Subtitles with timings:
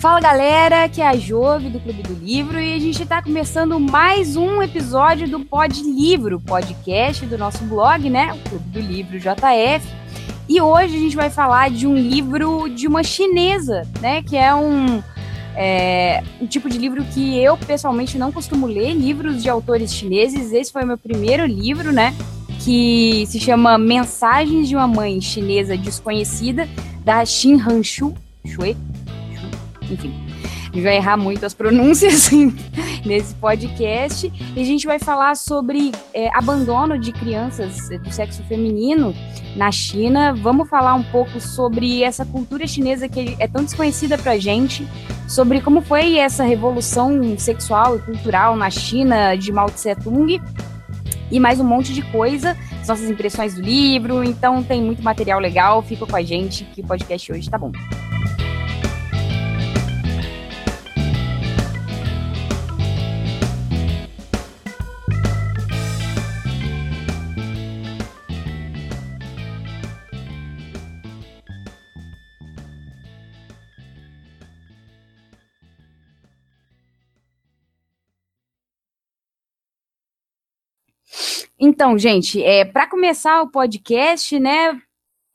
[0.00, 3.80] Fala galera, que é a Jove do Clube do Livro e a gente está começando
[3.80, 8.32] mais um episódio do Pod Livro, podcast do nosso blog, né?
[8.32, 9.88] O Clube do Livro JF.
[10.48, 14.22] E hoje a gente vai falar de um livro de uma chinesa, né?
[14.22, 15.02] Que é um,
[15.56, 20.52] é, um tipo de livro que eu pessoalmente não costumo ler, livros de autores chineses.
[20.52, 22.14] Esse foi o meu primeiro livro, né?
[22.60, 26.68] Que se chama Mensagens de uma Mãe Chinesa Desconhecida,
[27.04, 28.14] da Xin Hanshu
[28.46, 28.76] Shui
[29.90, 30.14] enfim,
[30.70, 32.30] a gente vai errar muito as pronúncias
[33.04, 34.32] nesse podcast.
[34.54, 39.14] E a gente vai falar sobre é, abandono de crianças do sexo feminino
[39.56, 40.34] na China.
[40.34, 44.86] Vamos falar um pouco sobre essa cultura chinesa que é tão desconhecida pra gente,
[45.26, 50.40] sobre como foi essa revolução sexual e cultural na China de Mao Tse Tung
[51.30, 54.24] e mais um monte de coisa, as nossas impressões do livro.
[54.24, 55.82] Então tem muito material legal.
[55.82, 57.72] Fica com a gente que o podcast hoje tá bom.
[81.60, 84.80] Então, gente, é, para começar o podcast, né?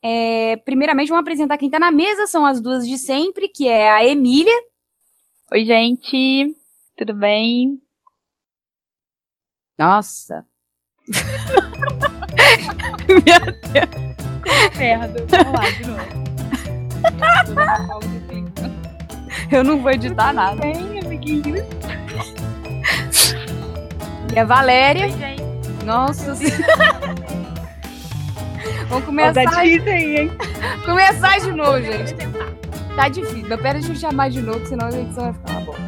[0.02, 3.90] É, primeiramente, vamos apresentar quem está na mesa, são as duas de sempre, que é
[3.90, 4.54] a Emília.
[5.52, 6.54] Oi, gente,
[6.96, 7.78] tudo bem?
[9.78, 10.46] Nossa.
[13.08, 13.40] Meu
[13.72, 14.14] Deus.
[14.78, 16.24] Merda, vamos lá de novo.
[19.52, 20.60] Eu não vou editar nada.
[20.60, 21.60] Bem, amiguinhos.
[24.34, 25.04] E a Valéria.
[25.04, 25.33] Oi, gente.
[25.84, 26.34] Nossa
[28.88, 29.44] Vamos começar.
[29.44, 30.32] Tá difícil aí, hein?
[30.84, 32.14] Começar de novo, gente.
[32.96, 33.46] Tá difícil.
[33.48, 35.78] Mas pera, deixa eu chamar de novo, senão a edição vai ficar uma boa.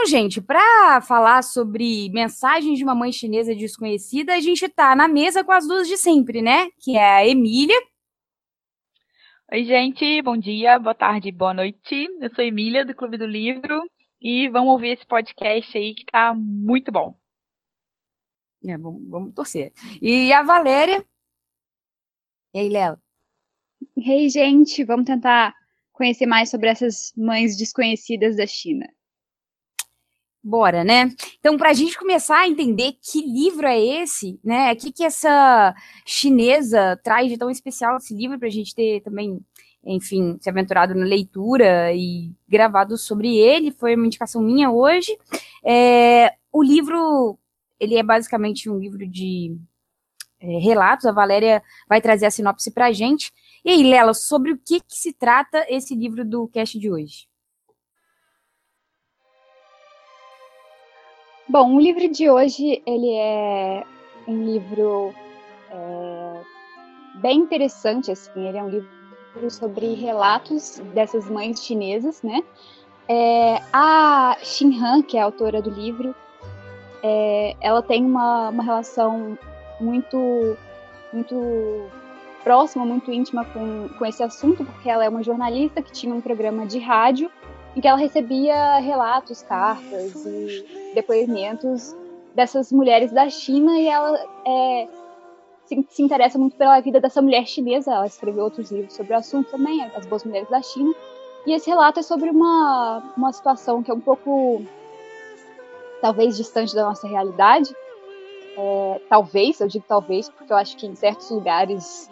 [0.00, 5.06] Então, gente, para falar sobre mensagens de uma mãe chinesa desconhecida, a gente tá na
[5.06, 6.70] mesa com as duas de sempre, né?
[6.78, 7.78] Que é a Emília.
[9.52, 12.08] Oi, gente, bom dia, boa tarde, boa noite.
[12.18, 13.82] Eu sou Emília, do Clube do Livro,
[14.18, 17.14] e vamos ouvir esse podcast aí que tá muito bom.
[18.64, 19.70] É, vamos, vamos torcer.
[20.00, 21.04] E a Valéria.
[22.54, 22.96] E aí, Léo?
[23.98, 25.54] Hey, gente, vamos tentar
[25.92, 28.88] conhecer mais sobre essas mães desconhecidas da China.
[30.42, 31.12] Bora, né?
[31.38, 34.72] Então, para a gente começar a entender que livro é esse, né?
[34.72, 35.74] O que, que essa
[36.06, 39.38] chinesa traz de tão especial esse livro, para a gente ter também,
[39.84, 45.14] enfim, se aventurado na leitura e gravado sobre ele, foi uma indicação minha hoje.
[45.62, 47.38] É, o livro,
[47.78, 49.54] ele é basicamente um livro de
[50.40, 53.30] é, relatos, a Valéria vai trazer a sinopse para a gente.
[53.62, 57.29] E aí, Lela, sobre o que, que se trata esse livro do cast de hoje?
[61.50, 63.84] Bom, o livro de hoje ele é
[64.28, 65.12] um livro
[65.68, 66.42] é,
[67.16, 68.46] bem interessante, assim.
[68.46, 72.44] Ele é um livro sobre relatos dessas mães chinesas, né?
[73.08, 76.14] É, a Xin Han, que é a autora do livro,
[77.02, 79.36] é, ela tem uma, uma relação
[79.80, 80.56] muito,
[81.12, 81.90] muito
[82.44, 86.20] próxima, muito íntima com, com esse assunto, porque ela é uma jornalista que tinha um
[86.20, 87.28] programa de rádio
[87.76, 91.94] em que ela recebia relatos, cartas e depoimentos
[92.34, 94.88] dessas mulheres da China e ela é,
[95.64, 97.92] se, se, interessa muito pela vida dessa mulher chinesa.
[97.92, 100.92] Ela escreveu outros livros sobre o assunto também, As Boas Mulheres da China.
[101.46, 104.62] E esse relato é sobre uma, uma situação que é um pouco,
[106.00, 107.74] talvez, distante da nossa realidade.
[108.56, 112.10] É, talvez, eu digo talvez, porque eu acho que em certos lugares,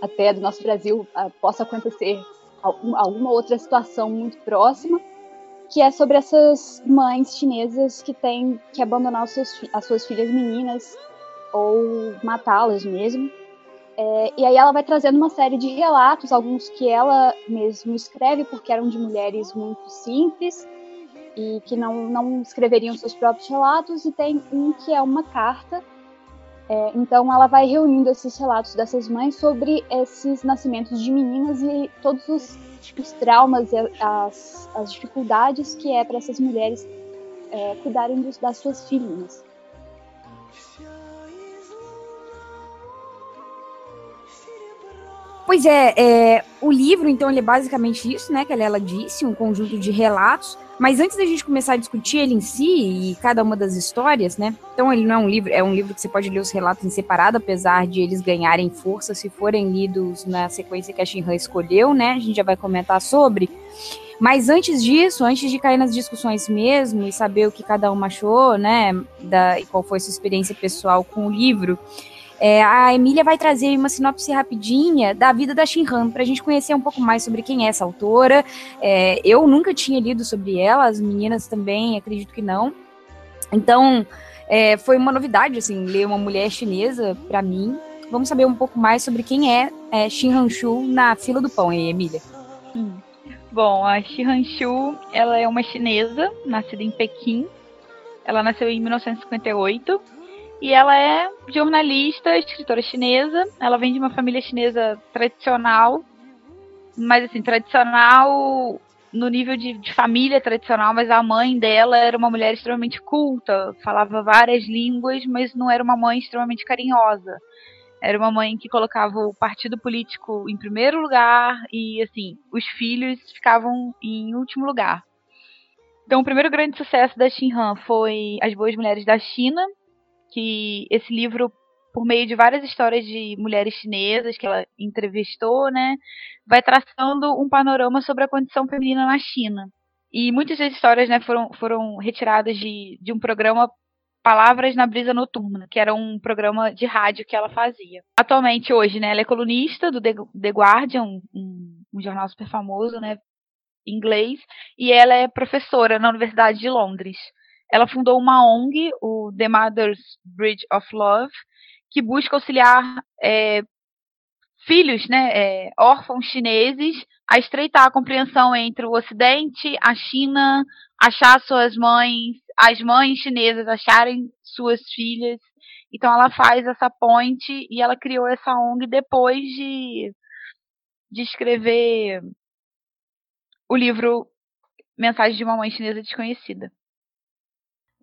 [0.00, 1.06] até do nosso Brasil,
[1.40, 2.20] possa acontecer
[2.94, 5.00] alguma outra situação muito próxima,
[5.68, 10.96] que é sobre essas mães chinesas que têm que abandonar seus, as suas filhas meninas
[11.52, 13.30] ou matá-las mesmo.
[13.98, 18.44] É, e aí ela vai trazendo uma série de relatos, alguns que ela mesmo escreve
[18.44, 20.68] porque eram de mulheres muito simples
[21.34, 25.82] e que não, não escreveriam seus próprios relatos, e tem um que é uma carta
[26.68, 31.88] é, então ela vai reunindo esses relatos dessas mães sobre esses nascimentos de meninas e
[32.02, 32.58] todos os,
[32.98, 36.86] os traumas e as, as, dificuldades que é para essas mulheres
[37.52, 39.44] é, cuidarem dos, das suas filhinhas.
[45.46, 49.32] Pois é, é, o livro, então, ele é basicamente isso, né, que ela disse, um
[49.32, 53.42] conjunto de relatos, Mas antes da gente começar a discutir ele em si e cada
[53.42, 54.54] uma das histórias, né?
[54.74, 56.84] Então ele não é um livro, é um livro que você pode ler os relatos
[56.84, 61.34] em separado, apesar de eles ganharem força se forem lidos na sequência que a Shinhan
[61.34, 62.12] escolheu, né?
[62.12, 63.48] A gente já vai comentar sobre.
[64.18, 68.04] Mas antes disso, antes de cair nas discussões mesmo e saber o que cada um
[68.04, 71.78] achou, né, da, e qual foi sua experiência pessoal com o livro,
[72.38, 76.42] é, a Emília vai trazer uma sinopse rapidinha da vida da Shinhan, para a gente
[76.42, 78.44] conhecer um pouco mais sobre quem é essa autora.
[78.80, 82.72] É, eu nunca tinha lido sobre ela, as meninas também, acredito que não.
[83.50, 84.06] Então,
[84.48, 87.78] é, foi uma novidade, assim, ler uma mulher chinesa para mim.
[88.10, 90.32] Vamos saber um pouco mais sobre quem é, é Shin
[90.88, 92.20] na fila do pão, hein, Emília?
[92.74, 92.92] Hum.
[93.50, 94.22] Bom, a Shi
[94.58, 97.46] Shu, ela é uma chinesa, nascida em Pequim.
[98.24, 100.00] Ela nasceu em 1958
[100.60, 103.44] e ela é jornalista, escritora chinesa.
[103.60, 106.02] Ela vem de uma família chinesa tradicional,
[106.96, 108.80] mas assim, tradicional
[109.12, 113.74] no nível de, de, família tradicional, mas a mãe dela era uma mulher extremamente culta,
[113.82, 117.38] falava várias línguas, mas não era uma mãe extremamente carinhosa.
[118.02, 123.18] Era uma mãe que colocava o partido político em primeiro lugar e, assim, os filhos
[123.32, 125.02] ficavam em último lugar.
[126.04, 129.62] Então, o primeiro grande sucesso da Han foi As Boas Mulheres da China,
[130.32, 131.52] que esse livro,
[131.92, 135.96] por meio de várias histórias de mulheres chinesas que ela entrevistou, né,
[136.46, 139.68] vai traçando um panorama sobre a condição feminina na China.
[140.12, 143.70] E muitas das histórias né, foram, foram retiradas de, de um programa
[144.26, 148.02] Palavras na Brisa Noturna, que era um programa de rádio que ela fazia.
[148.18, 151.22] Atualmente, hoje, né, ela é colunista do The Guardian, um,
[151.94, 153.18] um jornal super famoso, né,
[153.86, 154.40] inglês,
[154.76, 157.16] e ela é professora na Universidade de Londres.
[157.72, 161.32] Ela fundou uma ONG, o The Mother's Bridge of Love,
[161.90, 163.62] que busca auxiliar é,
[164.66, 166.96] filhos, né, é, órfãos chineses,
[167.30, 170.64] a estreitar a compreensão entre o Ocidente, a China,
[171.00, 175.40] achar suas mães, as mães chinesas acharem suas filhas.
[175.92, 180.12] Então ela faz essa ponte e ela criou essa ONG depois de,
[181.10, 182.22] de escrever
[183.68, 184.26] o livro
[184.98, 186.70] Mensagem de uma Mãe Chinesa Desconhecida.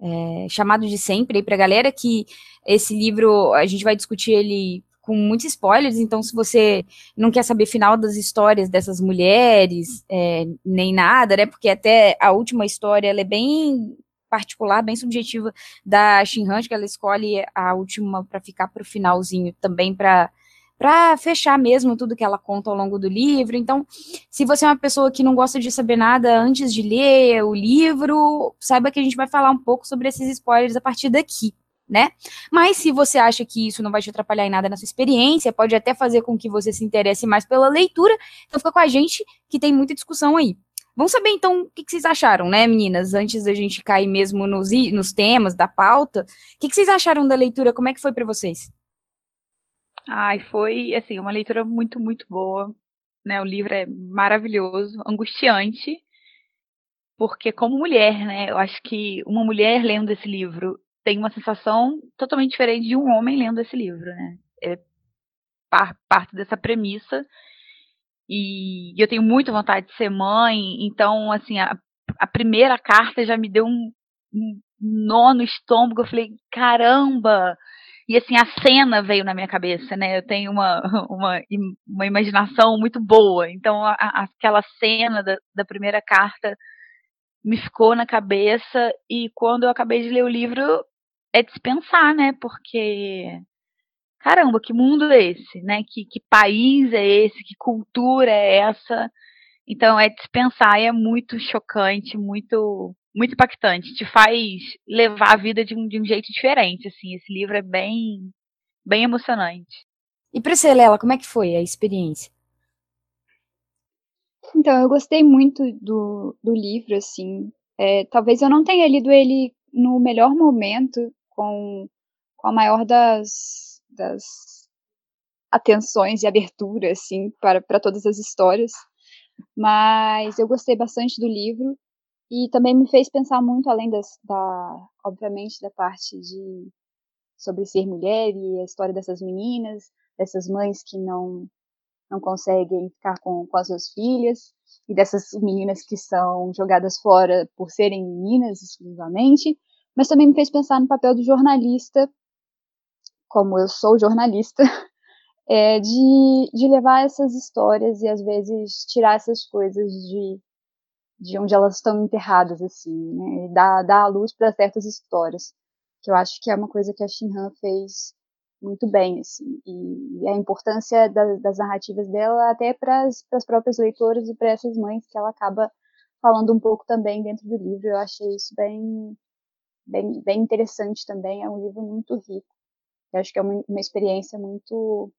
[0.06, 2.26] É, chamado de sempre aí pra galera que
[2.68, 6.86] esse livro a gente vai discutir ele com muitos spoilers, então se você
[7.16, 12.32] não quer saber final das histórias dessas mulheres, é, nem nada, né, porque até a
[12.32, 13.98] última história, ela é bem
[14.30, 15.54] particular, bem subjetiva
[15.86, 20.32] da Shinhan, que ela escolhe a última para ficar para o finalzinho também para
[20.78, 23.56] para fechar mesmo tudo que ela conta ao longo do livro.
[23.56, 23.86] Então,
[24.30, 27.54] se você é uma pessoa que não gosta de saber nada antes de ler o
[27.54, 31.54] livro, saiba que a gente vai falar um pouco sobre esses spoilers a partir daqui
[31.88, 32.10] né?
[32.52, 35.54] Mas se você acha que isso não vai te atrapalhar em nada na sua experiência,
[35.54, 38.18] pode até fazer com que você se interesse mais pela leitura,
[38.48, 40.58] então fica com a gente que tem muita discussão aí.
[40.96, 43.14] Vamos saber então o que, vocês acharam, né, meninas?
[43.14, 46.26] Antes da gente cair mesmo nos, nos temas da pauta, o
[46.60, 47.74] que, que vocês acharam da leitura?
[47.74, 48.72] Como é que foi para vocês?
[50.08, 52.74] Ai, foi assim, uma leitura muito, muito boa.
[53.26, 53.42] Né?
[53.42, 55.98] O livro é maravilhoso, angustiante,
[57.18, 58.50] porque como mulher, né?
[58.50, 63.08] Eu acho que uma mulher lendo esse livro tem uma sensação totalmente diferente de um
[63.10, 64.38] homem lendo esse livro, né?
[64.62, 64.80] É
[65.70, 67.26] par, parte dessa premissa.
[68.30, 71.78] E eu tenho muita vontade de ser mãe, então, assim, a,
[72.20, 73.92] a primeira carta já me deu um,
[74.34, 76.02] um nó no estômago.
[76.02, 77.58] Eu falei, caramba!
[78.14, 80.20] E assim, a cena veio na minha cabeça, né?
[80.20, 81.42] Eu tenho uma, uma,
[81.88, 83.50] uma imaginação muito boa.
[83.50, 86.56] Então, a, aquela cena da, da primeira carta
[87.44, 88.94] me ficou na cabeça.
[89.10, 90.86] E quando eu acabei de ler o livro,
[91.34, 92.34] é dispensar, né?
[92.40, 93.40] Porque
[94.20, 95.82] caramba, que mundo é esse, né?
[95.84, 97.44] Que, que país é esse?
[97.44, 99.12] Que cultura é essa?
[99.68, 103.94] Então é dispensar e é muito chocante, muito muito impactante.
[103.94, 107.14] Te faz levar a vida de um, de um jeito diferente, assim.
[107.16, 108.32] Esse livro é bem
[108.86, 109.86] bem emocionante.
[110.34, 112.32] E para você, Lela, como é que foi a experiência?
[114.56, 117.52] Então, eu gostei muito do, do livro, assim.
[117.78, 121.88] É, talvez eu não tenha lido ele no melhor momento, com,
[122.36, 124.24] com a maior das, das
[125.52, 128.72] atenções e abertura, assim, para, para todas as histórias.
[129.56, 131.78] Mas eu gostei bastante do livro
[132.36, 136.68] e também me fez pensar muito, além das, da, obviamente, da parte de
[137.38, 141.48] sobre ser mulher e a história dessas meninas, dessas mães que não
[142.10, 144.54] não conseguem ficar com, com as suas filhas
[144.88, 149.58] e dessas meninas que são jogadas fora por serem meninas exclusivamente,
[149.96, 152.10] mas também me fez pensar no papel do jornalista,
[153.28, 154.64] como eu sou jornalista,
[155.50, 160.40] é, de, de levar essas histórias e às vezes tirar essas coisas de,
[161.24, 163.48] de onde elas estão enterradas, assim, né?
[163.54, 165.54] Dá, dá a luz para certas histórias,
[166.02, 168.14] que eu acho que é uma coisa que a Shinhan fez
[168.62, 174.28] muito bem, assim, e, a importância das, das narrativas dela até para as próprias leitoras
[174.30, 175.72] e para essas mães que ela acaba
[176.22, 177.88] falando um pouco também dentro do livro.
[177.90, 179.18] Eu achei isso bem,
[179.86, 181.44] bem, bem interessante também.
[181.44, 182.56] É um livro muito rico.
[183.14, 185.12] Eu acho que é uma, uma experiência muito,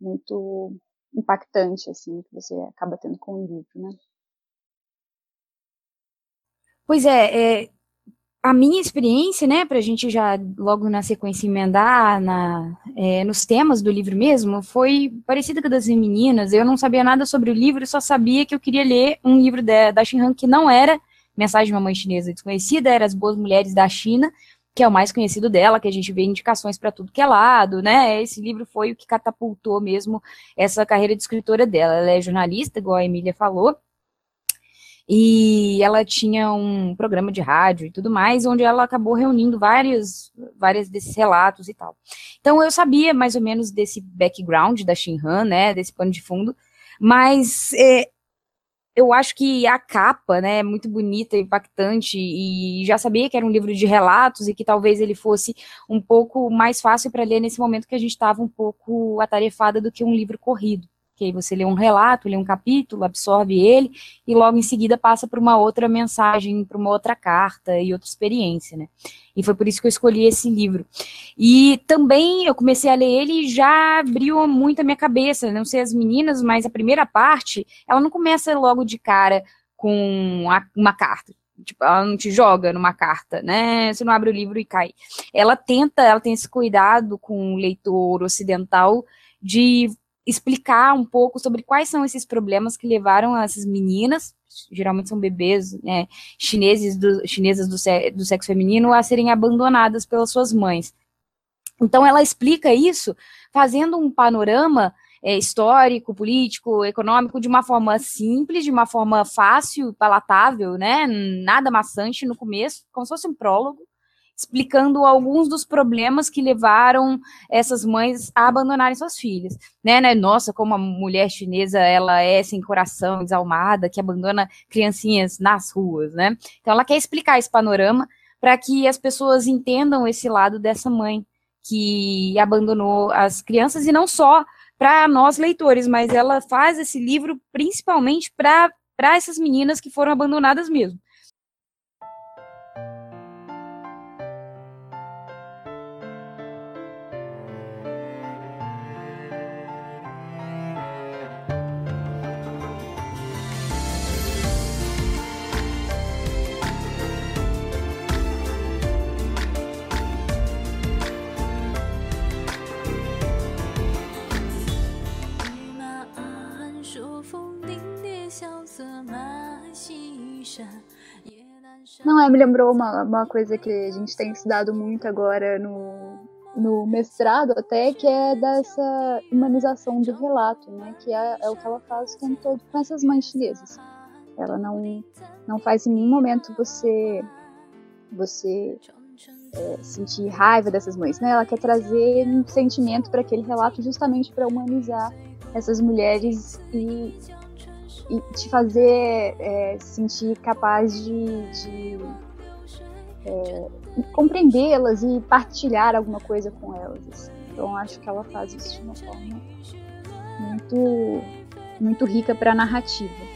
[0.00, 0.76] muito
[1.14, 3.90] impactante, assim, que você acaba tendo com o livro, né?
[6.92, 7.68] Pois é, é
[8.42, 13.46] a minha experiência, né, para a gente já logo na sequência emendar na, é, nos
[13.46, 16.52] temas do livro mesmo, foi parecida com a das meninas.
[16.52, 19.62] Eu não sabia nada sobre o livro, só sabia que eu queria ler um livro
[19.62, 21.00] da, da Xin que não era
[21.34, 24.30] Mensagem de uma Mãe Chinesa Desconhecida, era As Boas Mulheres da China,
[24.74, 27.26] que é o mais conhecido dela, que a gente vê indicações para tudo que é
[27.26, 28.22] lado, né?
[28.22, 30.22] Esse livro foi o que catapultou mesmo
[30.54, 31.94] essa carreira de escritora dela.
[31.94, 33.78] Ela é jornalista, igual a Emília falou,
[35.14, 40.32] e ela tinha um programa de rádio e tudo mais, onde ela acabou reunindo vários,
[40.56, 41.94] vários desses relatos e tal.
[42.40, 46.56] Então eu sabia mais ou menos desse background da Shinhan, né, desse pano de fundo,
[46.98, 48.08] mas é,
[48.96, 53.44] eu acho que a capa, né, é muito bonita, impactante, e já sabia que era
[53.44, 55.54] um livro de relatos e que talvez ele fosse
[55.90, 59.78] um pouco mais fácil para ler nesse momento que a gente estava um pouco atarefada
[59.78, 60.88] do que um livro corrido
[61.22, 63.92] que aí você lê um relato, lê um capítulo, absorve ele
[64.26, 68.08] e logo em seguida passa para uma outra mensagem, para uma outra carta e outra
[68.08, 68.88] experiência, né?
[69.36, 70.84] E foi por isso que eu escolhi esse livro.
[71.38, 75.64] E também eu comecei a ler ele e já abriu muito a minha cabeça, não
[75.64, 79.44] sei as meninas, mas a primeira parte, ela não começa logo de cara
[79.76, 80.44] com
[80.76, 81.32] uma carta.
[81.64, 83.92] Tipo, ela não te joga numa carta, né?
[83.92, 84.90] Você não abre o livro e cai.
[85.32, 89.04] Ela tenta, ela tem esse cuidado com o leitor ocidental
[89.40, 89.88] de
[90.26, 94.34] explicar um pouco sobre quais são esses problemas que levaram essas meninas,
[94.70, 96.06] geralmente são bebês né,
[96.38, 97.76] chineses do, chinesas do,
[98.16, 100.94] do sexo feminino, a serem abandonadas pelas suas mães.
[101.80, 103.16] Então ela explica isso
[103.52, 109.92] fazendo um panorama é, histórico, político, econômico de uma forma simples, de uma forma fácil,
[109.94, 111.06] palatável, né?
[111.44, 113.82] Nada maçante no começo, como se fosse um prólogo,
[114.42, 117.20] explicando alguns dos problemas que levaram
[117.50, 120.14] essas mães a abandonarem suas filhas, né, né?
[120.14, 126.12] Nossa, como a mulher chinesa ela é sem coração, desalmada, que abandona criancinhas nas ruas,
[126.14, 126.36] né?
[126.60, 128.08] Então ela quer explicar esse panorama
[128.40, 131.24] para que as pessoas entendam esse lado dessa mãe
[131.64, 134.44] que abandonou as crianças e não só
[134.76, 138.68] para nós leitores, mas ela faz esse livro principalmente para
[138.98, 140.98] essas meninas que foram abandonadas mesmo.
[172.04, 176.18] Não, é, me lembrou uma, uma coisa que a gente tem estudado muito agora no,
[176.56, 180.94] no mestrado até, que é dessa humanização do relato, né?
[181.00, 183.78] Que é, é o que ela faz com todo com essas mães chinesas.
[184.38, 185.04] Ela não,
[185.46, 187.22] não faz em nenhum momento você
[188.10, 188.78] você
[189.54, 191.30] é, sentir raiva dessas mães, né?
[191.30, 195.12] Ela quer trazer um sentimento para aquele relato justamente para humanizar
[195.54, 197.14] essas mulheres e
[198.12, 201.24] e te fazer é, sentir capaz de,
[201.62, 201.98] de
[203.24, 203.68] é,
[204.12, 207.00] compreendê-las e partilhar alguma coisa com elas.
[207.10, 207.32] Assim.
[207.50, 209.40] Então acho que ela faz isso de uma forma
[210.40, 211.22] muito,
[211.80, 213.31] muito rica para a narrativa.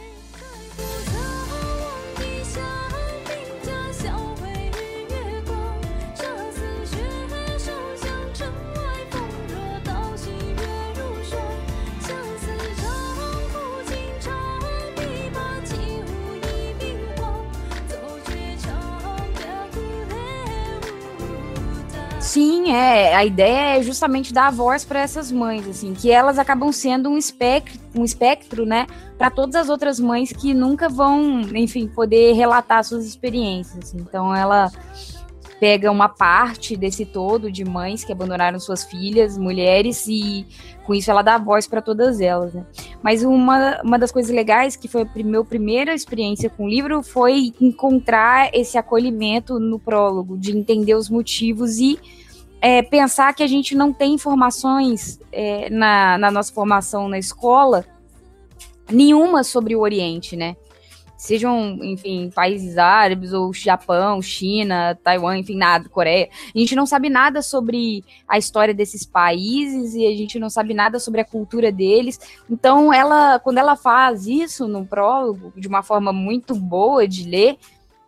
[22.36, 23.14] Sim, é.
[23.14, 27.16] A ideia é justamente dar voz para essas mães, assim, que elas acabam sendo um
[27.16, 32.84] espectro, um espectro, né, para todas as outras mães que nunca vão, enfim, poder relatar
[32.84, 33.94] suas experiências.
[33.94, 34.70] Então, ela
[35.58, 40.46] pega uma parte desse todo de mães que abandonaram suas filhas, mulheres, e
[40.84, 42.52] com isso ela dá voz para todas elas.
[42.52, 42.66] Né?
[43.02, 47.02] Mas uma, uma das coisas legais que foi a minha primeira experiência com o livro
[47.02, 51.98] foi encontrar esse acolhimento no prólogo, de entender os motivos e
[52.60, 57.84] é, pensar que a gente não tem informações é, na, na nossa formação na escola
[58.90, 60.56] nenhuma sobre o Oriente, né?
[61.16, 66.28] sejam, enfim, países árabes ou Japão, China, Taiwan, enfim, nada, Coreia.
[66.54, 70.74] A gente não sabe nada sobre a história desses países e a gente não sabe
[70.74, 72.20] nada sobre a cultura deles.
[72.50, 77.56] Então, ela, quando ela faz isso no prólogo, de uma forma muito boa de ler,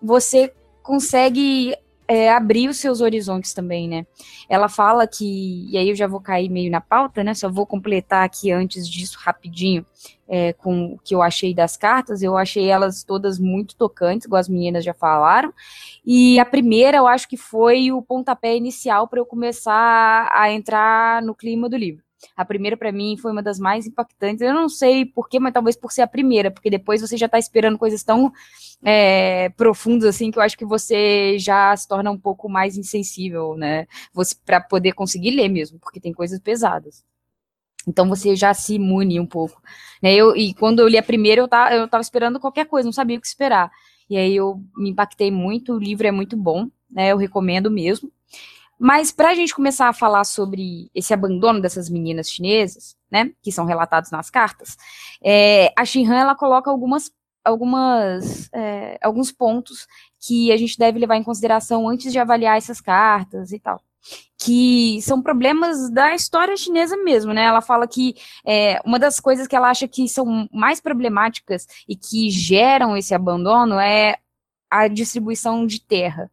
[0.03, 0.53] você
[0.83, 1.75] consegue
[2.09, 4.07] é, abrir os seus horizontes também, né?
[4.49, 7.35] Ela fala que, e aí eu já vou cair meio na pauta, né?
[7.35, 9.85] Só vou completar aqui antes disso rapidinho
[10.27, 12.23] é, com o que eu achei das cartas.
[12.23, 15.53] Eu achei elas todas muito tocantes, igual as meninas já falaram.
[16.05, 21.21] E a primeira eu acho que foi o pontapé inicial para eu começar a entrar
[21.21, 22.08] no clima do livro.
[22.37, 24.41] A primeira, para mim, foi uma das mais impactantes.
[24.41, 27.39] Eu não sei porquê, mas talvez por ser a primeira, porque depois você já está
[27.39, 28.33] esperando coisas tão
[28.83, 33.57] é, profundas assim que eu acho que você já se torna um pouco mais insensível,
[33.57, 33.87] né?
[34.45, 37.05] Para poder conseguir ler mesmo, porque tem coisas pesadas.
[37.87, 39.63] Então você já se imune um pouco.
[40.03, 40.15] Né?
[40.15, 42.93] Eu, e quando eu li a primeira, eu tava, eu tava esperando qualquer coisa, não
[42.93, 43.71] sabia o que esperar.
[44.11, 47.13] E aí eu me impactei muito, o livro é muito bom, né?
[47.13, 48.11] Eu recomendo mesmo.
[48.79, 53.51] Mas para a gente começar a falar sobre esse abandono dessas meninas chinesas, né, que
[53.51, 54.77] são relatados nas cartas,
[55.23, 57.11] é, a Xinhan ela coloca algumas,
[57.45, 59.87] algumas, é, alguns pontos
[60.21, 63.81] que a gente deve levar em consideração antes de avaliar essas cartas e tal
[64.39, 67.43] que são problemas da história chinesa mesmo, né?
[67.43, 68.15] Ela fala que
[68.47, 73.15] é, uma das coisas que ela acha que são mais problemáticas e que geram esse
[73.15, 74.17] abandono é
[74.71, 76.31] a distribuição de terra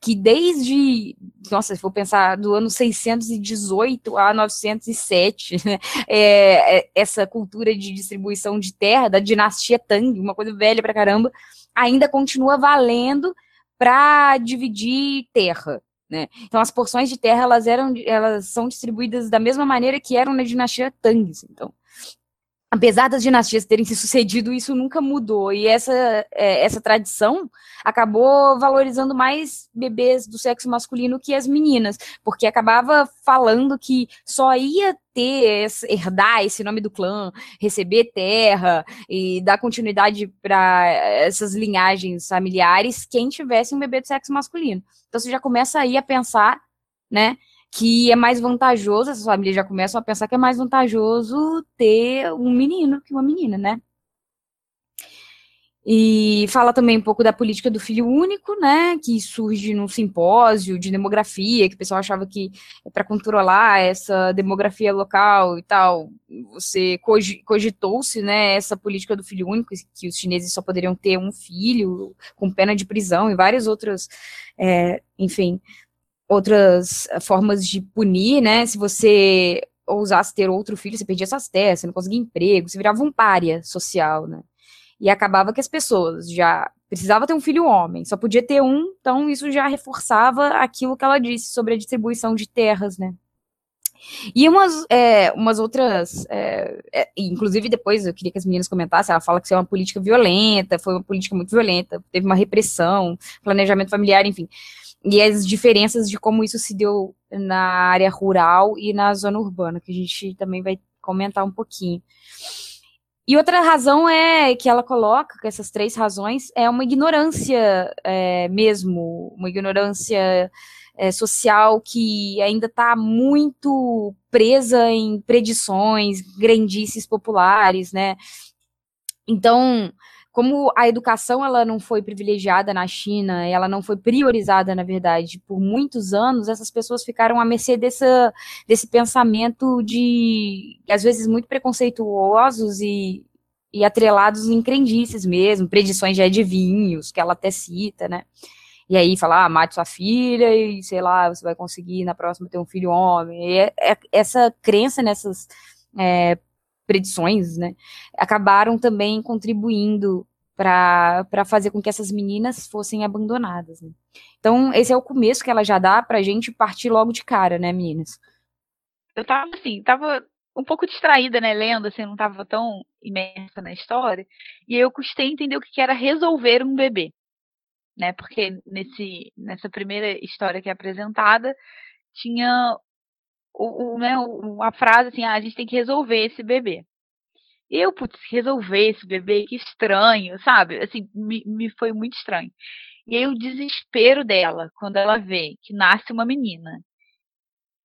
[0.00, 1.16] que desde,
[1.50, 7.92] nossa, se for pensar do ano 618 a 907, né, é, é, essa cultura de
[7.92, 11.32] distribuição de terra da dinastia Tang, uma coisa velha pra caramba,
[11.74, 13.34] ainda continua valendo
[13.76, 15.82] para dividir terra.
[16.10, 16.26] Né?
[16.44, 20.32] Então as porções de terra elas eram elas são distribuídas da mesma maneira que eram
[20.32, 21.30] na dinastia Tang.
[21.50, 21.72] Então
[22.78, 25.52] apesar das dinastias terem se sucedido, isso nunca mudou.
[25.52, 25.92] E essa,
[26.32, 27.50] é, essa tradição
[27.84, 34.54] acabou valorizando mais bebês do sexo masculino que as meninas, porque acabava falando que só
[34.54, 42.28] ia ter, herdar esse nome do clã, receber terra e dar continuidade para essas linhagens
[42.28, 44.82] familiares quem tivesse um bebê do sexo masculino.
[45.08, 46.60] Então você já começa aí a pensar,
[47.10, 47.36] né?
[47.70, 52.32] Que é mais vantajoso, essas famílias já começam a pensar que é mais vantajoso ter
[52.32, 53.80] um menino que uma menina, né?
[55.90, 60.78] E fala também um pouco da política do filho único, né, que surge num simpósio
[60.78, 62.50] de demografia, que o pessoal achava que
[62.84, 66.10] é para controlar essa demografia local e tal,
[66.52, 66.98] você
[67.46, 72.14] cogitou-se, né, essa política do filho único, que os chineses só poderiam ter um filho
[72.36, 74.08] com pena de prisão e várias outras,
[74.58, 75.58] é, enfim,
[76.28, 78.66] outras formas de punir, né?
[78.66, 82.76] Se você ousasse ter outro filho, você perdia suas terras, você não conseguia emprego, você
[82.76, 84.42] virava um pária social, né?
[85.00, 88.94] E acabava que as pessoas já precisava ter um filho homem, só podia ter um,
[89.00, 93.14] então isso já reforçava aquilo que ela disse sobre a distribuição de terras, né?
[94.34, 99.12] E umas, é, umas outras, é, é, inclusive depois eu queria que as meninas comentassem,
[99.12, 102.34] ela fala que isso é uma política violenta, foi uma política muito violenta, teve uma
[102.34, 104.48] repressão, planejamento familiar, enfim
[105.04, 109.80] e as diferenças de como isso se deu na área rural e na zona urbana,
[109.80, 112.02] que a gente também vai comentar um pouquinho.
[113.26, 118.48] E outra razão é que ela coloca, que essas três razões, é uma ignorância é,
[118.48, 120.50] mesmo, uma ignorância
[120.96, 128.16] é, social que ainda está muito presa em predições, grandices populares, né?
[129.28, 129.92] Então,
[130.38, 135.40] como a educação ela não foi privilegiada na China, ela não foi priorizada, na verdade,
[135.40, 138.32] por muitos anos, essas pessoas ficaram à mercê dessa,
[138.64, 143.26] desse pensamento de, às vezes, muito preconceituosos e,
[143.72, 148.22] e atrelados em crendices mesmo, predições de adivinhos, que ela até cita, né?
[148.88, 152.48] E aí fala, ah, mate sua filha e, sei lá, você vai conseguir na próxima
[152.48, 153.54] ter um filho homem.
[153.54, 155.48] E é, é, essa crença nessas
[155.98, 156.38] é,
[156.88, 157.74] predições, né,
[158.16, 163.80] acabaram também contribuindo para fazer com que essas meninas fossem abandonadas.
[163.80, 163.90] Né?
[164.40, 167.24] Então, esse é o começo que ela já dá para a gente partir logo de
[167.24, 168.18] cara, né, meninas?
[169.14, 170.24] Eu tava assim, tava
[170.56, 174.26] um pouco distraída, né, lendo, assim, não tava tão imersa na história,
[174.66, 177.12] e eu custei entender o que era resolver um bebê,
[177.96, 181.54] né, porque nesse, nessa primeira história que é apresentada,
[182.14, 182.76] tinha
[183.58, 184.14] o, o, né,
[184.62, 186.84] a frase assim, ah, a gente tem que resolver esse bebê.
[187.70, 190.78] Eu, putz, resolver esse bebê, que estranho, sabe?
[190.82, 192.50] Assim, me, me foi muito estranho.
[193.06, 196.80] E aí o desespero dela, quando ela vê que nasce uma menina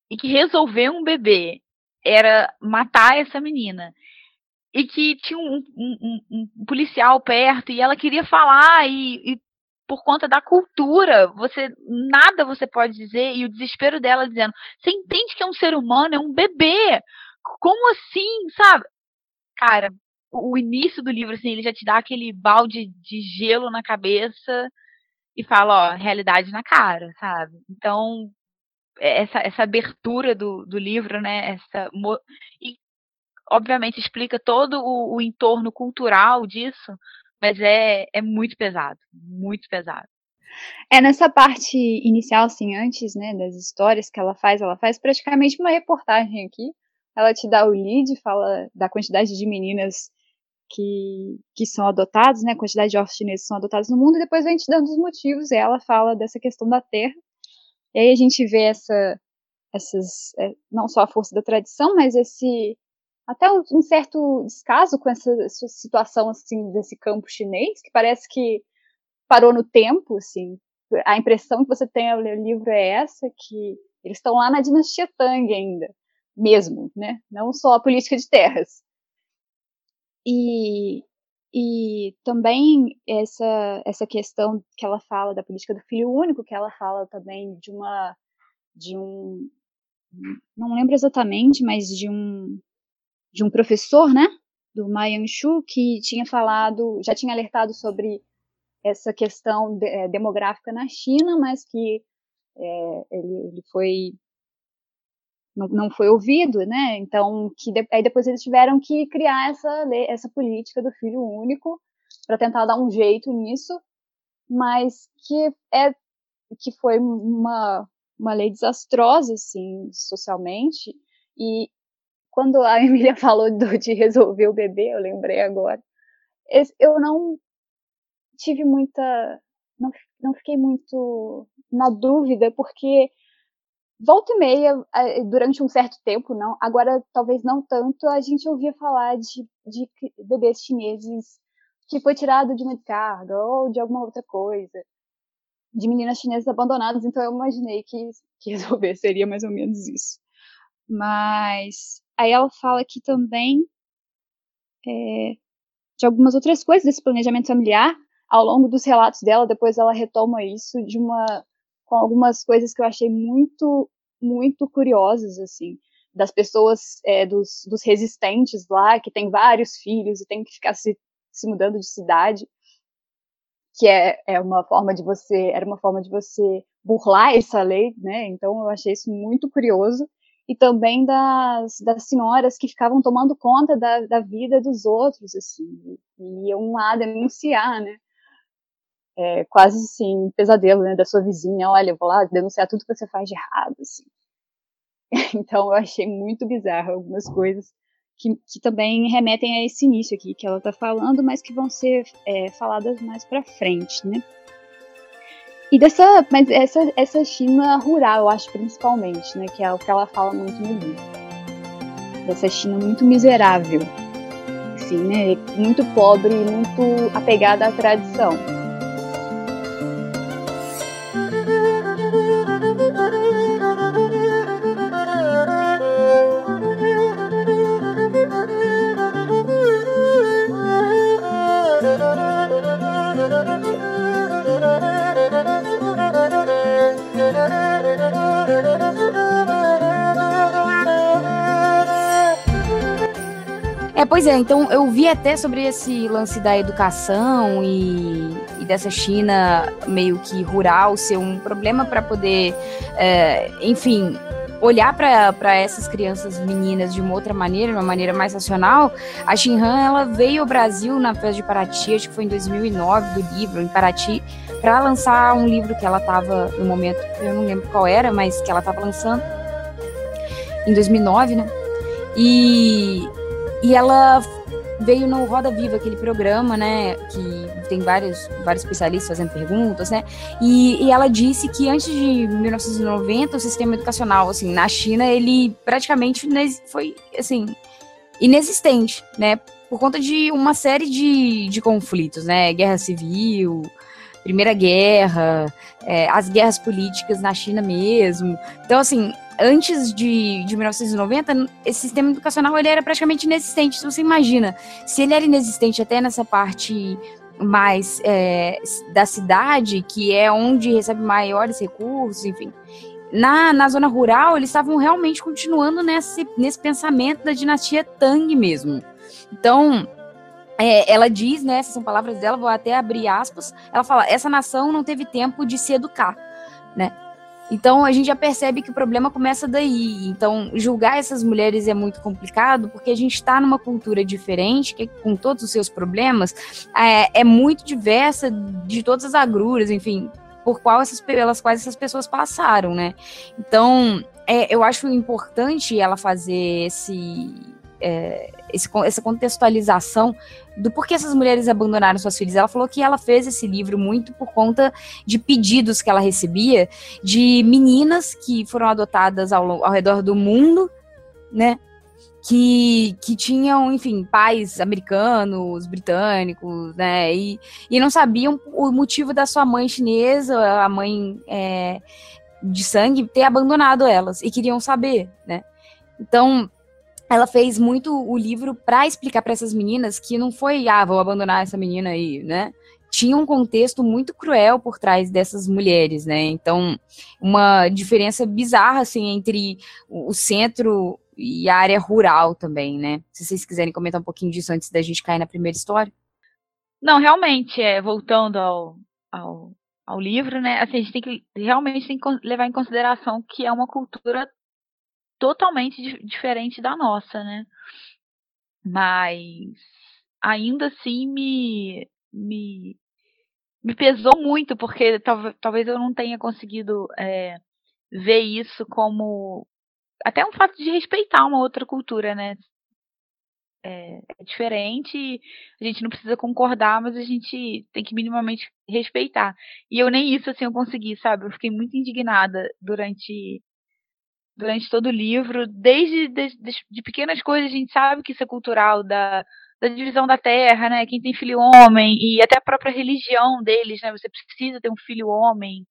[0.09, 1.61] e que resolver um bebê
[2.05, 3.93] era matar essa menina.
[4.73, 5.97] e que tinha um, um,
[6.31, 9.41] um, um, policial perto e ela queria falar e, e,
[9.87, 14.91] por conta da cultura, você nada você pode dizer e o desespero dela dizendo, você
[14.91, 17.01] entende que é um ser humano, é um bebê,
[17.59, 18.85] como assim, sabe?
[19.57, 19.89] Cara,
[20.31, 24.69] o, início do livro assim, ele já te dá aquele balde de gelo na cabeça
[25.37, 27.53] e fala, ó, realidade na cara, sabe?
[27.69, 28.29] Então
[28.99, 31.51] é, essa, essa abertura do, do livro, né?
[31.51, 31.89] Essa,
[32.61, 32.77] e
[33.51, 36.93] obviamente explica todo o, o entorno cultural disso,
[37.43, 40.07] mas é, é muito pesado, muito pesado.
[40.89, 45.57] É nessa parte inicial, assim, antes, né, das histórias que ela faz, ela faz praticamente
[45.59, 46.71] uma reportagem aqui.
[47.13, 50.09] Ela te dá o lead, fala da quantidade de meninas
[50.69, 54.15] que, que são adotadas, né, a quantidade de órfãos chineses que são adotados no mundo,
[54.15, 57.13] e depois vem te dando os motivos, e ela fala dessa questão da terra.
[57.93, 59.19] E aí a gente vê essa,
[59.75, 62.77] essas, é, não só a força da tradição, mas esse
[63.27, 68.63] até um certo descaso com essa, essa, situação assim desse campo chinês, que parece que
[69.27, 70.59] parou no tempo, assim.
[71.05, 74.51] A impressão que você tem ao ler o livro é essa, que eles estão lá
[74.51, 75.93] na dinastia Tang ainda,
[76.35, 77.19] mesmo, né?
[77.31, 78.83] Não só a política de terras.
[80.25, 81.03] E,
[81.53, 86.71] e também essa, essa questão que ela fala da política do filho único, que ela
[86.71, 88.15] fala também de uma
[88.75, 89.49] de um
[90.55, 92.59] não lembro exatamente, mas de um
[93.33, 94.27] de um professor, né,
[94.73, 98.21] do Ma Yang-shu, que tinha falado, já tinha alertado sobre
[98.83, 102.03] essa questão de, é, demográfica na China, mas que
[102.57, 104.13] é, ele, ele, foi
[105.55, 106.97] não, não, foi ouvido, né?
[106.97, 111.79] Então, que de, aí depois eles tiveram que criar essa essa política do filho único
[112.27, 113.79] para tentar dar um jeito nisso,
[114.49, 115.93] mas que é
[116.59, 117.87] que foi uma
[118.19, 120.93] uma lei desastrosa assim socialmente
[121.37, 121.69] e
[122.33, 125.81] quando a Emília falou do, de resolver o bebê, eu lembrei agora.
[126.79, 127.37] Eu não
[128.37, 129.01] tive muita.
[129.79, 129.91] Não,
[130.21, 133.09] não fiquei muito na dúvida, porque
[133.99, 134.85] volta e meia,
[135.29, 139.89] durante um certo tempo, não, agora talvez não tanto, a gente ouvia falar de, de
[140.19, 141.39] bebês chineses
[141.87, 144.83] que foi tirado de uma descarga ou de alguma outra coisa,
[145.73, 150.19] de meninas chinesas abandonadas, então eu imaginei que, que resolver seria mais ou menos isso.
[150.87, 153.65] Mas Aí ela fala aqui também
[154.87, 155.33] é,
[155.99, 157.93] de algumas outras coisas desse planejamento familiar
[158.29, 159.45] ao longo dos relatos dela.
[159.45, 161.45] Depois ela retoma isso de uma
[161.85, 163.89] com algumas coisas que eu achei muito
[164.21, 165.77] muito curiosas assim
[166.15, 170.75] das pessoas é, dos, dos resistentes lá que tem vários filhos e tem que ficar
[170.75, 170.97] se,
[171.29, 172.47] se mudando de cidade
[173.75, 177.93] que é, é uma forma de você era uma forma de você burlar essa lei
[177.97, 180.07] né então eu achei isso muito curioso
[180.47, 185.97] e também das, das senhoras que ficavam tomando conta da, da vida dos outros, assim,
[186.19, 187.97] e iam lá denunciar, né?
[189.17, 192.95] É, quase assim, pesadelo, né, da sua vizinha, olha, eu vou lá denunciar tudo que
[192.95, 194.03] você faz de errado, assim.
[195.35, 197.71] Então eu achei muito bizarro algumas coisas
[198.17, 201.69] que, que também remetem a esse início aqui que ela está falando, mas que vão
[201.69, 204.23] ser é, faladas mais para frente, né?
[205.73, 209.47] E dessa, mas essa, essa China rural, eu acho, principalmente, né?
[209.47, 210.95] Que é o que ela fala muito no livro.
[212.27, 213.79] Dessa China muito miserável.
[214.75, 215.35] Assim, né?
[215.55, 218.52] Muito pobre, muito apegada à tradição.
[244.13, 249.73] Pois é, então eu vi até sobre esse lance da educação e, e dessa China
[249.87, 252.53] meio que rural ser um problema para poder,
[252.95, 254.15] é, enfim,
[254.61, 258.93] olhar para essas crianças meninas de uma outra maneira, de uma maneira mais racional,
[259.25, 263.19] a Xinhan ela veio ao Brasil na festa de Paraty, acho que foi em 2009
[263.19, 264.21] do livro em Paraty,
[264.61, 268.39] para lançar um livro que ela estava no momento, eu não lembro qual era, mas
[268.41, 269.23] que ela estava lançando
[270.67, 271.49] em 2009, né?
[272.15, 273.09] E
[273.63, 274.21] e ela
[274.81, 280.03] veio no Roda Viva, aquele programa, né, que tem vários, vários especialistas fazendo perguntas, né,
[280.41, 285.55] e, e, ela disse que antes de 1990 o sistema educacional, assim, na China, ele
[285.63, 286.27] praticamente
[286.67, 287.45] foi, assim,
[288.19, 293.63] inexistente, né, por conta de uma série de, de conflitos, né, guerra civil,
[294.23, 295.53] Primeira Guerra,
[295.85, 298.37] é, as guerras políticas na China mesmo.
[298.65, 303.77] Então, assim, antes de, de 1990, esse sistema educacional ele era praticamente inexistente.
[303.77, 304.55] Então, você imagina,
[304.85, 306.97] se ele era inexistente até nessa parte
[307.39, 308.57] mais é,
[308.93, 312.53] da cidade, que é onde recebe maiores recursos, enfim.
[313.11, 318.81] Na, na zona rural, eles estavam realmente continuando nesse, nesse pensamento da dinastia Tang mesmo.
[319.31, 319.87] Então,
[320.57, 324.29] é, ela diz, né, essas são palavras dela, vou até abrir aspas, ela fala, essa
[324.29, 326.15] nação não teve tempo de se educar,
[326.75, 326.91] né?
[327.51, 330.07] Então a gente já percebe que o problema começa daí.
[330.07, 334.87] Então julgar essas mulheres é muito complicado porque a gente está numa cultura diferente, que
[334.87, 340.09] com todos os seus problemas é, é muito diversa de todas as agruras, enfim,
[340.43, 342.95] por qual essas, pelas quais essas pessoas passaram, né?
[343.37, 347.35] Então é, eu acho importante ela fazer esse
[347.81, 350.15] é, esse, essa contextualização
[350.55, 352.35] do porquê essas mulheres abandonaram suas filhas.
[352.35, 354.71] Ela falou que ela fez esse livro muito por conta
[355.05, 356.69] de pedidos que ela recebia
[357.03, 360.69] de meninas que foram adotadas ao, ao redor do mundo,
[361.31, 361.59] né?
[362.25, 367.13] Que, que tinham, enfim, pais americanos, britânicos, né?
[367.13, 367.37] E,
[367.69, 371.81] e não sabiam o motivo da sua mãe chinesa, a mãe é,
[372.41, 375.43] de sangue, ter abandonado elas e queriam saber, né?
[375.99, 376.49] Então,
[377.09, 380.99] ela fez muito o livro para explicar para essas meninas que não foi, ah, vou
[380.99, 382.53] abandonar essa menina aí, né?
[382.89, 386.21] Tinha um contexto muito cruel por trás dessas mulheres, né?
[386.21, 386.79] Então,
[387.21, 389.57] uma diferença bizarra, assim, entre
[389.89, 393.01] o centro e a área rural também, né?
[393.11, 395.91] Se vocês quiserem comentar um pouquinho disso antes da gente cair na primeira história.
[396.81, 398.75] Não, realmente, é, voltando ao,
[399.11, 399.51] ao,
[399.87, 400.61] ao livro, né?
[400.61, 404.27] Assim, a gente tem que realmente tem que levar em consideração que é uma cultura
[405.23, 407.45] totalmente diferente da nossa, né?
[408.65, 409.55] Mas
[410.21, 412.77] ainda assim me, me,
[413.63, 417.37] me pesou muito, porque tal, talvez eu não tenha conseguido é,
[417.89, 419.47] ver isso como
[420.03, 422.35] até um fato de respeitar uma outra cultura, né?
[423.65, 425.21] É, é, diferente,
[425.61, 429.33] a gente não precisa concordar, mas a gente tem que minimamente respeitar.
[429.71, 431.25] E eu nem isso assim eu consegui, sabe?
[431.25, 433.41] Eu fiquei muito indignada durante
[434.35, 436.29] durante todo o livro, desde de,
[436.69, 439.23] de, pequenas coisas, a gente sabe que isso é cultural, da,
[439.61, 440.85] da divisão da terra, né?
[440.85, 443.91] Quem tem filho homem, e até a própria religião deles, né?
[443.91, 445.65] Você precisa ter um filho homem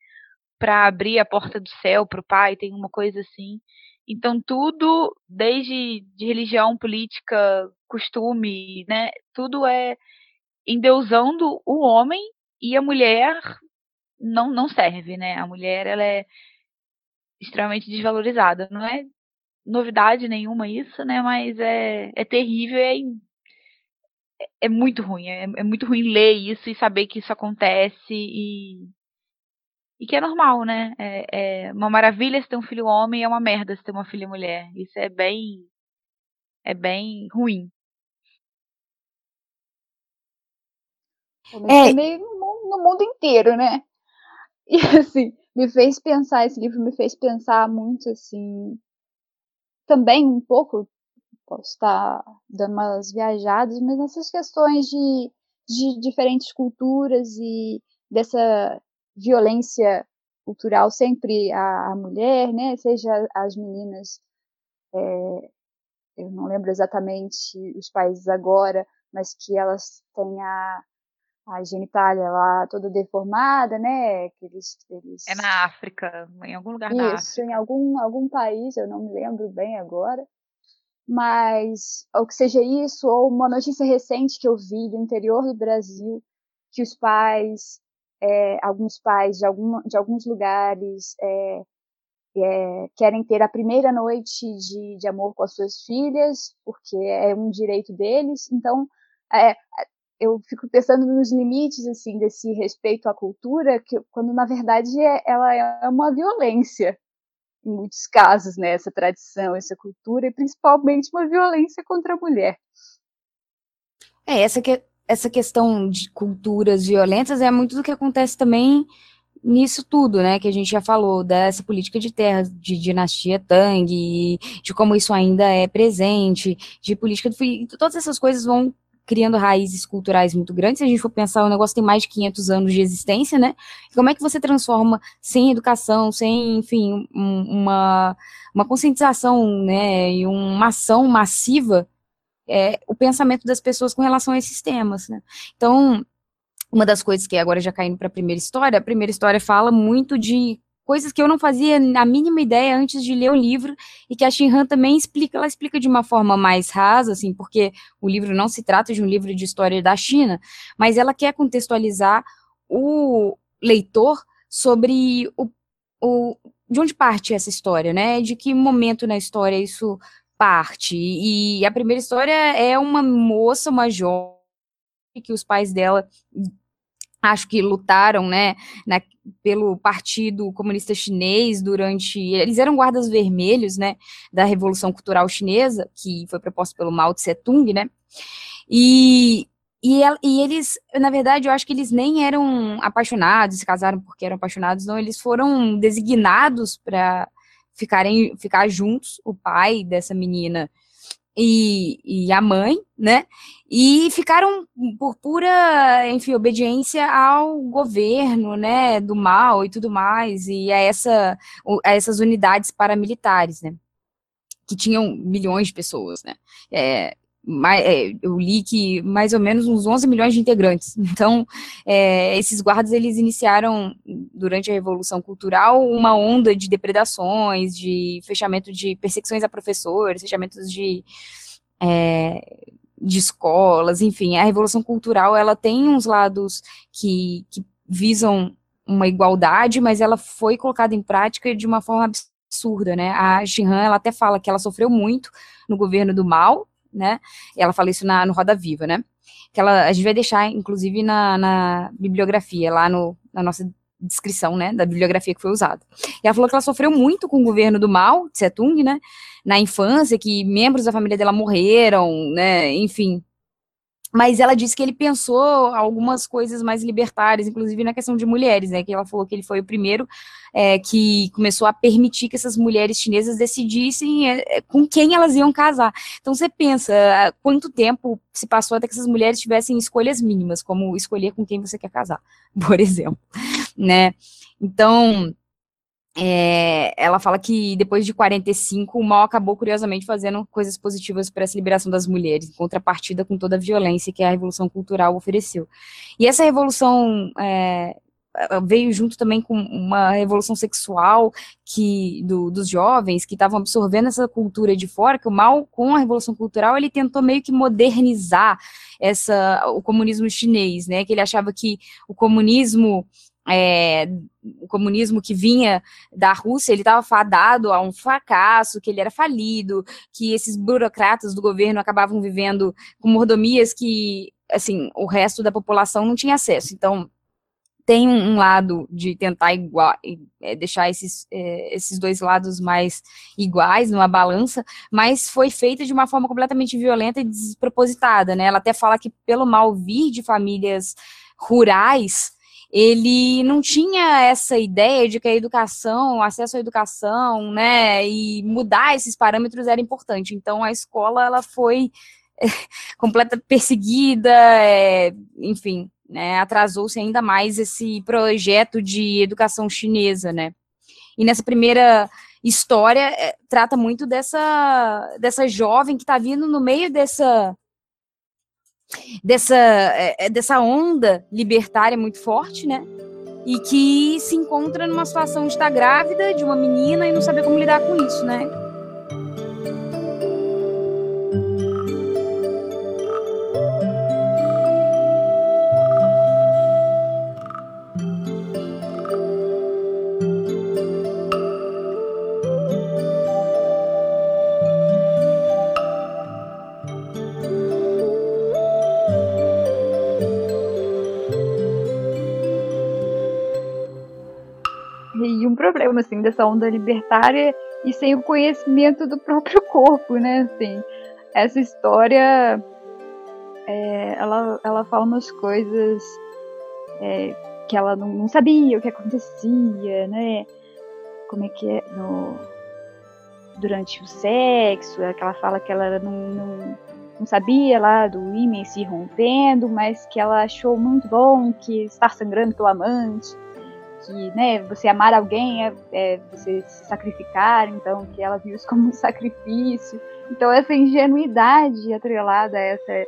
[0.58, 3.60] para abrir a porta do céu para o pai, tem uma coisa assim.
[4.08, 9.10] Então, tudo, desde de religião, política, costume, né?
[9.34, 9.96] Tudo é
[10.66, 12.20] endeusando o homem
[12.60, 13.40] e a mulher
[14.20, 15.34] não, não serve, né?
[15.36, 16.24] A mulher, ela é
[17.42, 18.68] extremamente desvalorizada.
[18.70, 19.04] Não é
[19.66, 21.20] novidade nenhuma isso, né?
[21.22, 23.00] Mas é, é terrível, é,
[24.62, 25.28] é muito ruim.
[25.28, 28.88] É, é muito ruim ler isso e saber que isso acontece e,
[30.00, 30.94] e que é normal, né?
[30.98, 33.92] É, é uma maravilha se ter um filho homem e é uma merda se ter
[33.92, 34.68] uma filha mulher.
[34.76, 35.66] Isso é bem.
[36.64, 37.70] É bem ruim.
[41.68, 43.82] É meio no mundo inteiro, né?
[44.68, 48.78] E assim, me fez pensar, esse livro me fez pensar muito, assim,
[49.86, 50.88] também um pouco,
[51.46, 55.30] posso estar dando umas viajadas, mas nessas questões de,
[55.68, 58.80] de diferentes culturas e dessa
[59.16, 60.06] violência
[60.44, 64.20] cultural sempre à, mulher, né, seja as meninas,
[64.94, 65.50] é,
[66.16, 70.82] eu não lembro exatamente os países agora, mas que elas têm a,
[71.46, 74.28] a genitália lá toda deformada, né?
[74.30, 75.26] Que eles, eles...
[75.28, 77.42] É na África, em algum lugar Isso, África.
[77.42, 80.24] em algum, algum país, eu não me lembro bem agora.
[81.06, 85.54] Mas, ou que seja isso, ou uma notícia recente que eu vi do interior do
[85.54, 86.22] Brasil,
[86.70, 87.80] que os pais,
[88.20, 91.62] é, alguns pais de, algum, de alguns lugares, é,
[92.36, 97.34] é, querem ter a primeira noite de, de amor com as suas filhas, porque é
[97.34, 98.50] um direito deles.
[98.52, 98.86] Então,
[99.32, 99.56] é,
[100.22, 105.20] eu fico pensando nos limites assim desse respeito à cultura, que quando na verdade é,
[105.26, 106.96] ela é uma violência
[107.64, 112.56] em muitos casos, né, essa tradição, essa cultura e principalmente uma violência contra a mulher.
[114.26, 118.86] É, essa que essa questão de culturas violentas é muito do que acontece também
[119.42, 123.86] nisso tudo, né, que a gente já falou, dessa política de terras, de dinastia Tang,
[124.62, 127.28] de como isso ainda é presente, de política,
[127.76, 128.72] todas essas coisas vão
[129.06, 130.78] criando raízes culturais muito grandes.
[130.78, 133.54] Se a gente for pensar, o negócio tem mais de 500 anos de existência, né?
[133.94, 138.16] Como é que você transforma sem educação, sem, enfim, um, uma,
[138.54, 141.88] uma conscientização, né, e uma ação massiva,
[142.48, 145.22] é, o pensamento das pessoas com relação a esses temas, né?
[145.56, 146.04] Então,
[146.70, 149.70] uma das coisas que agora já caindo para a primeira história, a primeira história fala
[149.70, 153.74] muito de coisas que eu não fazia a mínima ideia antes de ler o livro
[154.10, 157.72] e que a Shinhan também explica, ela explica de uma forma mais rasa, assim, porque
[158.00, 160.40] o livro não se trata de um livro de história da China,
[160.76, 162.24] mas ela quer contextualizar
[162.68, 165.48] o leitor sobre o,
[166.00, 166.36] o
[166.68, 168.20] de onde parte essa história, né?
[168.20, 169.98] De que momento na história isso
[170.38, 170.96] parte.
[170.96, 174.36] E a primeira história é uma moça, uma jovem
[175.22, 176.08] que os pais dela
[177.22, 179.00] acho que lutaram, né, na,
[179.42, 183.96] pelo Partido Comunista Chinês durante, eles eram guardas vermelhos, né,
[184.32, 187.88] da Revolução Cultural Chinesa, que foi proposta pelo Mao Tse Tung, né,
[188.68, 189.46] e,
[189.82, 194.26] e, e, eles, na verdade, eu acho que eles nem eram apaixonados, se casaram porque
[194.26, 197.28] eram apaixonados, não, eles foram designados para
[197.74, 200.68] ficarem, ficar juntos, o pai dessa menina
[201.36, 203.26] e, e, a mãe, né?
[203.70, 204.66] E ficaram
[204.98, 209.00] por pura, enfim, obediência ao governo, né?
[209.00, 211.38] Do mal e tudo mais, e a, essa,
[211.84, 213.74] a essas unidades paramilitares, né?
[214.66, 216.36] Que tinham milhões de pessoas, né?
[216.70, 217.16] É,
[218.22, 220.96] eu li que mais ou menos uns 11 milhões de integrantes.
[221.12, 221.46] Então,
[221.84, 228.72] é, esses guardas, eles iniciaram, durante a Revolução Cultural, uma onda de depredações, de fechamento
[228.72, 231.04] de perseguições a professores, fechamentos de,
[231.80, 232.42] é,
[233.00, 234.36] de escolas, enfim.
[234.36, 240.56] A Revolução Cultural, ela tem uns lados que, que visam uma igualdade, mas ela foi
[240.56, 243.10] colocada em prática de uma forma absurda, né?
[243.10, 245.30] A Xinhan, ela até fala que ela sofreu muito
[245.68, 247.20] no governo do mal, né?
[247.56, 249.04] Ela fala isso na, no Roda Viva, né?
[249.52, 253.70] Que ela, a gente vai deixar, inclusive, na, na bibliografia, lá no, na nossa
[254.02, 255.80] descrição, né, da bibliografia que foi usada.
[256.22, 258.98] E ela falou que ela sofreu muito com o governo do mal, Tsetung, né,
[259.44, 263.22] na infância, que membros da família dela morreram, né, enfim,
[264.12, 268.70] mas ela disse que ele pensou algumas coisas mais libertárias, inclusive na questão de mulheres,
[268.70, 268.84] né?
[268.84, 270.06] Que ela falou que ele foi o primeiro
[270.52, 275.34] é, que começou a permitir que essas mulheres chinesas decidissem é, é com quem elas
[275.34, 275.94] iam casar.
[276.20, 276.92] Então você pensa
[277.42, 281.60] quanto tempo se passou até que essas mulheres tivessem escolhas mínimas, como escolher com quem
[281.60, 282.20] você quer casar,
[282.66, 283.18] por exemplo,
[283.74, 284.14] né?
[284.60, 285.34] Então
[286.16, 291.44] é, ela fala que depois de 45, o mal acabou curiosamente fazendo coisas positivas para
[291.44, 295.66] essa liberação das mulheres, em contrapartida com toda a violência que a Revolução Cultural ofereceu.
[296.18, 297.96] E essa revolução é,
[298.64, 301.32] veio junto também com uma revolução sexual
[301.64, 305.94] que do, dos jovens que estavam absorvendo essa cultura de fora, que o mal com
[305.94, 308.58] a revolução cultural ele tentou meio que modernizar
[309.00, 311.04] essa o comunismo chinês, né?
[311.04, 313.06] Que ele achava que o comunismo
[313.48, 314.08] é,
[314.60, 315.82] o comunismo que vinha
[316.14, 321.34] da Rússia, ele estava fadado a um fracasso, que ele era falido, que esses burocratas
[321.34, 326.74] do governo acabavam vivendo com mordomias que, assim, o resto da população não tinha acesso.
[326.74, 327.10] Então,
[327.84, 329.94] tem um, lado de tentar igual,
[330.40, 333.02] é, deixar esses, é, esses dois lados mais
[333.36, 338.44] iguais numa balança, mas foi feita de uma forma completamente violenta e despropositada, né?
[338.44, 340.94] Ela até fala que pelo mal vir de famílias
[341.36, 342.31] rurais,
[342.72, 348.42] ele não tinha essa ideia de que a educação, o acesso à educação, né, e
[348.42, 350.34] mudar esses parâmetros era importante.
[350.34, 351.90] Então a escola ela foi
[352.40, 352.46] é,
[352.96, 360.54] completa perseguida, é, enfim, né, atrasou-se ainda mais esse projeto de educação chinesa, né.
[361.18, 362.08] E nessa primeira
[362.42, 367.56] história é, trata muito dessa dessa jovem que está vindo no meio dessa
[369.22, 372.84] dessa, é, é, dessa onda libertária muito forte, né?
[373.44, 377.42] E que se encontra numa situação de estar grávida de uma menina e não saber
[377.42, 378.48] como lidar com isso, né?
[405.72, 410.82] Problema, assim, dessa onda libertária e sem o conhecimento do próprio corpo, né, assim.
[411.34, 412.62] Essa história,
[413.66, 416.02] é, ela, ela fala umas coisas
[417.00, 417.34] é,
[417.68, 420.46] que ela não, não, sabia o que acontecia, né,
[421.28, 422.36] como é que é no,
[423.58, 426.78] durante o sexo, é que ela fala que ela não, não,
[427.20, 432.10] não sabia lá do ímã se rompendo, mas que ela achou muito bom que estar
[432.10, 433.34] sangrando pelo amante,
[434.04, 438.66] que né, você amar alguém é, é, você se sacrificar, então que ela viu isso
[438.66, 440.00] como um sacrifício.
[440.30, 443.06] Então essa ingenuidade atrelada a essa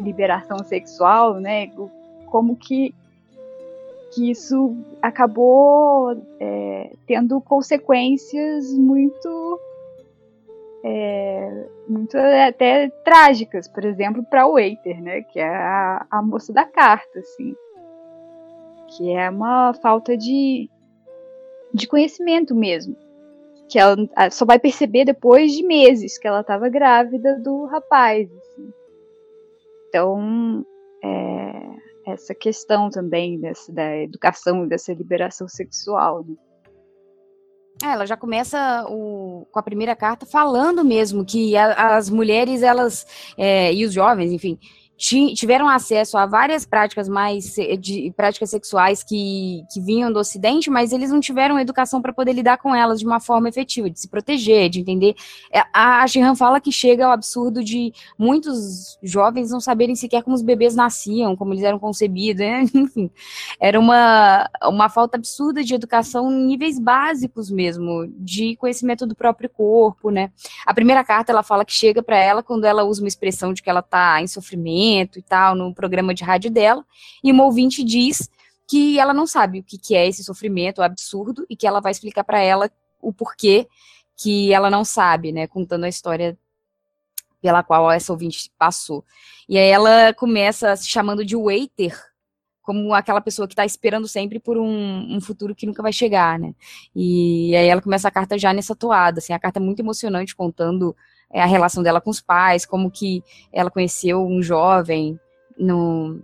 [0.00, 1.70] liberação sexual, né,
[2.26, 2.94] como que
[4.12, 9.60] que isso acabou é, tendo consequências muito
[10.82, 16.52] é, muito até trágicas, por exemplo, para o Waiter, né, que é a, a moça
[16.52, 17.54] da carta, assim,
[18.88, 20.70] que é uma falta de,
[21.72, 22.96] de conhecimento mesmo,
[23.68, 23.96] que ela
[24.30, 28.72] só vai perceber depois de meses que ela estava grávida do rapaz, assim.
[29.88, 30.64] Então,
[31.02, 36.36] é, essa questão também dessa, da educação, dessa liberação sexual, né?
[37.82, 42.62] É, ela já começa o, com a primeira carta falando mesmo que a, as mulheres,
[42.62, 43.06] elas,
[43.36, 44.58] é, e os jovens, enfim,
[44.96, 50.92] tiveram acesso a várias práticas mais de práticas sexuais que, que vinham do Ocidente, mas
[50.92, 54.08] eles não tiveram educação para poder lidar com elas de uma forma efetiva, de se
[54.08, 55.14] proteger, de entender.
[55.52, 60.34] É, a Shihan fala que chega ao absurdo de muitos jovens não saberem sequer como
[60.34, 62.64] os bebês nasciam, como eles eram concebidos, né?
[62.74, 63.10] enfim.
[63.60, 69.50] Era uma, uma falta absurda de educação em níveis básicos mesmo, de conhecimento do próprio
[69.50, 70.30] corpo, né?
[70.64, 73.62] A primeira carta ela fala que chega para ela quando ela usa uma expressão de
[73.62, 74.85] que ela está em sofrimento
[75.18, 76.84] e tal, no programa de rádio dela,
[77.22, 78.28] e uma ouvinte diz
[78.66, 81.92] que ela não sabe o que, que é esse sofrimento absurdo e que ela vai
[81.92, 82.70] explicar para ela
[83.00, 83.68] o porquê
[84.16, 86.36] que ela não sabe, né, contando a história
[87.40, 89.04] pela qual essa ouvinte passou.
[89.48, 91.96] E aí ela começa se chamando de waiter,
[92.62, 96.36] como aquela pessoa que está esperando sempre por um, um, futuro que nunca vai chegar,
[96.36, 96.52] né?
[96.94, 100.34] E aí ela começa a carta já nessa toada, assim, a carta é muito emocionante,
[100.34, 100.96] contando
[101.32, 103.22] a relação dela com os pais, como que
[103.52, 105.18] ela conheceu um jovem
[105.58, 106.20] no,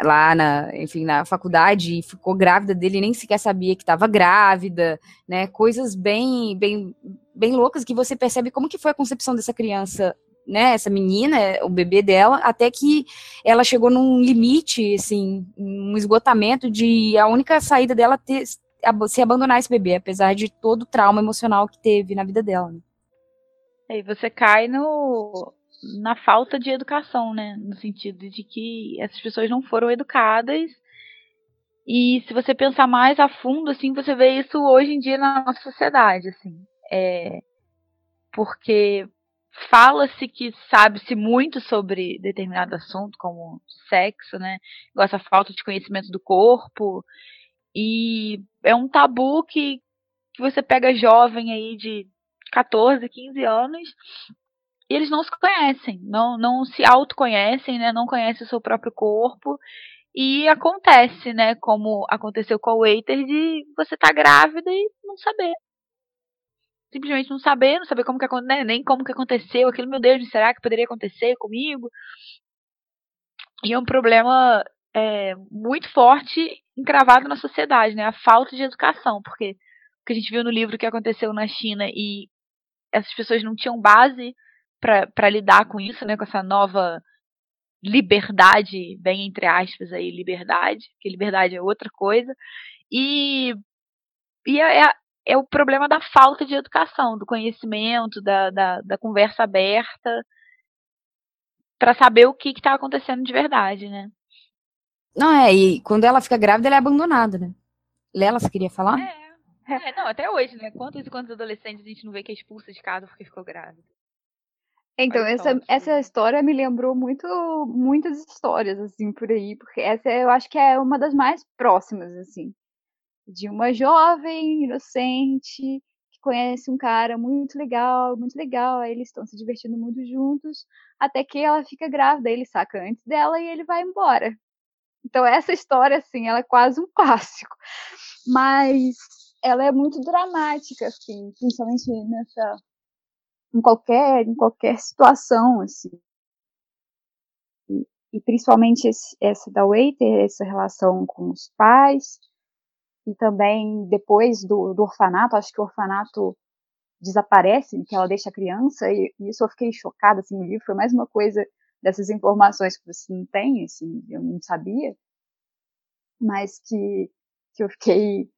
[0.00, 4.98] lá na, enfim, na faculdade e ficou grávida dele nem sequer sabia que estava grávida,
[5.28, 5.46] né?
[5.46, 6.94] Coisas bem, bem,
[7.34, 10.14] bem loucas que você percebe como que foi a concepção dessa criança,
[10.46, 10.74] né?
[10.74, 13.06] Essa menina, o bebê dela, até que
[13.44, 18.44] ela chegou num limite, assim, um esgotamento de a única saída dela ter
[19.08, 22.72] se abandonar esse bebê, apesar de todo o trauma emocional que teve na vida dela.
[22.72, 22.80] Né?
[23.92, 25.52] Aí você cai no
[26.00, 27.56] na falta de educação, né?
[27.58, 30.70] No sentido de que essas pessoas não foram educadas.
[31.86, 35.44] E se você pensar mais a fundo, assim, você vê isso hoje em dia na
[35.44, 36.64] nossa sociedade, assim.
[36.90, 37.40] É,
[38.32, 39.06] porque
[39.68, 44.56] fala-se que sabe-se muito sobre determinado assunto, como sexo, né?
[44.92, 47.04] Igual essa falta de conhecimento do corpo.
[47.74, 49.80] E é um tabu que,
[50.32, 52.06] que você pega jovem aí de
[52.52, 53.88] 14, 15 anos,
[54.88, 58.92] e eles não se conhecem, não, não se autoconhecem, né, não conhecem o seu próprio
[58.92, 59.58] corpo,
[60.14, 65.52] e acontece, né, como aconteceu com a Waiter, de você tá grávida e não saber.
[66.92, 70.28] Simplesmente não saber, não saber como que né, nem como que aconteceu, aquilo, meu Deus,
[70.28, 71.88] será que poderia acontecer comigo?
[73.64, 74.62] E é um problema
[74.94, 78.04] é, muito forte encravado na sociedade, né?
[78.04, 81.46] A falta de educação, porque o que a gente viu no livro que aconteceu na
[81.46, 82.28] China e
[82.92, 84.34] essas pessoas não tinham base
[84.80, 87.00] para lidar com isso, né, com essa nova
[87.82, 92.32] liberdade, bem entre aspas aí, liberdade, que liberdade é outra coisa,
[92.90, 93.54] e,
[94.46, 94.92] e é, é,
[95.26, 100.24] é o problema da falta de educação, do conhecimento, da, da, da conversa aberta,
[101.78, 104.08] para saber o que está acontecendo de verdade, né?
[105.16, 107.52] Não, é, e quando ela fica grávida, ela é abandonada, né?
[108.14, 109.00] Lela, você queria falar?
[109.00, 109.21] É.
[109.76, 110.70] É, não, até hoje, né?
[110.70, 113.44] Quantos e quantos adolescentes a gente não vê que é expulsa de casa porque ficou
[113.44, 113.82] grávida?
[114.98, 117.26] Então, essa, essa história me lembrou muito
[117.66, 122.12] muitas histórias, assim, por aí, porque essa eu acho que é uma das mais próximas,
[122.18, 122.54] assim,
[123.26, 129.24] de uma jovem inocente que conhece um cara muito legal, muito legal, aí eles estão
[129.24, 130.66] se divertindo muito juntos,
[131.00, 134.36] até que ela fica grávida, ele saca antes dela e ele vai embora.
[135.04, 137.56] Então, essa história, assim, ela é quase um clássico.
[138.26, 138.96] Mas
[139.42, 142.56] ela é muito dramática, assim, principalmente nessa
[143.54, 145.90] em qualquer em qualquer situação, assim.
[147.68, 152.18] E, e principalmente esse, essa da Waiter, essa relação com os pais,
[153.06, 156.36] e também depois do, do orfanato, acho que o orfanato
[157.00, 160.64] desaparece, que ela deixa a criança, e, e isso eu fiquei chocada, assim, no livro,
[160.64, 161.44] foi mais uma coisa
[161.82, 164.96] dessas informações que você não tem, assim, eu não sabia,
[166.20, 167.10] mas que,
[167.54, 168.30] que eu fiquei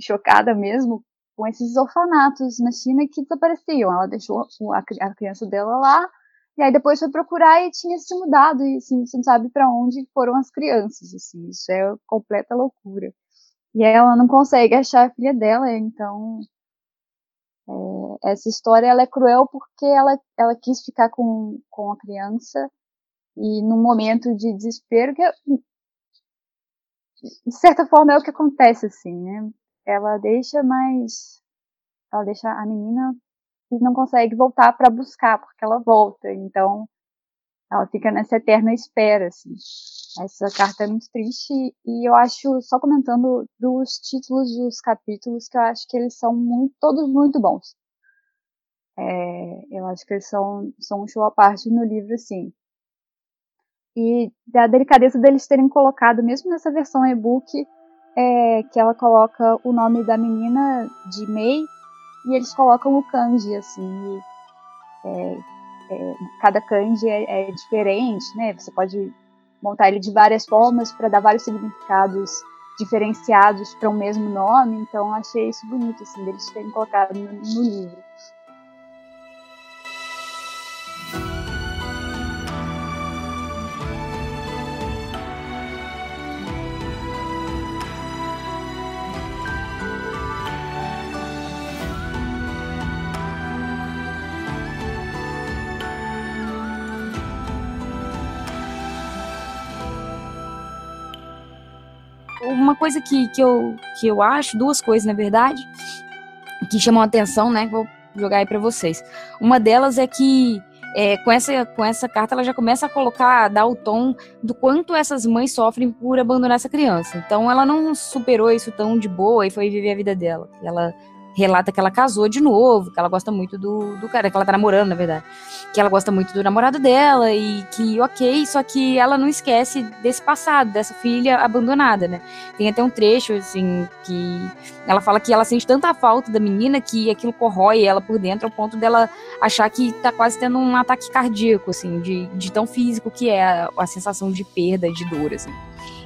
[0.00, 1.04] chocada mesmo
[1.36, 3.92] com esses orfanatos na China que desapareciam.
[3.92, 6.08] Ela deixou a criança dela lá,
[6.58, 9.68] e aí depois foi procurar e tinha se mudado, e assim, você não sabe para
[9.70, 13.12] onde foram as crianças, assim, isso é completa loucura.
[13.74, 16.40] E ela não consegue achar a filha dela, então
[17.68, 22.70] é, essa história ela é cruel porque ela, ela quis ficar com, com a criança
[23.36, 25.22] e num momento de desespero que
[27.46, 29.50] de certa forma é o que acontece, assim, né?
[29.86, 31.42] Ela deixa, mas
[32.12, 33.14] ela deixa a menina
[33.72, 36.32] e não consegue voltar para buscar, porque ela volta.
[36.32, 36.88] Então,
[37.72, 39.54] ela fica nessa eterna espera, assim.
[40.20, 41.52] Essa carta é muito triste
[41.86, 46.34] e eu acho, só comentando dos títulos dos capítulos, que eu acho que eles são
[46.34, 47.76] muito, todos muito bons.
[48.98, 52.52] É, eu acho que eles são, são um show à parte no livro, assim.
[53.96, 57.46] E da delicadeza deles terem colocado, mesmo nessa versão e-book,
[58.16, 61.64] é, que ela coloca o nome da menina de May
[62.26, 64.20] e eles colocam o kanji, assim.
[65.04, 65.38] E, é,
[65.90, 68.52] é, cada kanji é, é, diferente, né?
[68.52, 69.12] Você pode
[69.62, 72.30] montar ele de várias formas para dar vários significados
[72.78, 74.78] diferenciados para o um mesmo nome.
[74.80, 77.98] Então, achei isso bonito, assim, deles terem colocado no, no livro.
[102.70, 105.66] Uma coisa que, que, eu, que eu acho, duas coisas na verdade,
[106.70, 107.66] que chamam atenção, né?
[107.66, 109.02] Vou jogar aí para vocês.
[109.40, 110.62] Uma delas é que
[110.94, 114.14] é, com, essa, com essa carta ela já começa a colocar, a dar o tom
[114.42, 117.18] do quanto essas mães sofrem por abandonar essa criança.
[117.18, 120.48] Então ela não superou isso tão de boa e foi viver a vida dela.
[120.62, 120.94] Ela
[121.34, 124.44] relata que ela casou de novo, que ela gosta muito do, do cara, que ela
[124.44, 125.24] tá namorando, na verdade.
[125.72, 129.82] Que ela gosta muito do namorado dela e que, ok, só que ela não esquece
[130.02, 132.20] desse passado, dessa filha abandonada, né?
[132.56, 134.50] Tem até um trecho, assim, que
[134.86, 138.46] ela fala que ela sente tanta falta da menina que aquilo corrói ela por dentro
[138.46, 139.08] ao ponto dela
[139.40, 143.42] achar que tá quase tendo um ataque cardíaco, assim, de, de tão físico que é
[143.42, 145.52] a, a sensação de perda, de dor, assim.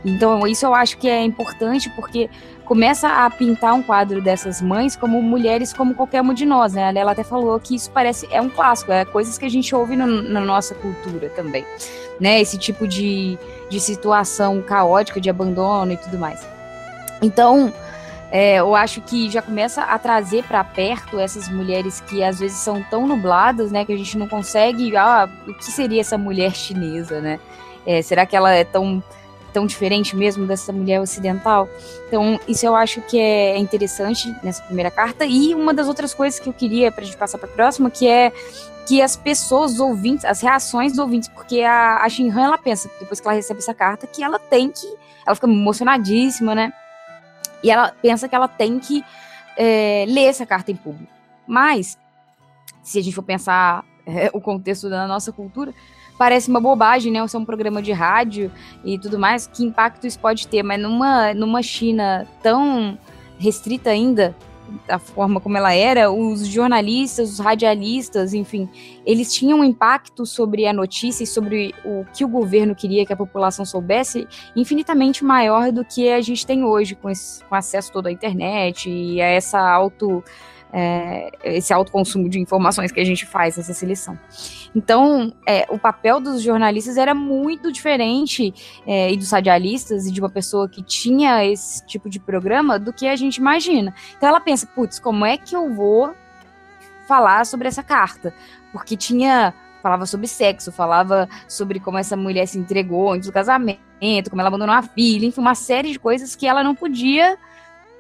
[0.05, 2.29] Então, isso eu acho que é importante porque
[2.65, 6.93] começa a pintar um quadro dessas mães como mulheres como qualquer uma de nós, né?
[6.95, 9.97] Ela até falou que isso parece é um clássico, é coisas que a gente ouve
[9.97, 11.65] no, na nossa cultura também,
[12.21, 12.41] né?
[12.41, 13.39] Esse tipo de,
[13.71, 16.47] de situação caótica, de abandono e tudo mais.
[17.23, 17.73] Então,
[18.31, 22.59] é, eu acho que já começa a trazer para perto essas mulheres que às vezes
[22.59, 23.85] são tão nubladas, né?
[23.85, 27.39] Que a gente não consegue, ah, o que seria essa mulher chinesa, né?
[27.87, 29.03] É, será que ela é tão
[29.55, 31.69] tão diferente mesmo dessa mulher ocidental.
[32.09, 35.25] Então, isso eu acho que é interessante nessa primeira carta.
[35.25, 37.89] E uma das outras coisas que eu queria, para a gente passar para a próxima,
[37.89, 38.33] que é
[38.87, 42.91] que as pessoas, os ouvintes, as reações dos ouvintes, porque a, a Shinhan, ela pensa,
[43.01, 44.87] depois que ela recebe essa carta, que ela tem que.
[45.25, 46.73] Ela fica emocionadíssima, né?
[47.63, 49.03] E ela pensa que ela tem que
[49.57, 51.11] é, ler essa carta em público.
[51.47, 51.97] Mas,
[52.83, 55.73] se a gente for pensar é, o contexto da nossa cultura,
[56.19, 57.27] parece uma bobagem, né?
[57.27, 58.51] Ser um programa de rádio
[58.85, 62.99] e tudo mais, que impacto isso pode ter, mas numa, numa China tão
[63.39, 64.35] restrita ainda,
[64.87, 68.69] da forma como ela era, os jornalistas, os radialistas, enfim,
[69.05, 73.13] eles tinham um impacto sobre a notícia e sobre o que o governo queria que
[73.13, 77.93] a população soubesse infinitamente maior do que a gente tem hoje, com, esse, com acesso
[77.93, 80.23] todo à internet e a essa auto
[80.77, 84.19] é, esse alto consumo de informações que a gente faz nessa seleção.
[84.75, 88.53] Então, é, o papel dos jornalistas era muito diferente
[88.85, 92.93] é, e dos radialistas e de uma pessoa que tinha esse tipo de programa do
[92.93, 93.95] que a gente imagina.
[94.17, 96.13] Então ela pensa, putz, como é que eu vou
[97.07, 98.35] falar sobre essa carta?
[98.73, 104.31] Porque tinha falava sobre sexo, falava sobre como essa mulher se entregou antes do casamento,
[104.31, 107.37] como ela abandonou a filha, enfim, uma série de coisas que ela não podia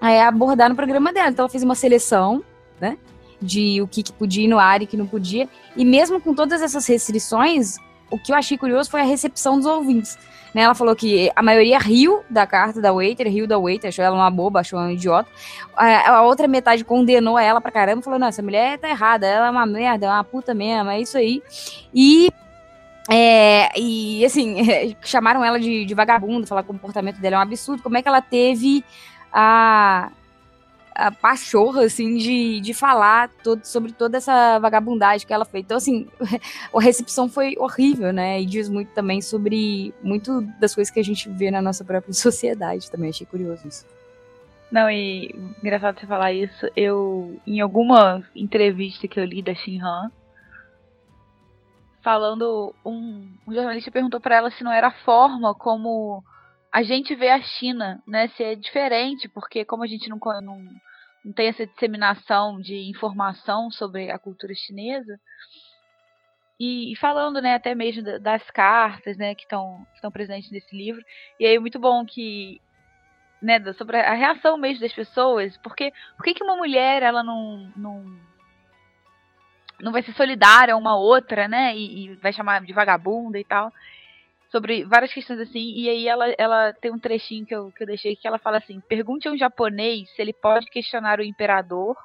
[0.00, 1.28] é, abordar no programa dela.
[1.28, 2.42] Então ela fez uma seleção
[2.80, 2.98] né?
[3.40, 5.48] De o que, que podia ir no ar e que não podia.
[5.76, 7.76] E mesmo com todas essas restrições,
[8.10, 10.16] o que eu achei curioso foi a recepção dos ouvintes.
[10.54, 14.04] Né, ela falou que a maioria riu da carta da Waiter, riu da Waiter, achou
[14.04, 15.28] ela uma boba, achou ela um idiota.
[15.76, 19.48] A, a, outra metade condenou ela pra caramba, falou: não, essa mulher tá errada, ela
[19.48, 21.42] é uma merda, é uma puta mesmo, é isso aí.
[21.92, 22.30] E.
[23.10, 24.56] É, e assim,
[25.02, 27.82] chamaram ela de, de vagabundo, falar que o comportamento dela é um absurdo.
[27.82, 28.84] Como é que ela teve
[29.32, 30.12] a,
[30.94, 35.64] a pachorra, assim, de, de falar todo, sobre toda essa vagabundagem que ela fez.
[35.64, 36.06] Então, assim,
[36.72, 38.40] a recepção foi horrível, né?
[38.40, 42.12] E diz muito também sobre muito das coisas que a gente vê na nossa própria
[42.14, 43.10] sociedade também.
[43.10, 43.84] Achei curioso isso.
[44.70, 46.68] Não, e engraçado você falar isso.
[46.76, 50.10] Eu, em alguma entrevista que eu li da Shinhan,
[52.02, 56.22] falando, um, um jornalista perguntou para ela se não era a forma como
[56.74, 60.58] a gente vê a China, né, ser diferente, porque como a gente não, não,
[61.24, 65.16] não tem essa disseminação de informação sobre a cultura chinesa,
[66.58, 71.00] e, e falando, né, até mesmo das cartas, né, que estão presentes nesse livro,
[71.38, 72.60] e aí é muito bom que
[73.40, 78.20] né, sobre a reação mesmo das pessoas, porque por que, uma mulher ela não, não
[79.78, 83.44] não vai ser solidária a uma outra, né, e, e vai chamar de vagabunda e
[83.44, 83.72] tal,
[84.54, 87.86] sobre várias questões assim, e aí ela, ela tem um trechinho que eu, que eu
[87.88, 91.96] deixei que ela fala assim, pergunte a um japonês se ele pode questionar o imperador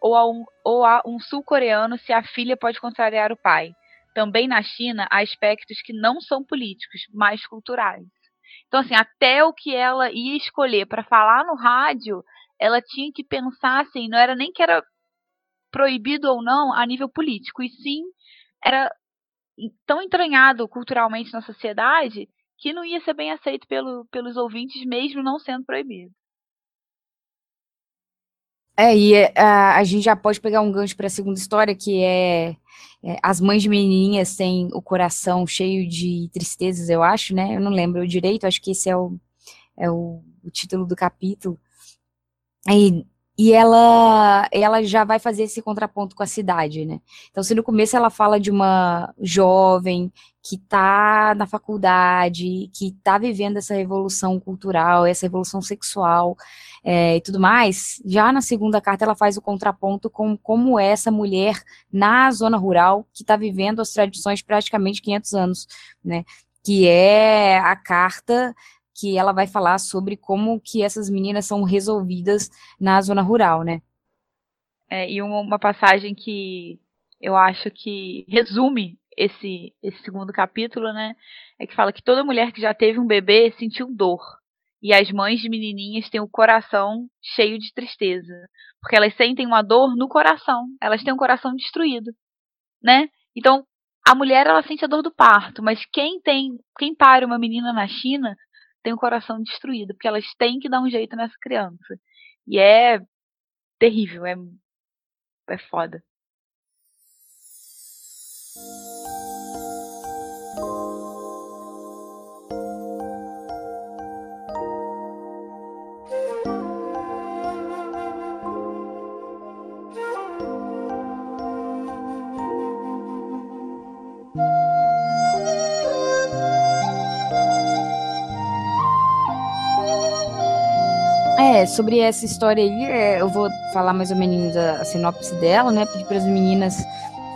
[0.00, 3.72] ou a um, ou a um sul-coreano se a filha pode contrariar o pai.
[4.14, 8.06] Também na China há aspectos que não são políticos, mas culturais.
[8.68, 12.22] Então, assim, até o que ela ia escolher para falar no rádio,
[12.56, 14.80] ela tinha que pensar assim, não era nem que era
[15.72, 18.04] proibido ou não a nível político, e sim
[18.64, 18.92] era
[19.86, 22.28] tão entranhado culturalmente na sociedade
[22.58, 26.12] que não ia ser bem aceito pelo, pelos ouvintes, mesmo não sendo proibido.
[28.78, 29.42] É, e a, é,
[29.76, 32.50] a gente já pode pegar um gancho para a segunda história, que é,
[33.02, 37.56] é, as mães de menininhas têm o coração cheio de tristezas, eu acho, né?
[37.56, 39.18] Eu não lembro direito, acho que esse é o,
[39.78, 41.58] é o, o título do capítulo.
[42.68, 43.06] E
[43.38, 47.00] e ela, ela já vai fazer esse contraponto com a cidade, né?
[47.30, 50.10] Então, se no começo ela fala de uma jovem
[50.42, 56.36] que está na faculdade, que está vivendo essa revolução cultural, essa revolução sexual
[56.82, 60.86] é, e tudo mais, já na segunda carta ela faz o contraponto com como é
[60.86, 61.60] essa mulher
[61.92, 65.66] na zona rural que está vivendo as tradições praticamente 500 anos,
[66.02, 66.24] né?
[66.64, 68.54] Que é a carta
[68.98, 73.82] que ela vai falar sobre como que essas meninas são resolvidas na zona rural, né?
[74.90, 76.80] É, e uma, passagem que
[77.20, 81.14] eu acho que resume esse, esse segundo capítulo, né?
[81.58, 84.20] É que fala que toda mulher que já teve um bebê sentiu dor.
[84.82, 88.34] E as mães de menininhas têm o coração cheio de tristeza.
[88.80, 90.66] Porque elas sentem uma dor no coração.
[90.80, 92.12] Elas têm um coração destruído,
[92.82, 93.08] né?
[93.34, 93.64] Então,
[94.06, 95.62] a mulher, ela sente a dor do parto.
[95.62, 98.36] Mas quem tem, quem para uma menina na China
[98.86, 101.98] têm o coração destruído, porque elas têm que dar um jeito nessa criança.
[102.46, 103.00] E é
[103.80, 104.36] terrível, é,
[105.48, 106.00] é foda.
[131.66, 135.70] Sobre essa história aí, é, eu vou falar mais ou menos a, a sinopse dela,
[135.70, 135.84] né?
[135.86, 136.76] Pedir para as meninas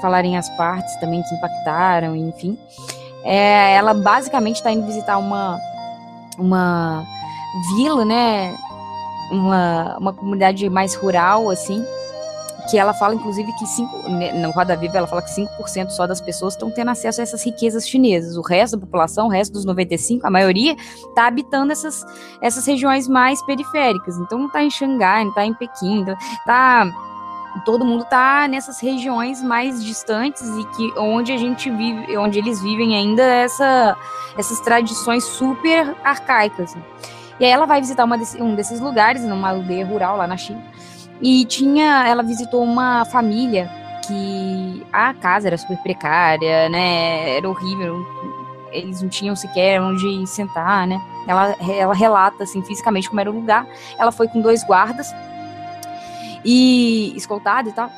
[0.01, 2.59] falarem as partes também que impactaram, enfim.
[3.25, 5.59] É, ela basicamente está indo visitar uma,
[6.39, 7.05] uma
[7.77, 8.55] vila, né?
[9.31, 11.85] Uma, uma comunidade mais rural, assim,
[12.71, 16.07] que ela fala, inclusive, que cinco, né, no Roda Viva ela fala que 5% só
[16.07, 18.37] das pessoas estão tendo acesso a essas riquezas chinesas.
[18.37, 20.77] O resto da população, o resto dos 95%, a maioria,
[21.09, 22.05] está habitando essas,
[22.41, 24.17] essas regiões mais periféricas.
[24.19, 26.17] Então não está em Xangai, não está em Pequim, então,
[26.47, 26.91] tá
[27.65, 32.63] todo mundo está nessas regiões mais distantes e que onde a gente vive, onde eles
[32.63, 33.97] vivem ainda essa,
[34.39, 36.77] essas tradições super arcaicas.
[37.41, 40.63] E aí ela vai visitar desse, um desses lugares, numa aldeia rural lá na China.
[41.21, 43.71] E tinha, ela visitou uma família
[44.07, 47.37] que a casa era super precária, né?
[47.37, 48.05] Era horrível.
[48.73, 51.01] Eles não tinham sequer onde sentar, né?
[51.27, 53.67] Ela, ela relata, assim, fisicamente como era o lugar.
[53.99, 55.15] Ela foi com dois guardas
[56.45, 57.91] e escoltada e tal.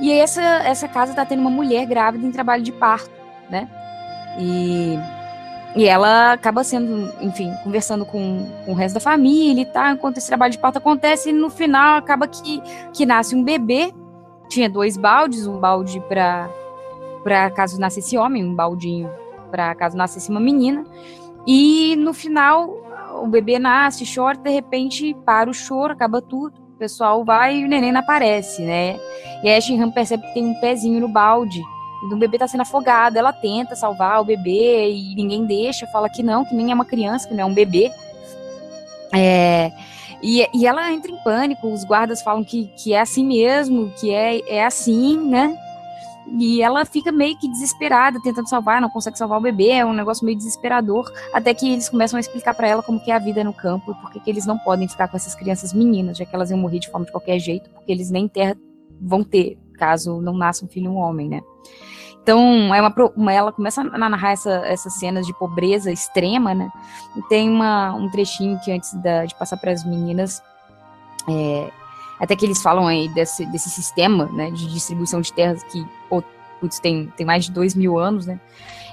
[0.00, 3.10] E essa, essa casa tá tendo uma mulher grávida em trabalho de parto,
[3.50, 3.68] né?
[4.38, 4.98] E
[5.74, 10.18] e ela acaba sendo, enfim, conversando com, com o resto da família e tal, enquanto
[10.18, 12.60] esse trabalho de parto acontece, e no final acaba que,
[12.92, 13.92] que nasce um bebê.
[14.48, 16.50] Tinha dois baldes, um balde para
[17.22, 19.10] para caso nascesse homem, um baldinho
[19.50, 20.84] para caso nascesse uma menina.
[21.46, 22.70] E no final
[23.22, 26.58] o bebê nasce, chora, de repente para o choro, acaba tudo.
[26.58, 28.98] O pessoal vai e o neném não aparece, né?
[29.44, 31.62] E aí a Shinran percebe que tem um pezinho no balde
[32.02, 36.08] e o bebê tá sendo afogado, ela tenta salvar o bebê e ninguém deixa, fala
[36.08, 37.90] que não, que nem é uma criança, que não é um bebê.
[39.12, 39.72] É,
[40.22, 44.12] e, e ela entra em pânico, os guardas falam que, que é assim mesmo, que
[44.12, 45.56] é, é assim, né?
[46.38, 49.92] E ela fica meio que desesperada, tentando salvar, não consegue salvar o bebê, é um
[49.92, 53.18] negócio meio desesperador, até que eles começam a explicar para ela como que é a
[53.18, 56.24] vida no campo e por que eles não podem ficar com essas crianças meninas, já
[56.24, 58.56] que elas iam morrer de fome de qualquer jeito, porque eles nem terra
[59.00, 61.40] vão ter, caso não nasça um filho um homem, né?
[62.22, 66.70] Então, é uma, ela começa a narrar essa, essas cenas de pobreza extrema, né?
[67.16, 70.42] E tem uma, um trechinho que antes da, de passar para as meninas,
[71.28, 71.70] é,
[72.20, 75.84] até que eles falam aí desse, desse sistema né, de distribuição de terras que
[76.60, 78.38] putz, tem, tem mais de dois mil anos, né?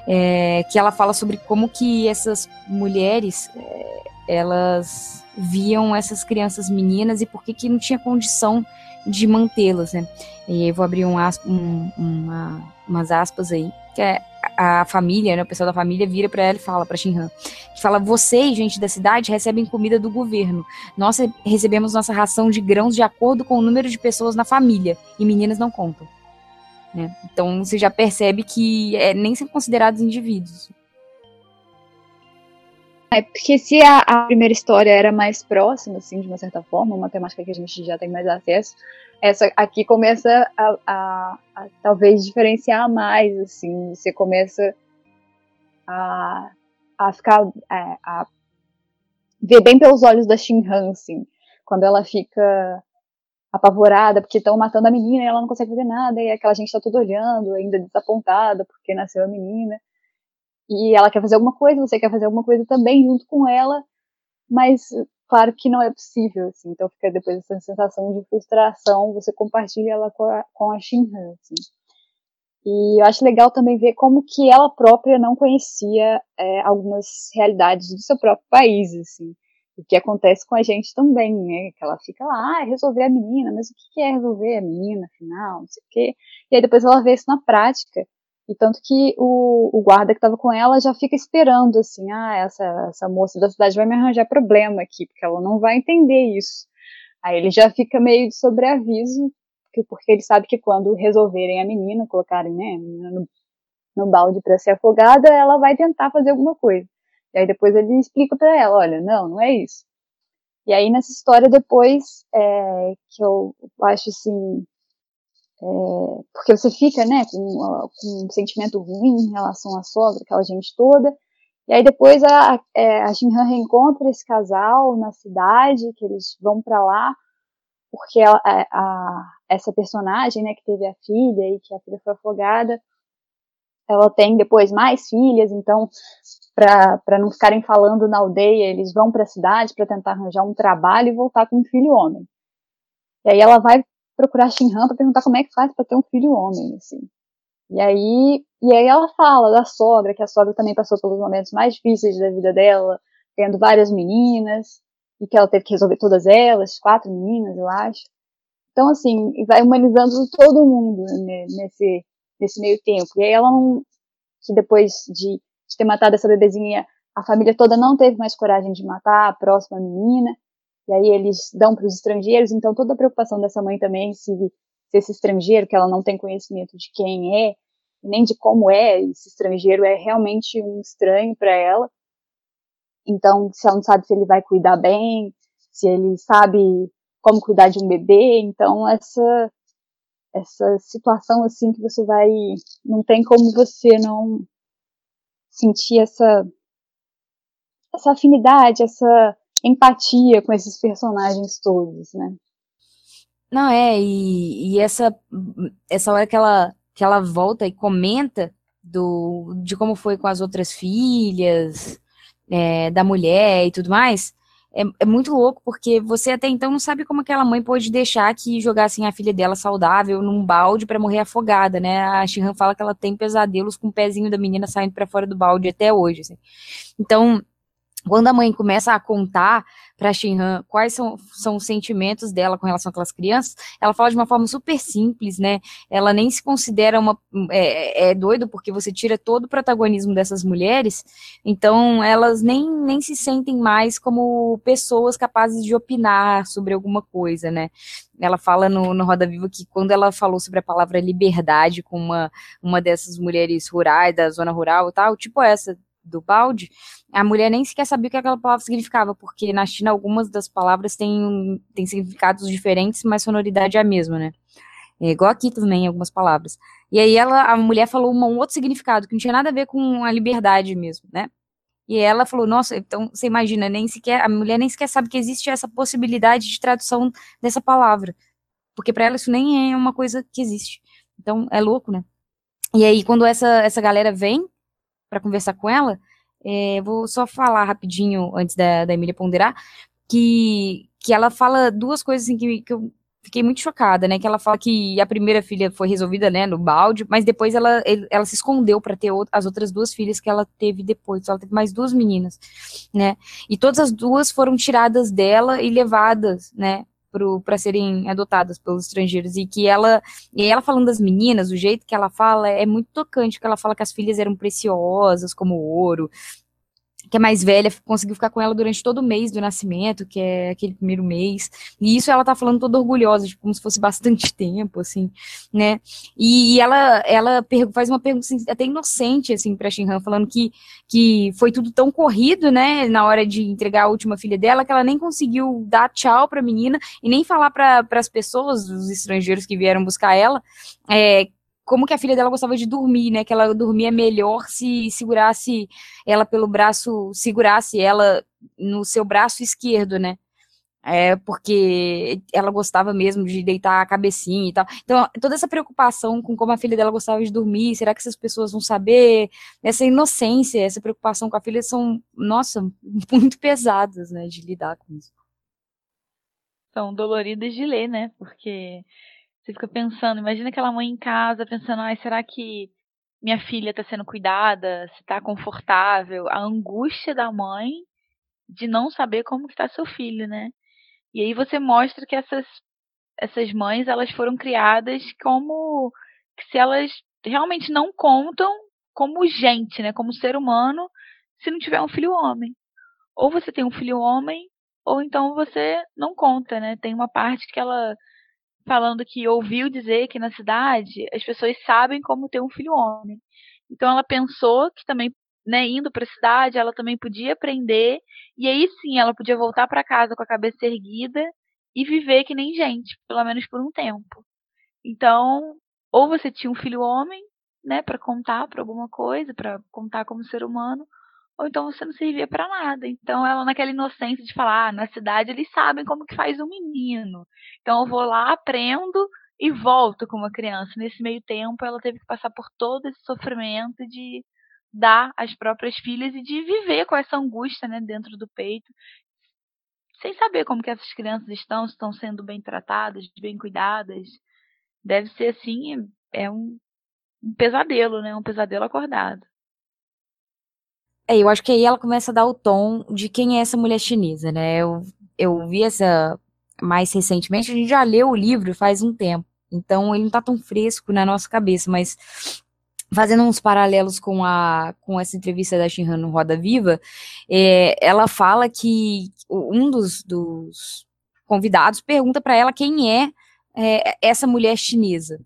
[0.07, 7.21] É, que ela fala sobre como que essas mulheres, é, elas viam essas crianças meninas
[7.21, 8.65] e por que, que não tinha condição
[9.07, 10.07] de mantê-las, né?
[10.47, 14.21] E eu vou abrir um, um, uma, umas aspas aí, que é
[14.55, 17.29] a família, né, o pessoal da família vira para ela e fala para Shinhan,
[17.75, 20.65] que fala: "Vocês, gente da cidade, recebem comida do governo.
[20.97, 24.97] Nós recebemos nossa ração de grãos de acordo com o número de pessoas na família,
[25.19, 26.07] e meninas não contam."
[26.93, 27.15] Né?
[27.25, 30.69] Então você já percebe que é, nem são considerados indivíduos.
[33.17, 36.95] É porque se a, a, primeira história era mais próxima, assim, de uma certa forma,
[36.95, 38.75] uma temática que a gente já tem mais acesso,
[39.19, 44.71] essa aqui começa a, a, a talvez diferenciar mais, assim, você começa
[45.87, 46.51] a,
[46.95, 47.41] a ficar,
[47.71, 48.27] é, a
[49.41, 51.25] ver bem pelos olhos da Shinhan, assim,
[51.65, 52.83] quando ela fica
[53.51, 56.71] apavorada porque estão matando a menina e ela não consegue fazer nada, e aquela gente
[56.71, 59.81] tá tudo olhando, ainda desapontada porque nasceu a menina
[60.69, 63.83] e ela quer fazer alguma coisa, você quer fazer alguma coisa também junto com ela,
[64.49, 64.89] mas
[65.27, 69.93] claro que não é possível, assim, então fica depois essa sensação de frustração, você compartilha
[69.93, 71.55] ela com a, com a assim.
[72.65, 77.87] E eu acho legal também ver como que ela própria não conhecia é, algumas realidades
[77.89, 79.33] do seu próprio país, assim.
[79.77, 81.71] O que acontece com a gente também, né?
[81.77, 85.05] Que ela fica lá, ah, resolver a menina, mas o que é resolver a menina,
[85.05, 86.15] afinal, não sei o quê.
[86.51, 88.05] E aí depois ela vê isso na prática.
[88.49, 92.37] E tanto que o, o guarda que estava com ela já fica esperando, assim, ah,
[92.37, 96.37] essa, essa moça da cidade vai me arranjar problema aqui, porque ela não vai entender
[96.37, 96.65] isso.
[97.23, 99.31] Aí ele já fica meio de sobreaviso,
[99.89, 103.27] porque, ele sabe que quando resolverem a menina, colocarem né, a menina no,
[103.95, 106.87] no balde para ser afogada, ela vai tentar fazer alguma coisa.
[107.33, 109.85] E aí depois ele explica para ela, olha, não, não é isso.
[110.65, 114.65] E aí nessa história depois, é, que eu acho assim,
[115.61, 120.43] é, porque você fica, né, com, com, um sentimento ruim em relação à sogra, aquela
[120.43, 121.15] gente toda.
[121.67, 126.61] E aí depois a, é, a Shinhan reencontra esse casal na cidade, que eles vão
[126.61, 127.15] para lá,
[127.91, 132.13] porque a, a, essa personagem, né, que teve a filha e que a filha foi
[132.13, 132.79] afogada,
[133.89, 135.89] ela tem depois mais filhas, então
[136.53, 140.53] para não ficarem falando na aldeia, eles vão para a cidade para tentar arranjar um
[140.53, 142.27] trabalho e voltar com um filho homem.
[143.25, 143.83] E aí ela vai
[144.17, 146.99] procurar Shinhan para perguntar como é que faz para ter um filho homem, assim.
[147.69, 151.51] E aí, e aí ela fala da sogra, que a sogra também passou pelos momentos
[151.51, 152.99] mais difíceis da vida dela,
[153.35, 154.81] tendo várias meninas,
[155.21, 158.01] e que ela teve que resolver todas elas, quatro meninas, eu acho.
[158.71, 162.05] Então, assim, vai humanizando todo mundo nesse,
[162.39, 163.07] nesse meio tempo.
[163.17, 163.83] E aí ela não,
[164.41, 168.71] que depois de, de ter matado essa bebezinha, a família toda não teve mais coragem
[168.71, 170.35] de matar a próxima menina,
[170.87, 174.31] e aí eles dão para os estrangeiros, então toda a preocupação dessa mãe também se,
[174.89, 177.55] se esse estrangeiro, que ela não tem conhecimento de quem é,
[178.03, 181.89] nem de como é, esse estrangeiro é realmente um estranho para ela.
[183.05, 185.33] Então, se ela não sabe se ele vai cuidar bem,
[185.71, 186.59] se ele sabe
[187.21, 189.51] como cuidar de um bebê, então essa
[190.33, 192.29] essa situação assim que você vai
[192.85, 194.45] não tem como você não
[195.49, 196.45] sentir essa
[197.93, 202.35] essa afinidade, essa empatia com esses personagens todos, né?
[203.51, 205.15] Não, é, e, e essa,
[205.89, 208.53] essa hora que ela, que ela volta e comenta
[208.83, 211.99] do, de como foi com as outras filhas,
[212.49, 214.33] é, da mulher e tudo mais,
[214.73, 218.33] é, é, muito louco, porque você até então não sabe como aquela mãe pode deixar
[218.35, 222.03] que jogassem a filha dela saudável num balde para morrer afogada, né?
[222.03, 225.25] A Shihan fala que ela tem pesadelos com o pezinho da menina saindo para fora
[225.25, 226.21] do balde até hoje.
[226.21, 226.37] Assim.
[226.99, 227.41] Então,
[228.07, 229.65] quando a mãe começa a contar
[229.97, 234.15] para Shinhan quais são, são os sentimentos dela com relação àquelas crianças, ela fala de
[234.15, 235.59] uma forma super simples, né?
[235.89, 237.17] Ela nem se considera uma.
[237.51, 241.03] É, é doido porque você tira todo o protagonismo dessas mulheres,
[241.43, 247.49] então elas nem, nem se sentem mais como pessoas capazes de opinar sobre alguma coisa,
[247.49, 247.69] né?
[248.19, 251.99] Ela fala no, no Roda Viva que quando ela falou sobre a palavra liberdade com
[251.99, 252.31] uma,
[252.61, 255.77] uma dessas mulheres rurais, da zona rural e tal, tipo essa
[256.09, 256.69] do balde,
[257.11, 260.47] a mulher nem sequer sabia o que aquela palavra significava, porque na China algumas das
[260.47, 264.31] palavras têm, têm significados diferentes, mas sonoridade é a mesma, né?
[264.99, 266.57] É igual aqui também, algumas palavras.
[266.91, 269.67] E aí ela, a mulher falou um outro significado, que não tinha nada a ver
[269.67, 271.29] com a liberdade mesmo, né?
[271.87, 275.17] E ela falou, nossa, então você imagina, nem sequer, a mulher nem sequer sabe que
[275.17, 278.15] existe essa possibilidade de tradução dessa palavra.
[278.75, 280.81] Porque para ela isso nem é uma coisa que existe.
[281.19, 282.03] Então é louco, né?
[282.75, 284.45] E aí, quando essa, essa galera vem
[285.09, 285.99] para conversar com ela,
[286.43, 289.55] é, vou só falar rapidinho, antes da, da Emília ponderar,
[290.07, 292.91] que, que ela fala duas coisas assim, que, que eu
[293.27, 294.17] fiquei muito chocada, né?
[294.17, 297.83] Que ela fala que a primeira filha foi resolvida, né, no balde, mas depois ela,
[298.09, 301.27] ela se escondeu para ter as outras duas filhas que ela teve depois.
[301.27, 302.39] Ela teve mais duas meninas,
[302.93, 303.17] né?
[303.49, 306.85] E todas as duas foram tiradas dela e levadas, né,
[307.43, 309.35] para serem adotadas pelos estrangeiros.
[309.35, 310.01] E que ela
[310.33, 313.57] e ela falando das meninas, o jeito que ela fala é muito tocante, que ela
[313.57, 316.09] fala que as filhas eram preciosas como ouro,
[317.09, 320.19] que é mais velha, conseguiu ficar com ela durante todo o mês do nascimento, que
[320.19, 321.49] é aquele primeiro mês.
[321.79, 325.11] E isso ela tá falando toda orgulhosa, tipo, como se fosse bastante tempo, assim,
[325.51, 325.79] né?
[326.17, 330.51] E, e ela, ela faz uma pergunta assim, até inocente, assim, pra Shinhan, falando que,
[330.87, 334.71] que foi tudo tão corrido, né, na hora de entregar a última filha dela, que
[334.71, 339.45] ela nem conseguiu dar tchau pra menina e nem falar para as pessoas, os estrangeiros
[339.45, 340.41] que vieram buscar ela,
[340.89, 341.27] é,
[341.67, 343.25] como que a filha dela gostava de dormir, né?
[343.25, 345.67] Que ela dormia melhor se segurasse
[346.05, 348.23] ela pelo braço, segurasse ela
[348.57, 350.17] no seu braço esquerdo, né?
[350.81, 354.65] É, porque ela gostava mesmo de deitar a cabecinha e tal.
[354.83, 358.15] Então, toda essa preocupação com como a filha dela gostava de dormir, será que essas
[358.15, 359.29] pessoas vão saber?
[359.61, 362.61] Essa inocência, essa preocupação com a filha são, nossa,
[363.11, 365.11] muito pesadas, né, de lidar com isso.
[366.73, 368.11] São doloridas de ler, né?
[368.17, 368.85] Porque
[369.47, 372.69] você fica pensando, imagina aquela mãe em casa pensando, ai, será que
[373.21, 376.27] minha filha está sendo cuidada, se está confortável?
[376.27, 377.71] A angústia da mãe
[378.49, 380.49] de não saber como está seu filho, né?
[381.13, 382.45] E aí você mostra que essas
[383.19, 385.91] essas mães, elas foram criadas como
[386.51, 386.91] se elas
[387.25, 388.51] realmente não contam
[388.93, 390.87] como gente, né, como ser humano,
[391.39, 392.53] se não tiver um filho homem.
[393.15, 394.47] Ou você tem um filho homem,
[394.85, 396.75] ou então você não conta, né?
[396.77, 397.95] Tem uma parte que ela
[398.67, 403.19] falando que ouviu dizer que na cidade as pessoas sabem como ter um filho homem.
[403.71, 405.13] Então ela pensou que também,
[405.45, 407.99] né, indo para a cidade, ela também podia aprender
[408.37, 411.23] e aí sim ela podia voltar para casa com a cabeça erguida
[411.75, 414.25] e viver que nem gente, pelo menos por um tempo.
[414.85, 415.55] Então,
[415.91, 417.21] ou você tinha um filho homem,
[417.63, 420.87] né, para contar para alguma coisa, para contar como ser humano,
[421.37, 422.87] ou então você não servia para nada.
[422.87, 426.47] Então ela naquela inocência de falar, ah, na cidade eles sabem como que faz um
[426.47, 427.27] menino.
[427.61, 429.09] Então eu vou lá, aprendo
[429.39, 430.73] e volto como uma criança.
[430.77, 434.23] Nesse meio tempo ela teve que passar por todo esse sofrimento de
[434.73, 438.71] dar as próprias filhas e de viver com essa angústia, né, dentro do peito,
[440.01, 444.07] sem saber como que essas crianças estão, estão sendo bem tratadas, bem cuidadas.
[444.83, 446.57] Deve ser assim, é um,
[447.23, 449.21] um pesadelo, né, um pesadelo acordado.
[451.07, 453.55] É, eu acho que aí ela começa a dar o tom de quem é essa
[453.55, 454.57] mulher chinesa, né?
[454.57, 454.85] Eu,
[455.17, 456.19] eu vi essa
[456.61, 460.21] mais recentemente, a gente já leu o livro faz um tempo, então ele não tá
[460.21, 461.95] tão fresco na nossa cabeça, mas
[462.91, 466.81] fazendo uns paralelos com, a, com essa entrevista da Shinhan no Roda Viva,
[467.29, 470.87] é, ela fala que um dos, dos
[471.27, 473.11] convidados pergunta para ela quem é,
[473.55, 475.19] é essa mulher chinesa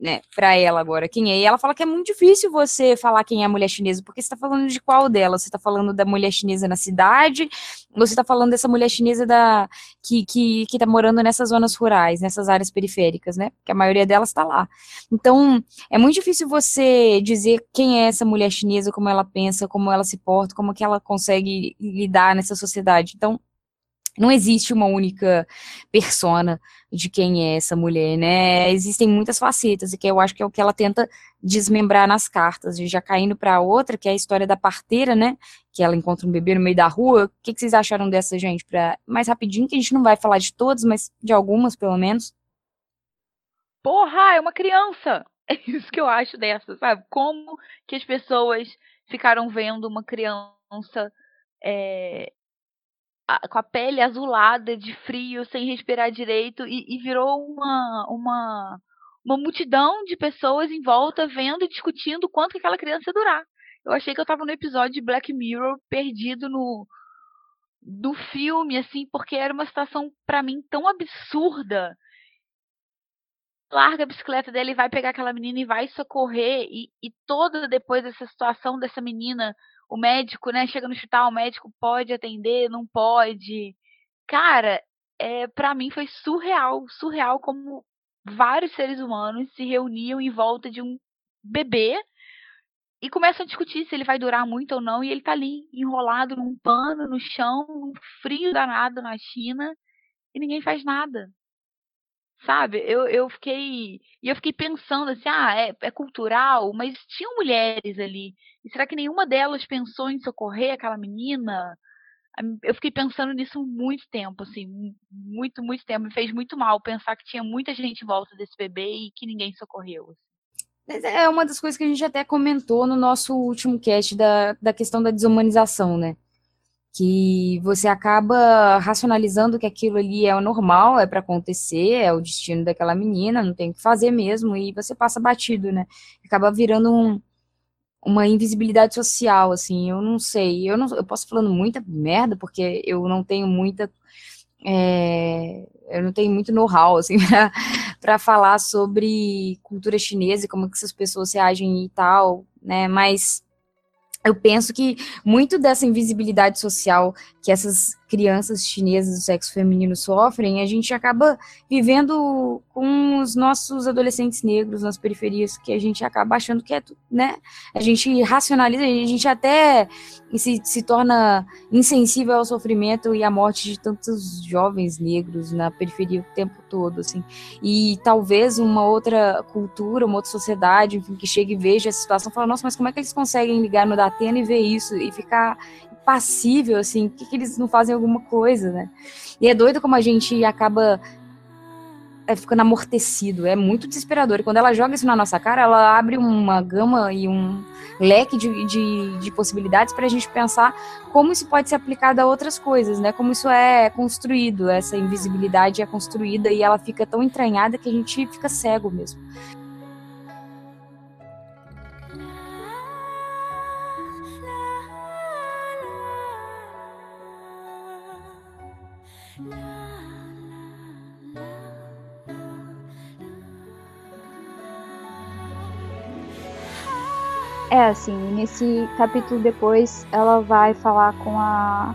[0.00, 1.38] né, para ela agora quem é.
[1.38, 4.20] E ela fala que é muito difícil você falar quem é a mulher chinesa, porque
[4.20, 5.38] você está falando de qual dela?
[5.38, 7.48] Você está falando da mulher chinesa na cidade,
[7.92, 9.68] ou você está falando dessa mulher chinesa da,
[10.02, 13.50] que, que, que tá morando nessas zonas rurais, nessas áreas periféricas, né?
[13.64, 14.68] Que a maioria delas está lá.
[15.10, 19.90] Então, é muito difícil você dizer quem é essa mulher chinesa, como ela pensa, como
[19.90, 23.14] ela se porta, como que ela consegue lidar nessa sociedade.
[23.16, 23.40] Então,
[24.18, 25.46] não existe uma única
[25.90, 26.60] persona
[26.90, 28.70] de quem é essa mulher, né?
[28.70, 31.08] Existem muitas facetas, e que eu acho que é o que ela tenta
[31.42, 35.36] desmembrar nas cartas, e já caindo para outra, que é a história da parteira, né?
[35.72, 37.24] Que ela encontra um bebê no meio da rua.
[37.26, 38.64] O que, que vocês acharam dessa, gente?
[38.64, 41.96] Pra, mais rapidinho, que a gente não vai falar de todas, mas de algumas, pelo
[41.96, 42.34] menos.
[43.82, 45.24] Porra, é uma criança!
[45.48, 47.04] É isso que eu acho dessa, sabe?
[47.08, 47.56] Como
[47.86, 48.68] que as pessoas
[49.08, 51.12] ficaram vendo uma criança
[51.64, 52.32] é,
[53.50, 58.78] com a pele azulada de frio, sem respirar direito, e, e virou uma, uma,
[59.24, 63.44] uma multidão de pessoas em volta vendo e discutindo quanto que aquela criança ia durar.
[63.84, 66.86] Eu achei que eu estava no episódio de Black Mirror perdido no
[67.88, 71.96] do filme, assim, porque era uma situação para mim tão absurda.
[73.70, 77.66] Larga a bicicleta dele e vai pegar aquela menina e vai socorrer e, e toda
[77.68, 79.54] depois dessa situação dessa menina
[79.88, 83.74] o médico, né, chega no hospital, o médico pode atender, não pode.
[84.26, 84.82] Cara,
[85.18, 87.84] é, para mim foi surreal, surreal como
[88.24, 90.98] vários seres humanos se reuniam em volta de um
[91.42, 91.96] bebê
[93.00, 95.68] e começam a discutir se ele vai durar muito ou não, e ele tá ali
[95.72, 97.92] enrolado num pano no chão, num
[98.22, 99.76] frio danado na China,
[100.34, 101.30] e ninguém faz nada.
[102.44, 102.78] Sabe?
[102.86, 104.00] Eu, eu fiquei.
[104.22, 108.34] E eu fiquei pensando assim, ah, é, é cultural, mas tinham mulheres ali.
[108.64, 111.76] E será que nenhuma delas pensou em socorrer aquela menina?
[112.62, 114.66] eu fiquei pensando nisso muito tempo, assim,
[115.10, 116.04] muito, muito tempo.
[116.04, 119.26] Me fez muito mal pensar que tinha muita gente em volta desse bebê e que
[119.26, 120.10] ninguém socorreu.
[120.10, 121.06] Assim.
[121.06, 124.72] É uma das coisas que a gente até comentou no nosso último cast da, da
[124.72, 126.16] questão da desumanização, né?
[126.96, 132.20] Que você acaba racionalizando que aquilo ali é o normal, é para acontecer, é o
[132.20, 135.86] destino daquela menina, não tem o que fazer mesmo, e você passa batido, né?
[136.24, 137.20] Acaba virando um,
[138.06, 142.82] uma invisibilidade social, assim, eu não sei, eu não, eu posso falando muita merda, porque
[142.86, 143.90] eu não tenho muita,
[144.64, 147.16] é, eu não tenho muito know-how, assim,
[148.00, 153.42] para falar sobre cultura chinesa e como que essas pessoas reagem e tal, né, mas
[154.26, 157.14] eu penso que muito dessa invisibilidade social
[157.46, 161.38] que essas crianças chinesas do sexo feminino sofrem, a gente acaba
[161.70, 166.82] vivendo com os nossos adolescentes negros nas periferias, que a gente acaba achando que é,
[167.08, 167.36] né?
[167.72, 169.86] A gente racionaliza, a gente até
[170.34, 176.22] se, se torna insensível ao sofrimento e à morte de tantos jovens negros na periferia
[176.22, 177.22] o tempo todo, assim.
[177.62, 182.32] E talvez uma outra cultura, uma outra sociedade, enfim, que chegue e veja a situação,
[182.32, 185.12] fala, nossa, mas como é que eles conseguem ligar no Datena e ver isso e
[185.12, 185.56] ficar
[186.06, 188.88] passível, assim, que, que eles não fazem alguma coisa, né?
[189.40, 191.00] E é doido como a gente acaba
[192.28, 194.38] é, ficando amortecido, é muito desesperador.
[194.38, 197.60] E quando ela joga isso na nossa cara, ela abre uma gama e um
[197.98, 200.72] leque de, de, de possibilidades para a gente pensar
[201.12, 203.10] como isso pode ser aplicado a outras coisas, né?
[203.10, 207.92] Como isso é construído, essa invisibilidade é construída e ela fica tão entranhada que a
[207.92, 209.20] gente fica cego mesmo.
[227.70, 231.94] É, assim, nesse capítulo depois ela vai falar com a,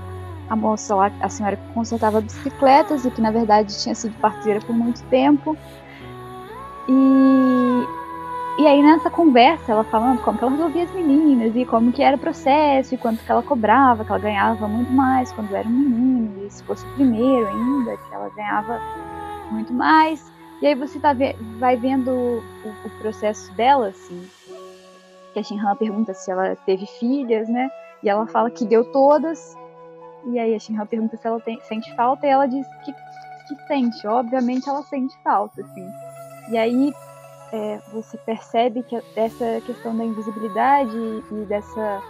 [0.49, 4.59] a moça lá, a senhora que consertava bicicletas e que na verdade tinha sido parceira
[4.59, 5.55] por muito tempo.
[6.89, 11.93] E, e aí nessa conversa, ela falando como que ela resolvia as meninas e como
[11.93, 15.55] que era o processo e quanto que ela cobrava, que ela ganhava muito mais quando
[15.55, 18.82] era um menino, e se fosse o primeiro ainda, que ela ganhava
[19.51, 20.30] muito mais.
[20.61, 21.15] E aí você tá
[21.57, 22.43] vai vendo o,
[22.86, 24.28] o processo dela, assim,
[25.34, 27.69] que a Shinhan pergunta se ela teve filhas, né?
[28.03, 29.55] E ela fala que deu todas.
[30.25, 33.67] E aí a Shinhan pergunta se ela tem, sente falta e ela diz que, que
[33.67, 34.05] sente.
[34.07, 35.88] Obviamente ela sente falta, assim.
[36.49, 36.93] E aí
[37.51, 40.95] é, você percebe que essa questão da invisibilidade
[41.32, 42.01] e dessa,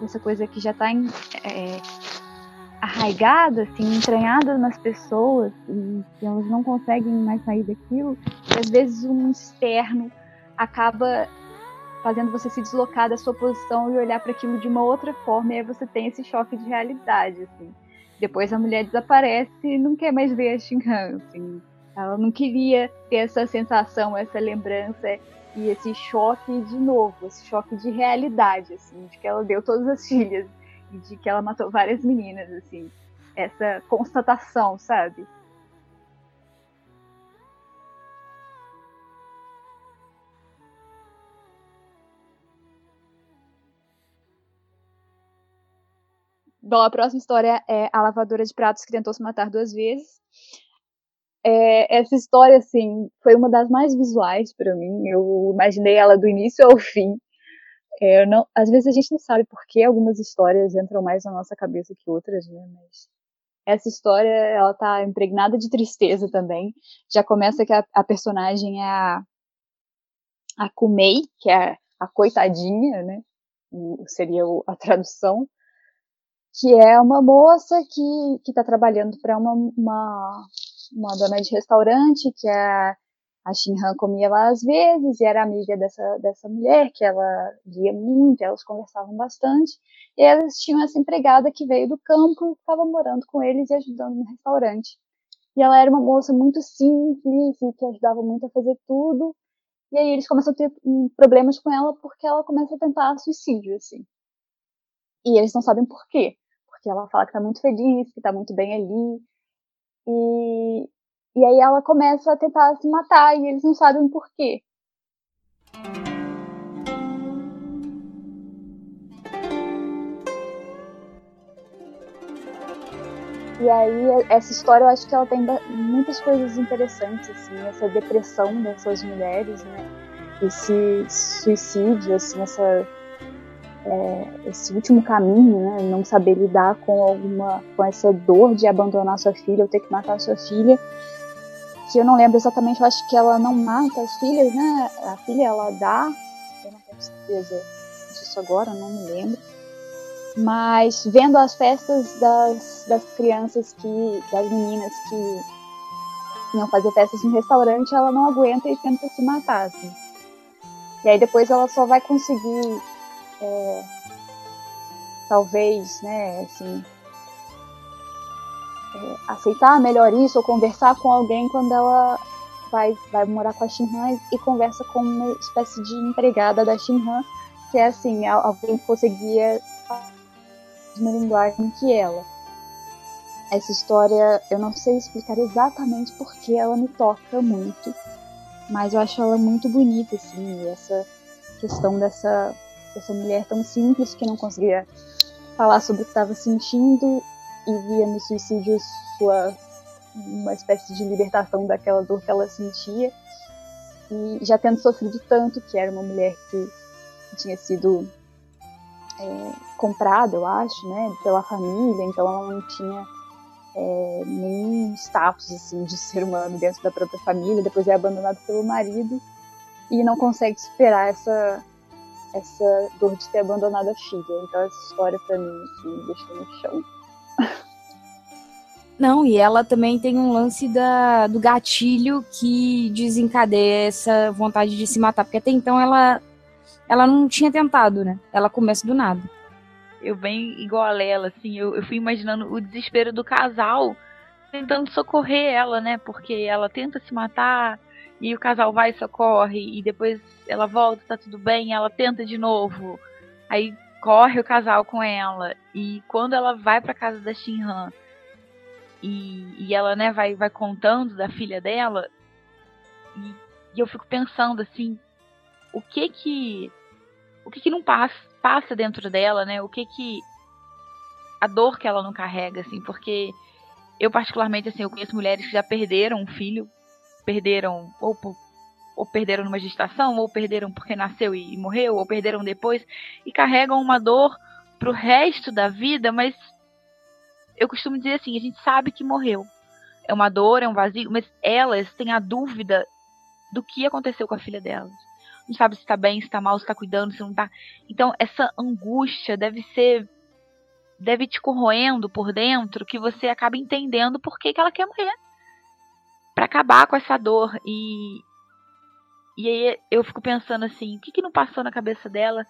[0.00, 1.80] dessa coisa que já está é,
[2.80, 8.18] arraigada, assim, entranhada nas pessoas e que elas não conseguem mais sair daquilo,
[8.54, 10.10] e às vezes um externo
[10.56, 11.28] acaba
[12.02, 15.54] fazendo você se deslocar da sua posição e olhar para aquilo de uma outra forma,
[15.54, 17.72] e aí você tem esse choque de realidade, assim.
[18.18, 21.62] Depois a mulher desaparece e não quer mais ver a Shinhan, assim.
[21.96, 25.18] Ela não queria ter essa sensação, essa lembrança
[25.54, 29.86] e esse choque de novo, esse choque de realidade, assim, de que ela deu todas
[29.88, 30.46] as filhas
[30.92, 32.90] e de que ela matou várias meninas, assim.
[33.36, 35.26] Essa constatação, sabe?
[46.72, 50.08] Bom, a próxima história é a lavadora de pratos que tentou se matar duas vezes.
[51.44, 55.06] É, essa história, assim, foi uma das mais visuais para mim.
[55.06, 57.18] Eu imaginei ela do início ao fim.
[58.00, 61.32] É, não, às vezes a gente não sabe por que algumas histórias entram mais na
[61.32, 62.66] nossa cabeça que outras, né?
[62.72, 63.06] Mas
[63.66, 66.74] essa história, ela tá impregnada de tristeza também.
[67.12, 69.22] Já começa que a, a personagem é a,
[70.58, 73.20] a Kumei, que é a, coitadinha, né?
[74.06, 75.46] seria a tradução
[76.54, 80.46] que é uma moça que está trabalhando para uma, uma,
[80.92, 82.96] uma, dona de restaurante, que é
[83.44, 87.92] a Shinhan comia lá às vezes, e era amiga dessa, dessa mulher, que ela lia
[87.92, 89.72] muito, elas conversavam bastante,
[90.16, 93.74] e elas tinham essa empregada que veio do campo e estava morando com eles e
[93.74, 94.98] ajudando no restaurante.
[95.56, 99.34] E ela era uma moça muito simples e que ajudava muito a fazer tudo,
[99.92, 100.72] e aí eles começam a ter
[101.16, 104.04] problemas com ela porque ela começa a tentar suicídio, assim.
[105.24, 106.36] E eles não sabem por quê
[106.82, 109.22] porque ela fala que tá muito feliz, que tá muito bem ali.
[110.08, 110.88] E,
[111.36, 114.60] e aí ela começa a tentar se matar e eles não sabem por quê.
[123.60, 128.60] E aí, essa história eu acho que ela tem muitas coisas interessantes, assim, essa depressão
[128.60, 129.88] dessas mulheres, né?
[130.42, 132.84] Esse suicídio, assim, essa.
[133.84, 139.18] É, esse último caminho, né, não saber lidar com alguma, com essa dor de abandonar
[139.18, 140.78] sua filha ou ter que matar sua filha,
[141.90, 145.16] que eu não lembro exatamente, eu acho que ela não mata as filhas, né, a
[145.18, 146.12] filha ela dá,
[146.64, 147.60] eu não tenho certeza
[148.10, 149.38] disso agora, não me lembro,
[150.36, 155.40] mas vendo as festas das, das crianças que, das meninas que
[156.56, 159.92] iam fazer festas no restaurante, ela não aguenta e tenta se matar, assim.
[161.04, 162.80] E aí depois ela só vai conseguir,
[163.42, 163.84] é,
[165.28, 166.84] talvez, né, assim,
[168.94, 172.18] é, aceitar melhor isso ou conversar com alguém quando ela
[172.70, 177.22] vai, vai morar com a Shinhan e, conversa com uma espécie de empregada da Shinhan,
[177.70, 179.60] que é assim, alguém que conseguia
[180.96, 182.24] mesma linguagem que ela.
[183.50, 187.94] Essa história, eu não sei explicar exatamente porque ela me toca muito,
[188.70, 191.06] mas eu acho ela muito bonita, assim, essa
[191.60, 192.54] questão dessa,
[192.94, 194.86] dessa mulher tão simples que não conseguia
[195.56, 197.22] falar sobre o que estava sentindo
[197.66, 198.78] e via no suicídio
[199.18, 199.54] sua
[200.14, 203.10] uma espécie de libertação daquela dor que ela sentia.
[204.10, 206.68] E já tendo sofrido tanto que era uma mulher que
[207.36, 208.06] tinha sido
[209.18, 213.06] é, comprada, eu acho, né, pela família, então ela não tinha
[213.74, 218.62] é, nenhum status assim de ser humano dentro da própria família, depois é abandonada pelo
[218.62, 219.20] marido
[219.90, 221.64] e não consegue superar essa
[222.34, 224.24] essa dor de ter abandonado a filha.
[224.44, 226.84] Então essa história para mim assim, me deixou no chão.
[228.98, 234.86] Não, e ela também tem um lance da, do gatilho que desencadeia essa vontade de
[234.86, 236.20] se matar, porque até então ela
[236.88, 238.18] ela não tinha tentado, né?
[238.32, 239.20] Ela começa do nada.
[240.00, 243.96] Eu bem igual a Lela, assim, eu, eu fui imaginando o desespero do casal
[244.52, 245.96] tentando socorrer ela, né?
[245.98, 247.78] Porque ela tenta se matar
[248.22, 252.24] e o casal vai e socorre e depois ela volta, tá tudo bem, ela tenta
[252.24, 252.98] de novo.
[253.48, 257.92] Aí corre o casal com ela e quando ela vai para casa da Shinhan
[259.02, 262.08] e, e ela, né, vai vai contando da filha dela
[263.16, 263.34] e,
[263.74, 264.96] e eu fico pensando assim,
[265.72, 266.72] o que que
[267.44, 269.60] o que que não passa, passa dentro dela, né?
[269.60, 270.20] O que que
[271.40, 273.32] a dor que ela não carrega, assim, porque
[273.98, 276.70] eu particularmente assim, eu conheço mulheres que já perderam um filho,
[277.24, 278.16] perderam ou
[278.94, 282.84] ou perderam numa gestação, ou perderam porque nasceu e, e morreu, ou perderam depois
[283.24, 284.36] e carregam uma dor
[284.78, 286.34] pro resto da vida, mas
[287.56, 289.46] eu costumo dizer assim, a gente sabe que morreu.
[290.06, 292.86] É uma dor, é um vazio, mas elas têm a dúvida
[293.50, 294.92] do que aconteceu com a filha delas
[295.48, 297.50] não sabe se está bem, se está mal, se está cuidando, se não está.
[297.88, 300.08] Então, essa angústia deve ser.
[300.98, 305.12] deve te corroendo por dentro que você acaba entendendo por que, que ela quer morrer.
[306.42, 307.56] Para acabar com essa dor.
[307.64, 308.20] E.
[309.38, 312.44] E aí eu fico pensando assim: o que, que não passou na cabeça dela?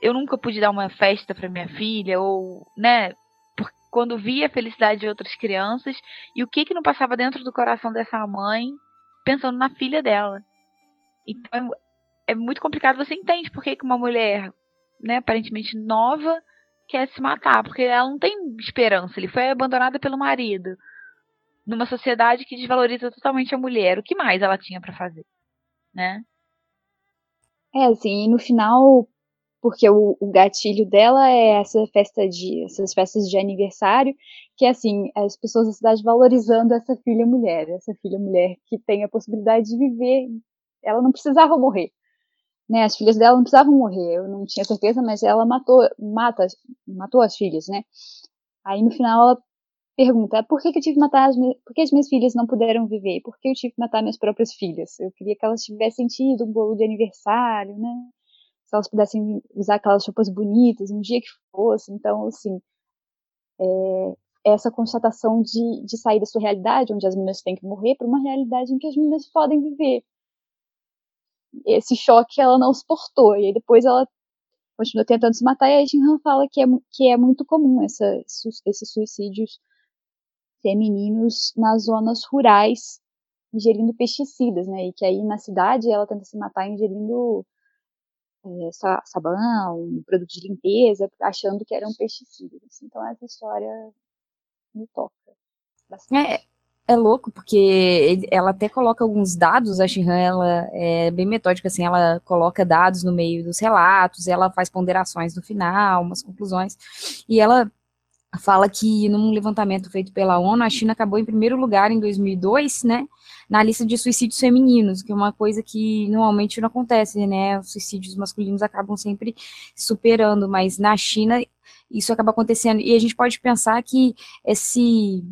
[0.00, 3.14] Eu nunca pude dar uma festa para minha filha, ou, né,
[3.90, 5.96] quando via a felicidade de outras crianças
[6.34, 8.68] e o que que não passava dentro do coração dessa mãe
[9.24, 10.42] pensando na filha dela.
[11.26, 11.70] Então
[12.26, 12.96] é muito complicado.
[12.96, 14.52] Você entende por que uma mulher,
[15.00, 16.42] né, aparentemente nova,
[16.88, 19.18] quer se matar, porque ela não tem esperança.
[19.20, 20.76] Ele foi abandonada pelo marido.
[21.66, 23.98] Numa sociedade que desvaloriza totalmente a mulher.
[23.98, 25.24] O que mais ela tinha para fazer,
[25.94, 26.22] né?
[27.74, 29.08] É, assim, e no final,
[29.60, 34.14] porque o, o, gatilho dela é essa festa de essas festas de aniversário,
[34.56, 38.78] que é assim, as pessoas da cidade valorizando essa filha mulher, essa filha mulher que
[38.78, 40.28] tem a possibilidade de viver,
[40.82, 41.90] ela não precisava morrer
[42.72, 46.46] né, as filhas dela não precisavam morrer, eu não tinha certeza, mas ela matou, mata,
[46.86, 47.84] matou as filhas, né?
[48.64, 49.42] Aí no final ela
[49.96, 52.34] pergunta, por que, que eu tive que matar as minhas, por que as minhas filhas
[52.34, 53.20] não puderam viver?
[53.22, 54.98] Por que eu tive que matar minhas próprias filhas?
[55.00, 58.10] Eu queria que elas tivessem tido um bolo de aniversário, né?
[58.66, 62.60] Se elas pudessem usar aquelas roupas bonitas, um dia que fosse, então, assim,
[63.60, 64.14] é,
[64.46, 68.06] essa constatação de, de sair da sua realidade, onde as meninas têm que morrer, para
[68.06, 70.02] uma realidade em que as meninas podem viver
[71.66, 73.36] esse choque ela não suportou.
[73.36, 74.06] E aí depois ela
[74.76, 78.04] continua tentando se matar e a Jinhan fala que é, que é muito comum essa,
[78.66, 79.60] esses suicídios
[80.62, 83.00] femininos nas zonas rurais
[83.52, 84.86] ingerindo pesticidas, né?
[84.86, 87.44] E que aí na cidade ela tenta se matar ingerindo
[88.44, 88.70] é,
[89.04, 92.82] sabão, produto de limpeza, achando que eram pesticidas.
[92.82, 93.68] Então essa história
[94.74, 95.12] me toca.
[95.88, 96.26] Bastante.
[96.26, 96.40] É,
[96.88, 101.84] é louco, porque ela até coloca alguns dados, a Shihan, ela é bem metódica, assim,
[101.84, 106.76] ela coloca dados no meio dos relatos, ela faz ponderações no final, umas conclusões,
[107.28, 107.70] e ela
[108.38, 112.82] fala que num levantamento feito pela ONU, a China acabou em primeiro lugar em 2002,
[112.82, 113.06] né,
[113.48, 117.72] na lista de suicídios femininos, que é uma coisa que normalmente não acontece, né, os
[117.72, 119.34] suicídios masculinos acabam sempre
[119.76, 121.44] superando, mas na China
[121.90, 124.14] isso acaba acontecendo, e a gente pode pensar que
[124.44, 125.22] esse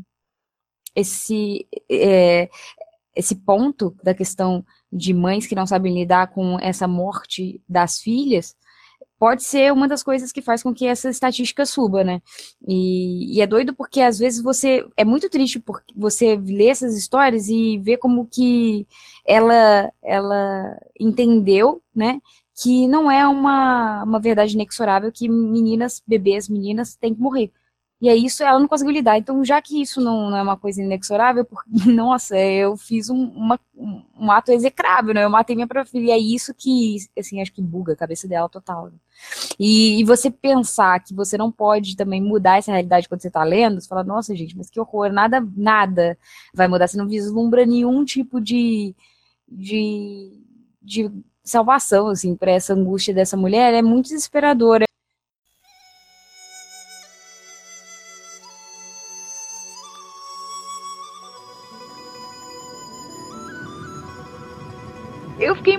[0.94, 2.50] esse é,
[3.16, 8.56] esse ponto da questão de mães que não sabem lidar com essa morte das filhas
[9.20, 12.22] pode ser uma das coisas que faz com que essa estatística suba, né?
[12.66, 16.96] E, e, é doido porque às vezes você é muito triste porque você lê essas
[16.96, 18.86] histórias e vê como que
[19.26, 22.18] ela ela entendeu, né?
[22.62, 27.52] Que não é uma, uma verdade inexorável que meninas, bebês, meninas têm que morrer.
[28.00, 29.18] E aí isso ela não conseguiu lidar.
[29.18, 33.24] Então, já que isso não, não é uma coisa inexorável, porque, nossa, eu fiz um,
[33.30, 35.24] uma, um, ato execrável, né?
[35.24, 36.06] Eu matei minha própria filha.
[36.06, 38.86] E é isso que, assim, acho que buga a cabeça dela total.
[38.86, 38.92] Né?
[39.58, 43.44] E, e, você pensar que você não pode também mudar essa realidade quando você tá
[43.44, 46.16] lendo, você fala, nossa, gente, mas que horror, nada, nada
[46.54, 46.88] vai mudar.
[46.88, 48.94] Você não vislumbra nenhum tipo de,
[49.46, 50.42] de,
[50.80, 51.10] de
[51.44, 53.74] salvação, assim, para essa angústia dessa mulher.
[53.74, 54.86] É muito desesperadora.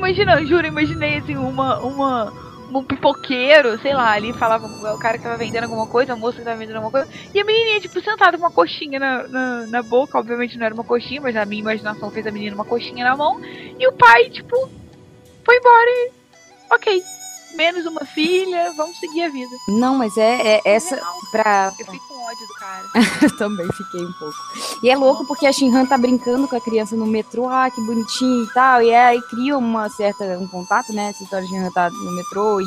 [0.01, 2.33] Imaginando, juro, imaginei assim, uma, uma,
[2.73, 6.39] um pipoqueiro, sei lá, ali falava o cara que tava vendendo alguma coisa, a moça
[6.39, 9.67] que tava vendendo alguma coisa, e a menininha, tipo, sentada com uma coxinha na, na,
[9.67, 12.65] na, boca, obviamente não era uma coxinha, mas a minha imaginação fez a menina uma
[12.65, 14.69] coxinha na mão, e o pai, tipo,
[15.45, 16.11] foi embora e.
[16.71, 17.20] Ok
[17.55, 19.55] menos uma filha, vamos seguir a vida.
[19.67, 21.01] Não, mas é, é essa
[21.31, 21.73] pra.
[21.77, 22.85] Eu fico com ódio do cara.
[23.21, 24.37] eu também fiquei um pouco.
[24.83, 27.81] E é louco porque a Shinhan tá brincando com a criança no metrô, ah, que
[27.81, 28.81] bonitinho e tal.
[28.81, 31.09] E aí cria uma certa um contato, né?
[31.09, 32.65] Essa história de Shinhan tá no metrô e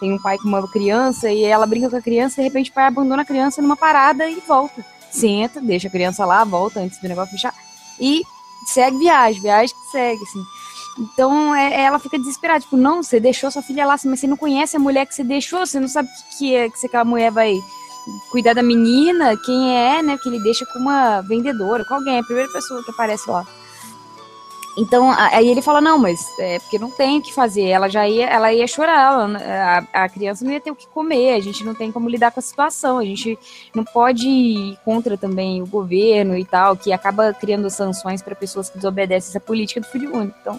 [0.00, 2.70] tem um pai com uma criança e ela brinca com a criança e de repente
[2.70, 4.84] o pai abandona a criança numa parada e volta.
[5.10, 7.54] Senta, deixa a criança lá, volta antes do negócio fechar
[8.00, 8.22] e
[8.66, 10.42] segue viagem, viagem que segue, assim.
[10.98, 14.36] Então é, ela fica desesperada, tipo, não, você deixou sua filha lá, mas você não
[14.36, 16.08] conhece a mulher que você deixou, você não sabe
[16.38, 17.58] que, é que aquela mulher vai
[18.30, 20.18] cuidar da menina, quem é, né?
[20.18, 23.46] Que ele deixa com uma vendedora, com alguém, é a primeira pessoa que aparece lá.
[24.76, 28.08] Então, aí ele fala, não, mas é porque não tem o que fazer, ela já
[28.08, 31.40] ia, ela ia chorar, ela, a, a, criança não ia ter o que comer, a
[31.40, 33.38] gente não tem como lidar com a situação, a gente
[33.74, 38.70] não pode ir contra também o governo e tal, que acaba criando sanções para pessoas
[38.70, 40.38] que desobedecem essa política do filho único.
[40.40, 40.58] Então,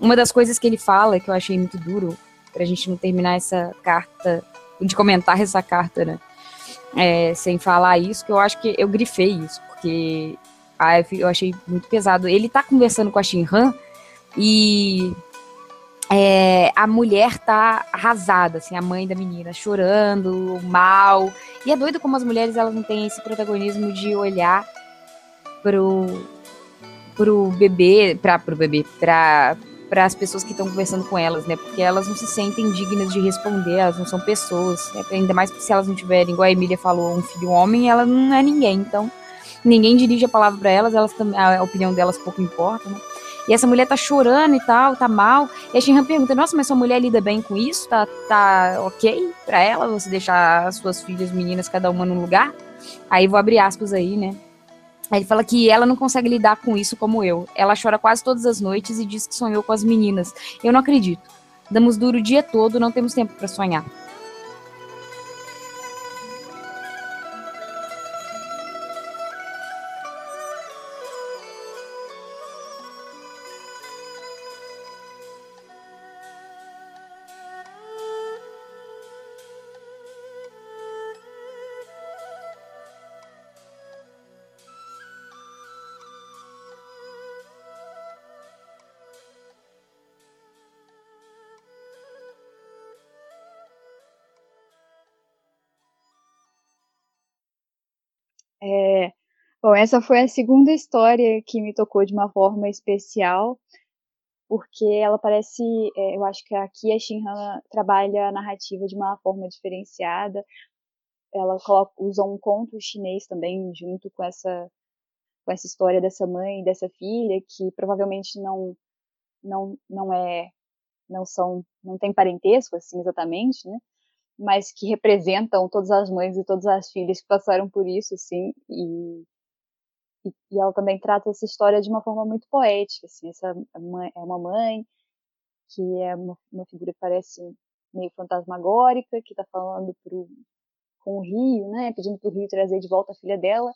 [0.00, 2.16] uma das coisas que ele fala, que eu achei muito duro,
[2.54, 4.42] pra gente não terminar essa carta,
[4.80, 6.18] de comentar essa carta, né?
[6.96, 10.38] É, sem falar isso, que eu acho que eu grifei isso, porque
[10.82, 12.28] ah, eu achei muito pesado.
[12.28, 13.74] Ele tá conversando com a Shinhan
[14.36, 15.14] e
[16.10, 21.32] é, a mulher tá arrasada, assim, a mãe da menina chorando, mal.
[21.64, 24.66] E é doido como as mulheres elas não têm esse protagonismo de olhar
[25.62, 26.26] pro,
[27.14, 29.56] pro bebê, pra, pro bebê, pra,
[29.88, 31.56] para as pessoas que estão conversando com elas, né?
[31.56, 35.04] Porque elas não se sentem dignas de responder, elas não são pessoas, né?
[35.12, 38.34] ainda mais se elas não tiverem, igual a Emília falou, um filho homem, ela não
[38.34, 39.10] é ninguém, então
[39.64, 42.96] ninguém dirige a palavra para elas, elas a opinião delas pouco importa, né?
[43.48, 45.48] E essa mulher tá chorando e tal, tá mal.
[45.74, 47.88] E a Shinhan pergunta: Nossa, mas sua mulher lida bem com isso?
[47.88, 52.54] Tá, tá ok para ela você deixar as suas filhas meninas cada uma num lugar?
[53.10, 54.34] Aí vou abrir aspas aí, né?
[55.10, 57.46] Aí ele fala que ela não consegue lidar com isso como eu.
[57.54, 60.32] Ela chora quase todas as noites e diz que sonhou com as meninas.
[60.62, 61.28] Eu não acredito.
[61.70, 63.84] Damos duro o dia todo, não temos tempo para sonhar.
[99.62, 103.58] Bom, essa foi a segunda história que me tocou de uma forma especial,
[104.48, 105.62] porque ela parece,
[105.96, 110.44] é, eu acho que aqui a Shinhan trabalha a narrativa de uma forma diferenciada.
[111.34, 114.70] Ela coloca, usa um conto chinês também junto com essa
[115.44, 118.76] com essa história dessa mãe e dessa filha que provavelmente não
[119.42, 120.50] não não é
[121.08, 123.78] não são não tem parentesco assim exatamente, né?
[124.38, 128.52] mas que representam todas as mães e todas as filhas que passaram por isso, assim,
[128.68, 129.24] e,
[130.24, 134.18] e, ela também trata essa história de uma forma muito poética, assim, essa mãe, é
[134.20, 134.86] uma mãe
[135.68, 137.40] que é uma, uma figura que parece
[137.94, 140.28] meio fantasmagórica, que está falando pro,
[141.00, 143.72] com o Rio, né, pedindo pro Rio trazer de volta a filha dela.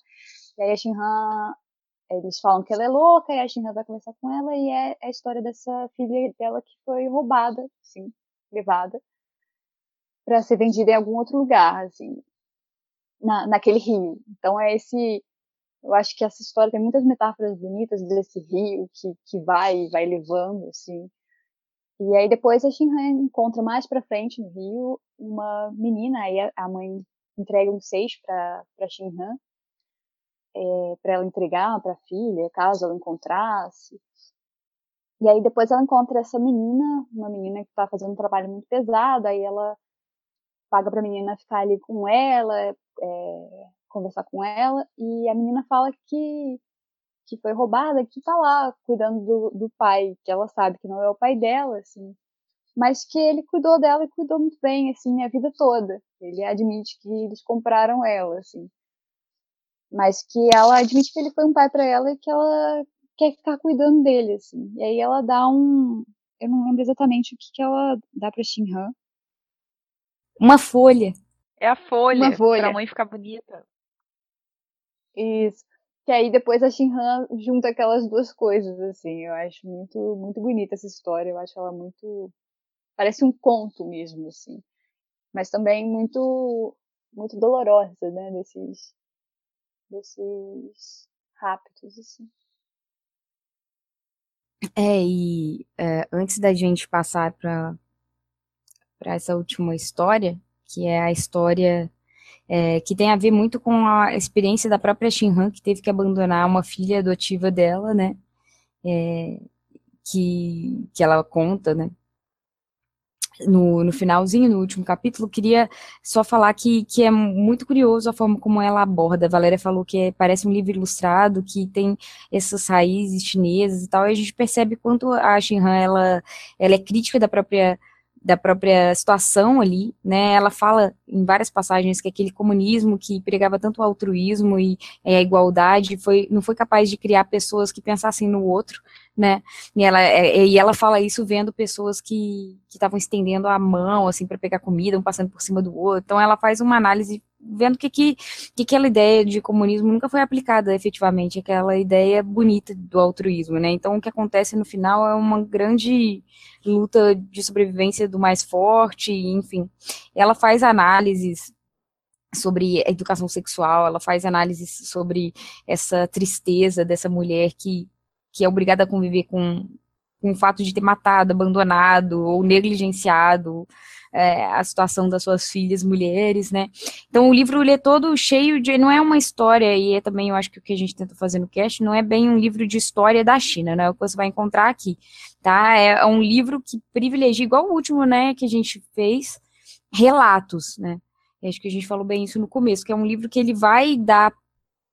[0.59, 1.55] E aí a Shinhan,
[2.11, 4.97] eles falam que ela é louca, e a Shinhan vai conversar com ela, e é
[5.03, 8.13] a história dessa filha dela que foi roubada, assim,
[8.53, 9.01] levada,
[10.25, 12.23] para ser vendida em algum outro lugar, assim,
[13.21, 14.21] na, naquele rio.
[14.29, 15.25] Então é esse
[15.87, 20.07] eu acho que essa história tem muitas metáforas bonitas desse rio que, que vai vai
[20.07, 21.09] levando assim
[21.99, 26.69] e aí depois a Shinhan encontra mais para frente no rio uma menina, aí a
[26.69, 27.03] mãe
[27.39, 29.37] entrega um seixo para para Shinhan
[30.57, 34.01] é, para ela entregar para a filha, caso ela encontrasse.
[35.21, 38.67] E aí depois ela encontra essa menina, uma menina que está fazendo um trabalho muito
[38.69, 39.77] pesado, aí ela
[40.71, 42.55] paga para a menina ficar ali com ela,
[43.03, 46.61] é, conversar com ela, e a menina fala que
[47.29, 51.03] que foi roubada, que tá lá cuidando do, do pai, que ela sabe que não
[51.03, 52.15] é o pai dela, assim,
[52.77, 56.01] mas que ele cuidou dela e cuidou muito bem, assim, a vida toda.
[56.21, 58.71] Ele admite que eles compraram ela, assim,
[59.91, 62.85] mas que ela admite que ele foi um pai para ela e que ela
[63.17, 64.73] quer ficar cuidando dele, assim.
[64.77, 66.05] E aí ela dá um,
[66.39, 68.93] eu não lembro exatamente o que que ela dá para Shinhan.
[70.41, 71.13] Uma folha.
[71.59, 72.63] É a folha, Uma folha.
[72.63, 73.67] pra mãe ficar bonita.
[75.17, 75.65] Isso.
[76.05, 79.27] Que aí depois a Shinhan junta aquelas duas coisas, assim.
[79.27, 81.31] Eu acho muito, muito bonita essa história.
[81.31, 82.33] Eu acho ela muito.
[82.97, 84.63] Parece um conto mesmo, assim.
[85.33, 86.77] Mas também muito,
[87.13, 88.31] muito dolorosa, né?
[88.31, 88.95] Desses,
[89.91, 92.31] desses raptos, assim.
[94.75, 97.77] É, e é, antes da gente passar para
[99.05, 101.91] essa última história, que é a história
[102.49, 105.91] é, que tem a ver muito com a experiência da própria Shinhan, que teve que
[105.91, 108.17] abandonar uma filha adotiva dela, né?
[108.85, 109.41] É,
[110.05, 111.91] que, que ela conta, né?
[113.47, 115.69] No, no finalzinho, no último capítulo, queria
[116.03, 119.27] só falar que, que é muito curioso a forma como ela aborda.
[119.27, 121.99] A Valéria falou que é, parece um livro ilustrado, que tem
[122.33, 126.23] essas raízes chinesas e tal, e a gente percebe quanto a Shinhan, ela,
[126.59, 127.79] ela é crítica da própria
[128.27, 130.35] da própria situação ali, né?
[130.35, 135.19] Ela fala em várias passagens que aquele comunismo que pregava tanto o altruísmo e é,
[135.19, 138.83] a igualdade foi, não foi capaz de criar pessoas que pensassem no outro,
[139.17, 139.45] né?
[139.77, 144.09] E ela, é, é, e ela fala isso vendo pessoas que estavam estendendo a mão,
[144.09, 146.03] assim, para pegar comida, um passando por cima do outro.
[146.05, 148.17] Então, ela faz uma análise vendo que, que,
[148.55, 153.71] que aquela ideia de comunismo nunca foi aplicada efetivamente, aquela ideia bonita do altruísmo, né?
[153.71, 156.23] Então, o que acontece no final é uma grande
[156.65, 159.69] luta de sobrevivência do mais forte, enfim.
[160.15, 161.53] Ela faz análises
[162.35, 165.33] sobre a educação sexual, ela faz análises sobre
[165.67, 167.89] essa tristeza dessa mulher que
[168.37, 169.67] que é obrigada a conviver com,
[170.21, 173.67] com o fato de ter matado, abandonado ou negligenciado
[174.17, 176.71] é, a situação das suas filhas mulheres, né?
[177.09, 180.31] Então o livro ele é todo cheio de, não é uma história e é também
[180.31, 182.39] eu acho que o que a gente tenta fazer no cast não é bem um
[182.39, 183.85] livro de história da China, né?
[183.85, 184.99] É o que você vai encontrar aqui,
[185.43, 185.77] tá?
[185.77, 189.39] É, é um livro que privilegia igual o último, né, que a gente fez,
[189.93, 190.99] relatos, né?
[191.45, 193.55] acho que a gente falou bem isso no começo, que é um livro que ele
[193.55, 194.33] vai dar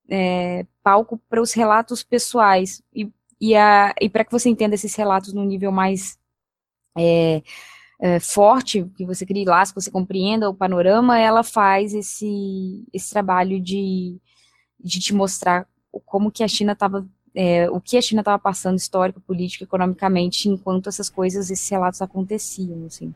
[0.07, 3.09] é, palco para os relatos pessoais e
[3.43, 3.55] e,
[3.99, 6.17] e para que você entenda esses relatos num nível mais
[6.97, 7.43] é,
[7.99, 13.09] é, forte, que você crie laço, que você compreenda o panorama, ela faz esse, esse
[13.11, 14.17] trabalho de,
[14.79, 15.67] de te mostrar
[16.05, 20.47] como que a China estava é, o que a China estava passando histórico, político, economicamente,
[20.49, 23.13] enquanto essas coisas, esses relatos aconteciam, assim.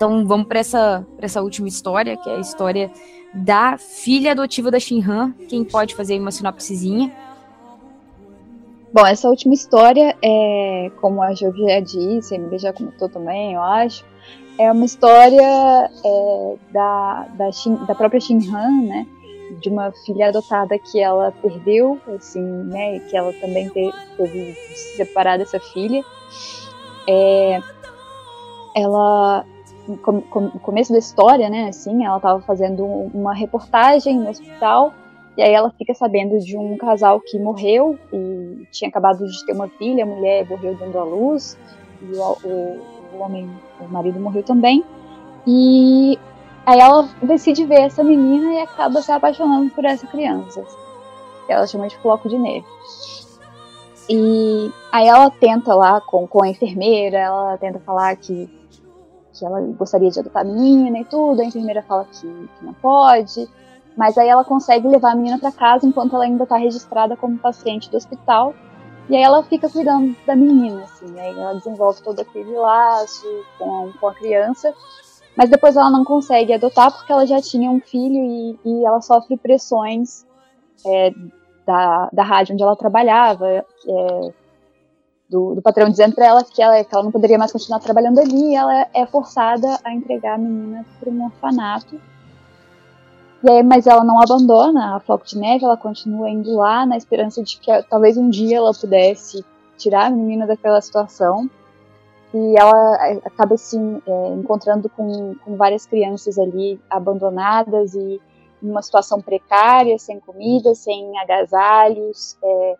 [0.00, 2.90] Então vamos para essa, essa última história, que é a história
[3.34, 5.34] da filha adotiva da Shinhan.
[5.46, 7.14] Quem pode fazer uma sinopsezinha?
[8.94, 13.52] Bom, essa última história é, como a Jovi já disse, a Emília já comentou também,
[13.52, 14.02] eu acho,
[14.58, 19.06] é uma história é, da, da, Shin, da própria Shinhan, né?
[19.60, 22.96] De uma filha adotada que ela perdeu, assim, né?
[22.96, 26.02] E que ela também teve, teve se separar dessa filha.
[27.06, 27.60] É,
[28.74, 29.44] ela
[29.88, 34.92] no começo da história, né, assim, ela estava fazendo uma reportagem no hospital
[35.36, 39.52] E aí ela fica sabendo de um casal que morreu e tinha acabado de ter
[39.52, 41.56] uma filha, a mulher morreu dando à luz,
[42.02, 42.80] e o, o,
[43.14, 43.48] o homem,
[43.80, 44.84] o marido morreu também.
[45.46, 46.18] E
[46.66, 50.62] aí ela decide ver essa menina e acaba se apaixonando por essa criança.
[51.46, 52.66] Que ela chama de Floco de Neve.
[54.08, 58.48] E aí ela tenta lá com, com a enfermeira, ela tenta falar que,
[59.32, 62.72] que ela gostaria de adotar a menina e tudo, a enfermeira fala que, que não
[62.74, 63.48] pode.
[63.96, 67.38] Mas aí ela consegue levar a menina para casa enquanto ela ainda está registrada como
[67.38, 68.54] paciente do hospital.
[69.08, 71.18] E aí ela fica cuidando da menina, assim.
[71.18, 73.26] Aí ela desenvolve todo aquele laço
[73.58, 74.72] com, com a criança.
[75.36, 79.00] Mas depois ela não consegue adotar porque ela já tinha um filho e, e ela
[79.00, 80.24] sofre pressões
[80.86, 81.12] é,
[81.66, 84.32] da, da rádio onde ela trabalhava, é,
[85.30, 88.18] do, do, patrão dizendo para ela que ela, que ela não poderia mais continuar trabalhando
[88.18, 92.00] ali e ela é forçada a entregar a menina para um orfanato.
[93.42, 96.96] E aí, mas ela não abandona a Floco de Neve, ela continua indo lá na
[96.96, 99.44] esperança de que talvez um dia ela pudesse
[99.78, 101.48] tirar a menina daquela situação.
[102.34, 108.20] E ela é, acaba se assim, é, encontrando com, com várias crianças ali abandonadas e
[108.62, 112.76] em uma situação precária, sem comida, sem agasalhos, é,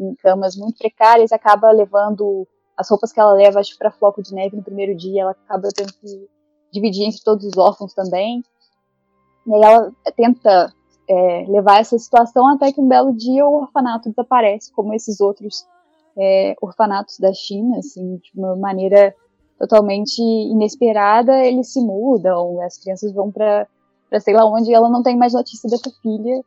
[0.00, 2.46] em, camas muito precárias, acaba levando
[2.76, 5.92] as roupas que ela leva para Floco de Neve no primeiro dia, ela acaba tendo
[5.92, 6.28] que
[6.72, 8.42] dividir entre todos os órfãos também.
[9.46, 10.72] E aí ela tenta
[11.08, 15.66] é, levar essa situação até que um belo dia o orfanato desaparece, como esses outros
[16.18, 19.14] é, orfanatos da China, assim, de uma maneira
[19.58, 23.66] totalmente inesperada, eles se mudam, as crianças vão para
[24.18, 26.42] sei lá onde, e ela não tem mais notícia dessa filha.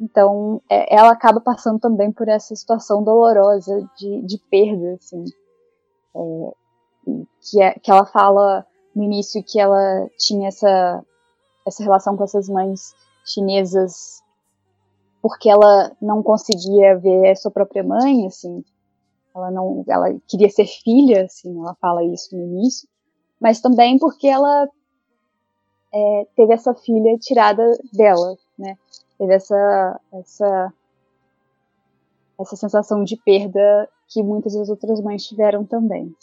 [0.00, 5.24] Então, é, ela acaba passando também por essa situação dolorosa de, de perda, assim,
[6.14, 6.52] é,
[7.40, 11.04] que, é, que ela fala no início que ela tinha essa
[11.66, 12.94] essa relação com essas mães
[13.24, 14.22] chinesas
[15.20, 18.64] porque ela não conseguia ver a sua própria mãe, assim,
[19.34, 22.88] ela não, ela queria ser filha, assim, ela fala isso no início,
[23.40, 24.68] mas também porque ela
[25.92, 28.36] é, teve essa filha tirada dela?
[29.18, 30.72] Teve essa, essa,
[32.38, 36.14] essa sensação de perda que muitas das outras mães tiveram também.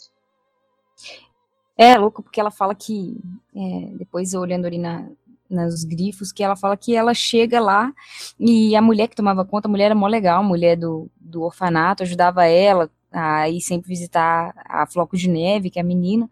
[1.76, 3.20] É louco porque ela fala que
[3.54, 5.08] é, depois olhando ali na,
[5.50, 7.92] nos grifos, que ela fala que ela chega lá
[8.38, 11.42] e a mulher que tomava conta, a mulher era mó legal, a mulher do, do
[11.42, 16.28] orfanato, ajudava ela a ir sempre visitar a Floco de Neve, que é a menina,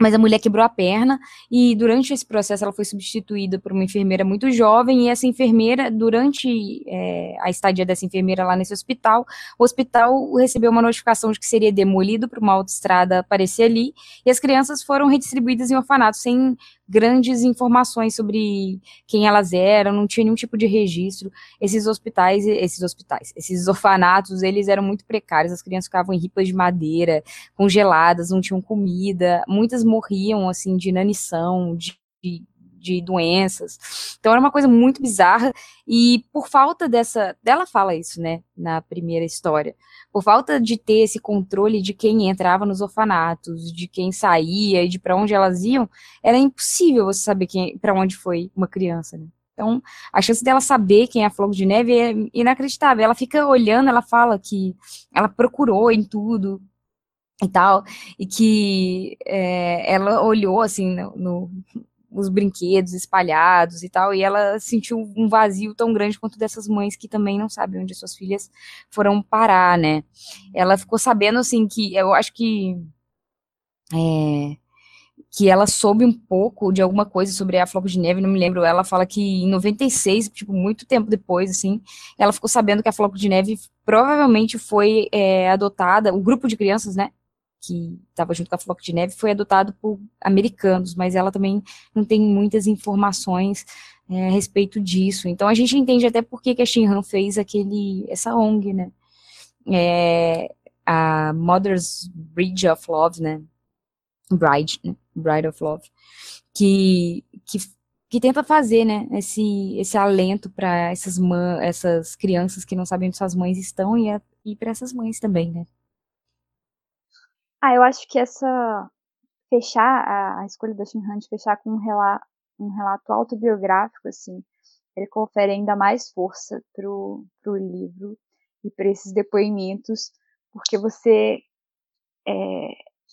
[0.00, 1.20] mas a mulher quebrou a perna
[1.50, 5.90] e durante esse processo ela foi substituída por uma enfermeira muito jovem e essa enfermeira,
[5.90, 9.26] durante é, a estadia dessa enfermeira lá nesse hospital,
[9.58, 13.92] o hospital recebeu uma notificação de que seria demolido para uma autoestrada aparecer ali
[14.24, 16.56] e as crianças foram redistribuídas em orfanatos sem
[16.90, 21.30] grandes informações sobre quem elas eram, não tinha nenhum tipo de registro.
[21.60, 26.48] Esses hospitais, esses hospitais, esses orfanatos, eles eram muito precários, as crianças ficavam em ripas
[26.48, 27.22] de madeira,
[27.54, 32.42] congeladas, não tinham comida, muitas morriam, assim, de inanição, de, de
[32.80, 34.16] de doenças.
[34.18, 35.52] Então era uma coisa muito bizarra
[35.86, 39.74] e por falta dessa, dela fala isso, né, na primeira história.
[40.12, 44.88] Por falta de ter esse controle de quem entrava nos orfanatos, de quem saía e
[44.88, 45.88] de para onde elas iam,
[46.22, 49.26] era impossível você saber quem para onde foi uma criança, né?
[49.52, 53.04] Então, a chance dela saber quem é a Flor de Neve é inacreditável.
[53.04, 54.74] Ela fica olhando, ela fala que
[55.14, 56.62] ela procurou em tudo,
[57.42, 57.84] e tal,
[58.18, 61.50] e que é, ela olhou assim no, no,
[62.10, 66.96] os brinquedos espalhados e tal, e ela sentiu um vazio tão grande quanto dessas mães
[66.96, 68.50] que também não sabem onde suas filhas
[68.90, 70.02] foram parar, né?
[70.54, 72.76] Ela ficou sabendo, assim, que eu acho que.
[73.92, 74.56] É,
[75.30, 78.38] que ela soube um pouco de alguma coisa sobre a Floco de Neve, não me
[78.38, 78.64] lembro.
[78.64, 81.80] Ela fala que em 96, tipo, muito tempo depois, assim,
[82.18, 86.56] ela ficou sabendo que a Floco de Neve provavelmente foi é, adotada, o grupo de
[86.56, 87.10] crianças, né?
[87.60, 91.62] Que estava junto com a Floco de Neve, foi adotado por americanos, mas ela também
[91.94, 93.66] não tem muitas informações
[94.08, 95.28] é, a respeito disso.
[95.28, 98.90] Então a gente entende até por que, que a Shinhan fez aquele, essa ONG, né?
[99.70, 100.54] É,
[100.86, 103.42] a Mother's Bridge of Love, né?
[104.30, 104.96] Bride, né?
[105.14, 105.90] Bride of Love,
[106.54, 107.58] que, que,
[108.08, 109.06] que tenta fazer, né?
[109.12, 111.18] Esse, esse alento para essas,
[111.62, 114.08] essas crianças que não sabem onde suas mães estão e,
[114.44, 115.66] e para essas mães também, né?
[117.62, 118.90] Ah, eu acho que essa
[119.50, 122.24] fechar a, a escolha da Shin de fechar com um relato,
[122.58, 124.42] um relato autobiográfico assim,
[124.96, 128.16] ele confere ainda mais força pro pro livro
[128.64, 130.12] e para esses depoimentos,
[130.52, 131.38] porque você
[132.26, 132.68] é,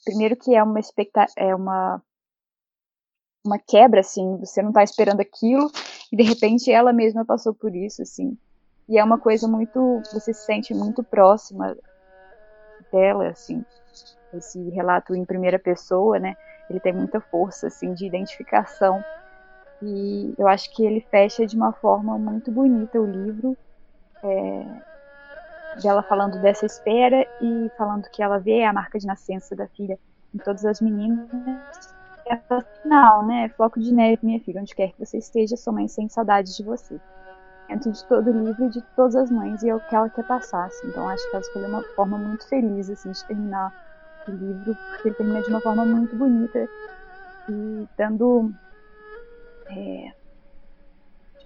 [0.05, 2.01] primeiro que é uma expecta é uma
[3.45, 5.71] uma quebra assim, você não está esperando aquilo,
[6.11, 8.37] e de repente ela mesma passou por isso, assim.
[8.89, 11.75] E é uma coisa muito, você se sente muito próxima
[12.91, 13.65] dela, assim.
[14.33, 16.35] Esse relato em primeira pessoa, né?
[16.69, 19.03] Ele tem muita força, assim, de identificação.
[19.81, 23.57] E eu acho que ele fecha de uma forma muito bonita o livro.
[24.23, 24.65] É,
[25.81, 29.97] dela falando dessa espera e falando que ela vê a marca de nascença da filha
[30.33, 31.27] em todas as meninas.
[32.25, 33.49] E ela final, né?
[33.49, 36.63] Floco de neve, minha filha, onde quer que você esteja, sua mãe sem saudade de
[36.63, 36.99] você.
[37.69, 40.25] Dentro de todo o livro de todas as mães e é o que ela quer
[40.25, 40.65] passar.
[40.65, 40.87] Assim.
[40.87, 43.71] Então acho que ela escolheu uma forma muito feliz assim, de terminar
[44.31, 46.67] livro, porque ele termina de uma forma muito bonita
[47.49, 48.51] e dando
[49.69, 50.11] é,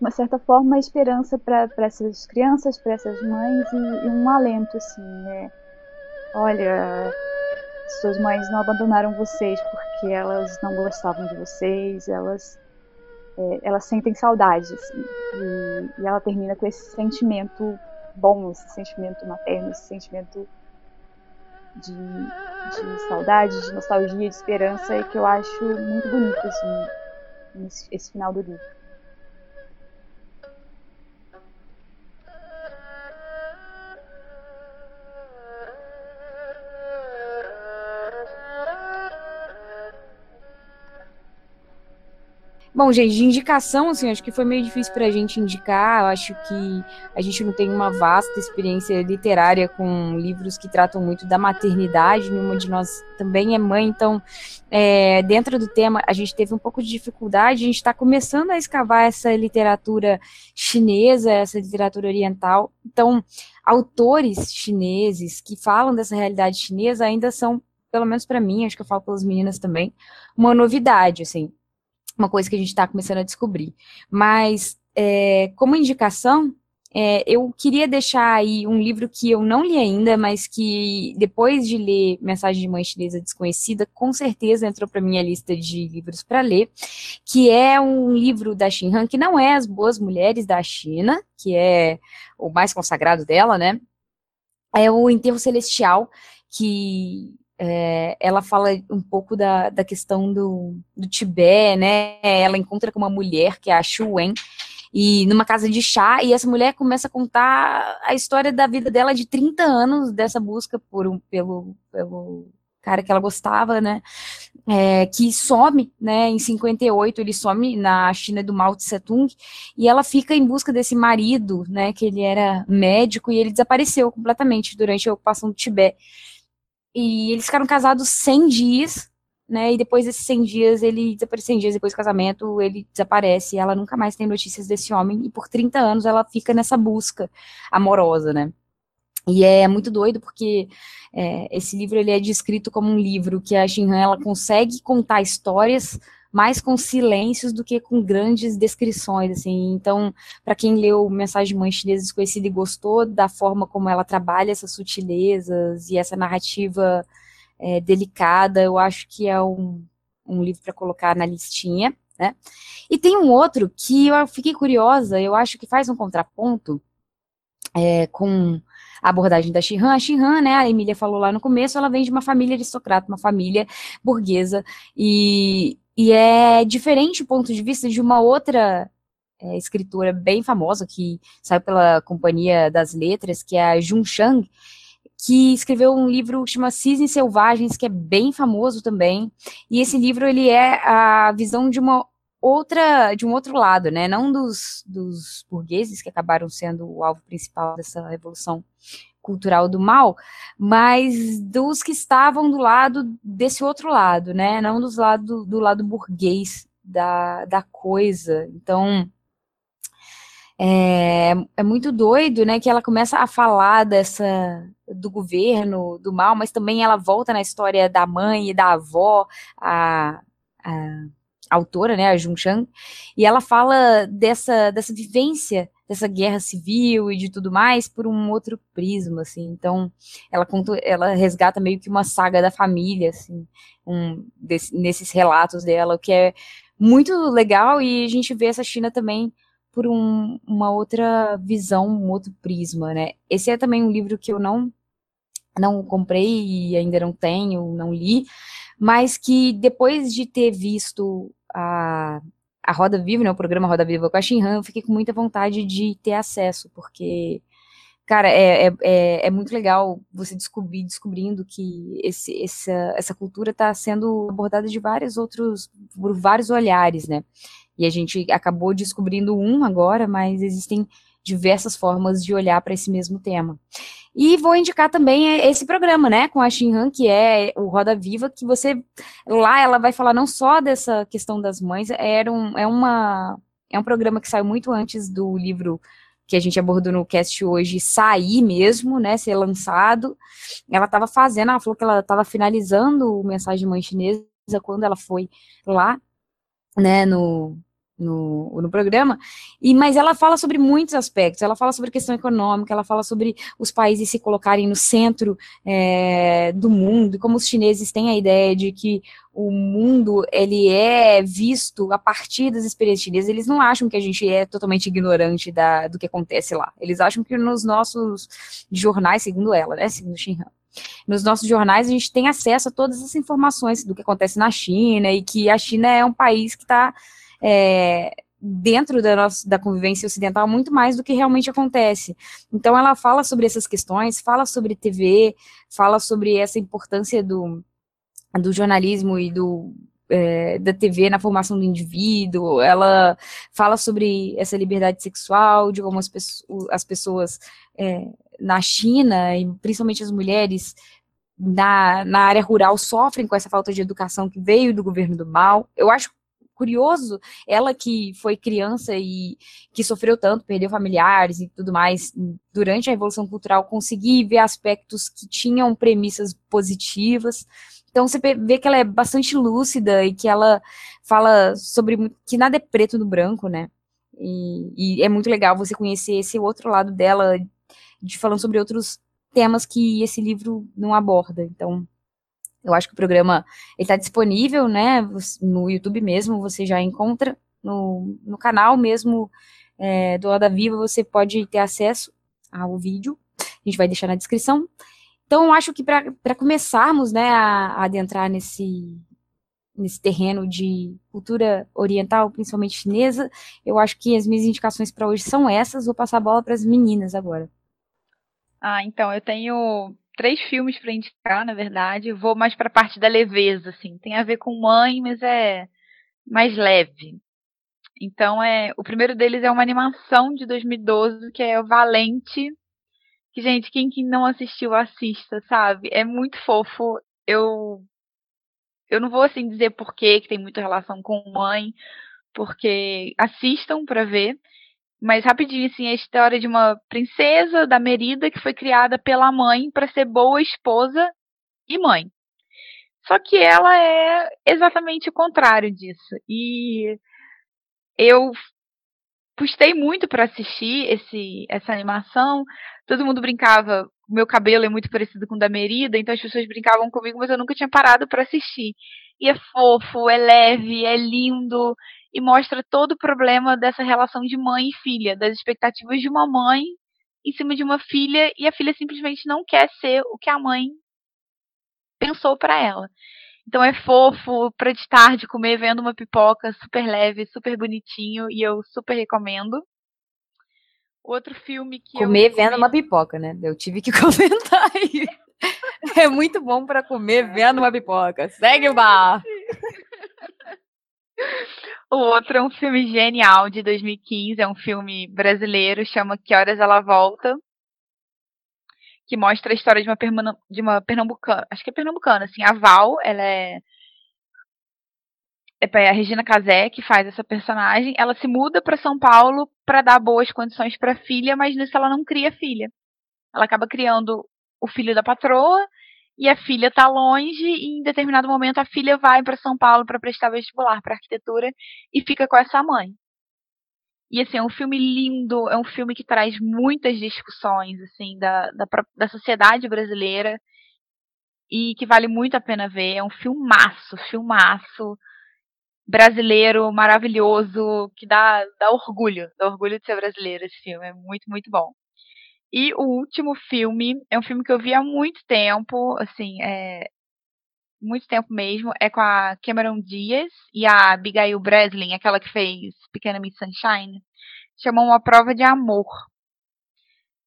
[0.01, 5.01] uma certa forma, esperança para essas crianças, para essas mães e, e, um alento, assim,
[5.01, 5.51] né?
[6.33, 7.13] Olha,
[8.01, 12.59] suas mães não abandonaram vocês porque elas não gostavam de vocês, elas,
[13.37, 15.05] é, elas sentem saudade, assim,
[15.35, 17.77] e, e ela termina com esse sentimento
[18.15, 20.47] bom, esse sentimento materno, esse sentimento
[21.75, 22.33] de,
[22.65, 26.89] de saudade, de nostalgia, de esperança, e que eu acho muito bonito, assim,
[27.91, 28.61] esse final do livro.
[42.83, 46.01] Bom, gente, de indicação, assim, acho que foi meio difícil para a gente indicar.
[46.01, 46.83] Eu acho que
[47.15, 52.31] a gente não tem uma vasta experiência literária com livros que tratam muito da maternidade.
[52.31, 52.89] Nenhuma de nós
[53.19, 54.19] também é mãe, então,
[54.71, 57.61] é, dentro do tema, a gente teve um pouco de dificuldade.
[57.61, 60.19] A gente está começando a escavar essa literatura
[60.55, 62.73] chinesa, essa literatura oriental.
[62.83, 63.23] Então,
[63.63, 68.81] autores chineses que falam dessa realidade chinesa ainda são pelo menos para mim, acho que
[68.81, 69.93] eu falo pelas meninas também,
[70.35, 71.51] uma novidade, assim
[72.17, 73.73] uma coisa que a gente está começando a descobrir.
[74.09, 76.53] Mas, é, como indicação,
[76.93, 81.65] é, eu queria deixar aí um livro que eu não li ainda, mas que depois
[81.65, 86.21] de ler Mensagem de Mãe Chinesa Desconhecida, com certeza entrou para minha lista de livros
[86.21, 86.69] para ler,
[87.25, 91.23] que é um livro da Xin Han, que não é As Boas Mulheres da China,
[91.37, 91.97] que é
[92.37, 93.79] o mais consagrado dela, né?
[94.75, 96.09] É o Enterro Celestial,
[96.49, 97.33] que
[97.63, 102.17] é, ela fala um pouco da, da questão do, do Tibete, né?
[102.23, 104.33] Ela encontra com uma mulher, que é a Xu Wen,
[104.91, 108.89] e numa casa de chá, e essa mulher começa a contar a história da vida
[108.89, 112.47] dela de 30 anos dessa busca por um, pelo, pelo
[112.81, 114.01] cara que ela gostava, né?
[114.67, 116.29] É, que some, né?
[116.29, 119.31] Em 58 ele some na China do Mao Tse Tung
[119.77, 121.93] e ela fica em busca desse marido, né?
[121.93, 125.97] Que ele era médico e ele desapareceu completamente durante a ocupação do Tibete.
[126.93, 129.09] E eles ficaram casados 100 dias,
[129.47, 129.73] né?
[129.73, 133.57] E depois desses 100 dias, ele desaparece 100 dias depois do casamento, ele desaparece.
[133.57, 135.25] Ela nunca mais tem notícias desse homem.
[135.25, 137.29] E por 30 anos ela fica nessa busca
[137.71, 138.51] amorosa, né?
[139.27, 140.67] E é muito doido porque
[141.13, 145.21] é, esse livro ele é descrito como um livro que a Shinhan ela consegue contar
[145.21, 145.99] histórias
[146.31, 149.73] mais com silêncios do que com grandes descrições, assim.
[149.73, 150.13] Então,
[150.45, 154.51] para quem leu Mensagem de Mãe Chinesa Desconhecida e gostou da forma como ela trabalha
[154.51, 157.05] essas sutilezas e essa narrativa
[157.59, 159.83] é, delicada, eu acho que é um,
[160.25, 162.35] um livro para colocar na listinha, né?
[162.89, 166.81] E tem um outro que eu fiquei curiosa, eu acho que faz um contraponto
[167.75, 168.61] é, com
[169.01, 169.93] a abordagem da Shihan.
[169.93, 173.07] A Shihan, né, a Emília falou lá no começo, ela vem de uma família aristocrata,
[173.07, 173.65] uma família
[174.03, 174.63] burguesa,
[174.95, 178.89] e, e é diferente o ponto de vista de uma outra
[179.39, 184.49] é, escritora bem famosa, que saiu pela Companhia das Letras, que é a Jun Shang,
[185.23, 189.31] que escreveu um livro que chama Cisnes Selvagens, que é bem famoso também.
[189.69, 192.03] E esse livro ele é a visão de uma
[192.41, 194.07] outra, de um outro lado, né?
[194.07, 198.63] Não dos, dos burgueses que acabaram sendo o alvo principal dessa revolução
[199.21, 200.15] cultural do mal,
[200.57, 204.61] mas dos que estavam do lado desse outro lado, né?
[204.61, 208.47] Não dos lado, do lado burguês da, da coisa.
[208.53, 209.09] Então,
[210.59, 212.59] é, é muito doido, né?
[212.59, 217.41] Que ela começa a falar dessa do governo, do mal, mas também ela volta na
[217.41, 219.27] história da mãe e da avó,
[219.57, 220.21] a,
[220.63, 221.05] a
[221.49, 222.67] autora, né, a Jun Chang,
[223.15, 228.31] e ela fala dessa, dessa vivência dessa guerra civil e de tudo mais por um
[228.31, 229.43] outro prisma, assim.
[229.49, 229.91] Então,
[230.31, 233.45] ela conta, ela resgata meio que uma saga da família, assim,
[233.85, 236.33] um, desse, nesses relatos dela, o que é
[236.79, 239.33] muito legal e a gente vê essa China também
[239.69, 243.11] por um, uma outra visão, um outro prisma, né?
[243.29, 244.71] Esse é também um livro que eu não
[245.59, 248.23] não comprei e ainda não tenho, não li,
[248.79, 252.21] mas que depois de ter visto a
[252.63, 255.13] a Roda Viva, né, o programa Roda Viva com a Shinhan, eu fiquei com muita
[255.13, 257.41] vontade de ter acesso, porque,
[258.05, 263.51] cara, é, é, é, é muito legal você descobrir, descobrindo que esse, essa, essa cultura
[263.51, 267.23] está sendo abordada de vários outros, por vários olhares, né,
[267.77, 270.87] e a gente acabou descobrindo um agora, mas existem
[271.23, 273.59] diversas formas de olhar para esse mesmo tema.
[274.13, 278.29] E vou indicar também esse programa, né, com a Shinhan, que é o Roda Viva,
[278.29, 278.83] que você
[279.25, 283.39] lá ela vai falar não só dessa questão das mães, era um, é uma
[283.69, 285.79] é um programa que saiu muito antes do livro
[286.27, 290.17] que a gente abordou no cast hoje sair mesmo, né, ser lançado.
[290.69, 294.25] Ela estava fazendo, ela falou que ela estava finalizando o Mensagem Mãe Chinesa
[294.61, 295.29] quando ela foi
[295.65, 295.99] lá,
[296.77, 297.57] né, no
[298.01, 299.17] no, no programa,
[299.61, 303.35] e mas ela fala sobre muitos aspectos, ela fala sobre questão econômica, ela fala sobre
[303.57, 308.55] os países se colocarem no centro é, do mundo, como os chineses têm a ideia
[308.55, 309.01] de que
[309.33, 314.01] o mundo ele é visto a partir das experiências chinesas, eles não acham que a
[314.01, 318.27] gente é totalmente ignorante da, do que acontece lá, eles acham que nos nossos
[318.71, 320.47] jornais, segundo ela, né, segundo Xinhan,
[321.07, 324.49] nos nossos jornais a gente tem acesso a todas as informações do que acontece na
[324.49, 326.93] China e que a China é um país que está
[327.41, 332.15] é, dentro da, nossa, da convivência ocidental muito mais do que realmente acontece.
[332.51, 335.35] Então ela fala sobre essas questões, fala sobre TV,
[335.69, 337.63] fala sobre essa importância do,
[338.39, 339.73] do jornalismo e do,
[340.09, 343.17] é, da TV na formação do indivíduo, ela
[343.51, 346.11] fala sobre essa liberdade sexual, de como as,
[346.69, 347.39] as pessoas
[347.77, 348.07] é,
[348.39, 350.75] na China, e principalmente as mulheres,
[351.37, 355.25] na, na área rural sofrem com essa falta de educação que veio do governo do
[355.25, 355.67] mal.
[355.77, 356.11] Eu acho
[356.61, 359.35] curioso, ela que foi criança e
[359.73, 362.13] que sofreu tanto, perdeu familiares e tudo mais,
[362.53, 367.47] durante a Revolução Cultural, conseguir ver aspectos que tinham premissas positivas.
[367.89, 370.61] Então você vê que ela é bastante lúcida e que ela
[371.01, 373.71] fala sobre que nada é preto no branco, né?
[374.19, 377.39] E, e é muito legal você conhecer esse outro lado dela,
[377.99, 378.99] de falando sobre outros
[379.33, 381.43] temas que esse livro não aborda.
[381.43, 381.87] Então,
[382.63, 383.45] eu acho que o programa
[383.77, 385.07] está disponível, né?
[385.41, 387.37] No YouTube mesmo, você já encontra.
[387.63, 389.29] No, no canal mesmo
[389.77, 392.11] é, do Roda Viva, você pode ter acesso
[392.51, 393.17] ao vídeo.
[393.39, 394.67] A gente vai deixar na descrição.
[395.25, 398.99] Então, eu acho que para começarmos né, a, a adentrar nesse,
[399.75, 403.29] nesse terreno de cultura oriental, principalmente chinesa,
[403.65, 405.85] eu acho que as minhas indicações para hoje são essas.
[405.85, 407.49] Vou passar a bola para as meninas agora.
[408.59, 412.13] Ah, então, eu tenho três filmes para indicar, na verdade.
[412.13, 413.97] Vou mais para a parte da leveza, assim.
[413.97, 415.67] Tem a ver com mãe, mas é
[416.25, 417.19] mais leve.
[417.99, 422.51] Então é, o primeiro deles é uma animação de 2012 que é o Valente.
[423.33, 425.89] Que gente, quem que não assistiu assista, sabe?
[425.91, 426.99] É muito fofo.
[427.25, 427.81] Eu
[428.87, 431.73] eu não vou assim dizer por que tem muita relação com mãe,
[432.31, 434.37] porque assistam para ver.
[435.01, 439.71] Mas rapidinho, assim, a história de uma princesa da Merida que foi criada pela mãe
[439.71, 441.11] para ser boa esposa
[441.67, 442.05] e mãe.
[443.07, 446.15] Só que ela é exatamente o contrário disso.
[446.29, 446.99] E
[447.97, 448.31] eu
[449.37, 452.43] custei muito para assistir esse, essa animação.
[452.85, 456.47] Todo mundo brincava, meu cabelo é muito parecido com o da Merida, então as pessoas
[456.47, 458.75] brincavam comigo, mas eu nunca tinha parado para assistir.
[459.19, 461.75] E é fofo, é leve, é lindo
[462.13, 466.27] e mostra todo o problema dessa relação de mãe e filha, das expectativas de uma
[466.27, 466.63] mãe
[467.25, 470.39] em cima de uma filha e a filha simplesmente não quer ser o que a
[470.39, 470.67] mãe
[471.99, 472.89] pensou para ela.
[473.47, 478.41] Então é fofo para de tarde comer vendo uma pipoca super leve, super bonitinho e
[478.41, 479.61] eu super recomendo.
[481.03, 483.37] Outro filme que comer vendo uma pipoca, né?
[483.41, 485.05] Eu tive que comentar aí.
[485.97, 488.29] é muito bom para comer vendo uma pipoca.
[488.29, 489.23] Segue o bar.
[491.91, 496.57] O outro é um filme genial de 2015, é um filme brasileiro, chama Que Horas
[496.57, 497.35] Ela Volta,
[499.05, 502.53] que mostra a história de uma, de uma pernambucana, acho que é pernambucana, assim, a
[502.53, 503.59] Val, ela é
[505.59, 509.81] é a Regina Casé que faz essa personagem, ela se muda para São Paulo para
[509.81, 512.71] dar boas condições para a filha, mas nisso ela não cria filha.
[513.35, 514.25] Ela acaba criando
[514.61, 515.67] o filho da patroa
[516.17, 519.85] e a filha está longe e em determinado momento a filha vai para São Paulo
[519.85, 521.51] para prestar vestibular para arquitetura
[521.93, 522.89] e fica com essa mãe.
[524.11, 528.51] E assim, é um filme lindo, é um filme que traz muitas discussões assim da,
[528.51, 528.65] da,
[528.95, 530.37] da sociedade brasileira
[531.49, 532.95] e que vale muito a pena ver.
[532.97, 534.97] É um filmaço, filmaço
[535.87, 541.25] brasileiro maravilhoso que dá, dá orgulho, dá orgulho de ser brasileiro esse filme, é muito,
[541.29, 541.71] muito bom.
[542.53, 546.89] E o último filme é um filme que eu vi há muito tempo, assim, é,
[547.81, 548.71] muito tempo mesmo.
[548.79, 554.01] É com a Cameron Diaz e a Abigail Breslin, aquela que fez Pequena Miss Sunshine.
[554.61, 555.87] Chamou Uma Prova de Amor.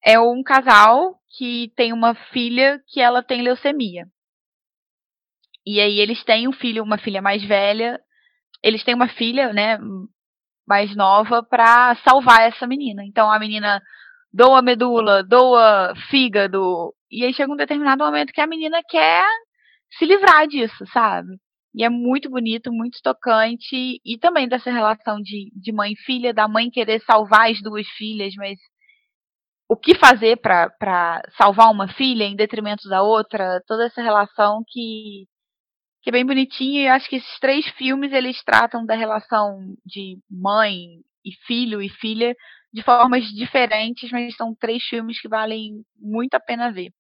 [0.04, 4.06] É um casal que tem uma filha que ela tem leucemia.
[5.66, 7.98] E aí eles têm um filho, uma filha mais velha.
[8.62, 9.78] Eles têm uma filha, né,
[10.66, 13.02] mais nova para salvar essa menina.
[13.04, 13.82] Então a menina
[14.34, 19.24] doa medula, doa fígado, e aí chega um determinado momento que a menina quer
[19.96, 21.38] se livrar disso, sabe?
[21.72, 26.34] E é muito bonito, muito tocante, e também dessa relação de, de mãe e filha,
[26.34, 28.58] da mãe querer salvar as duas filhas, mas
[29.68, 35.26] o que fazer para salvar uma filha em detrimento da outra, toda essa relação que,
[36.02, 40.18] que é bem bonitinha, e acho que esses três filmes eles tratam da relação de
[40.28, 40.76] mãe
[41.24, 42.34] e filho e filha
[42.74, 46.92] de formas diferentes, mas são três filmes que valem muito a pena ver.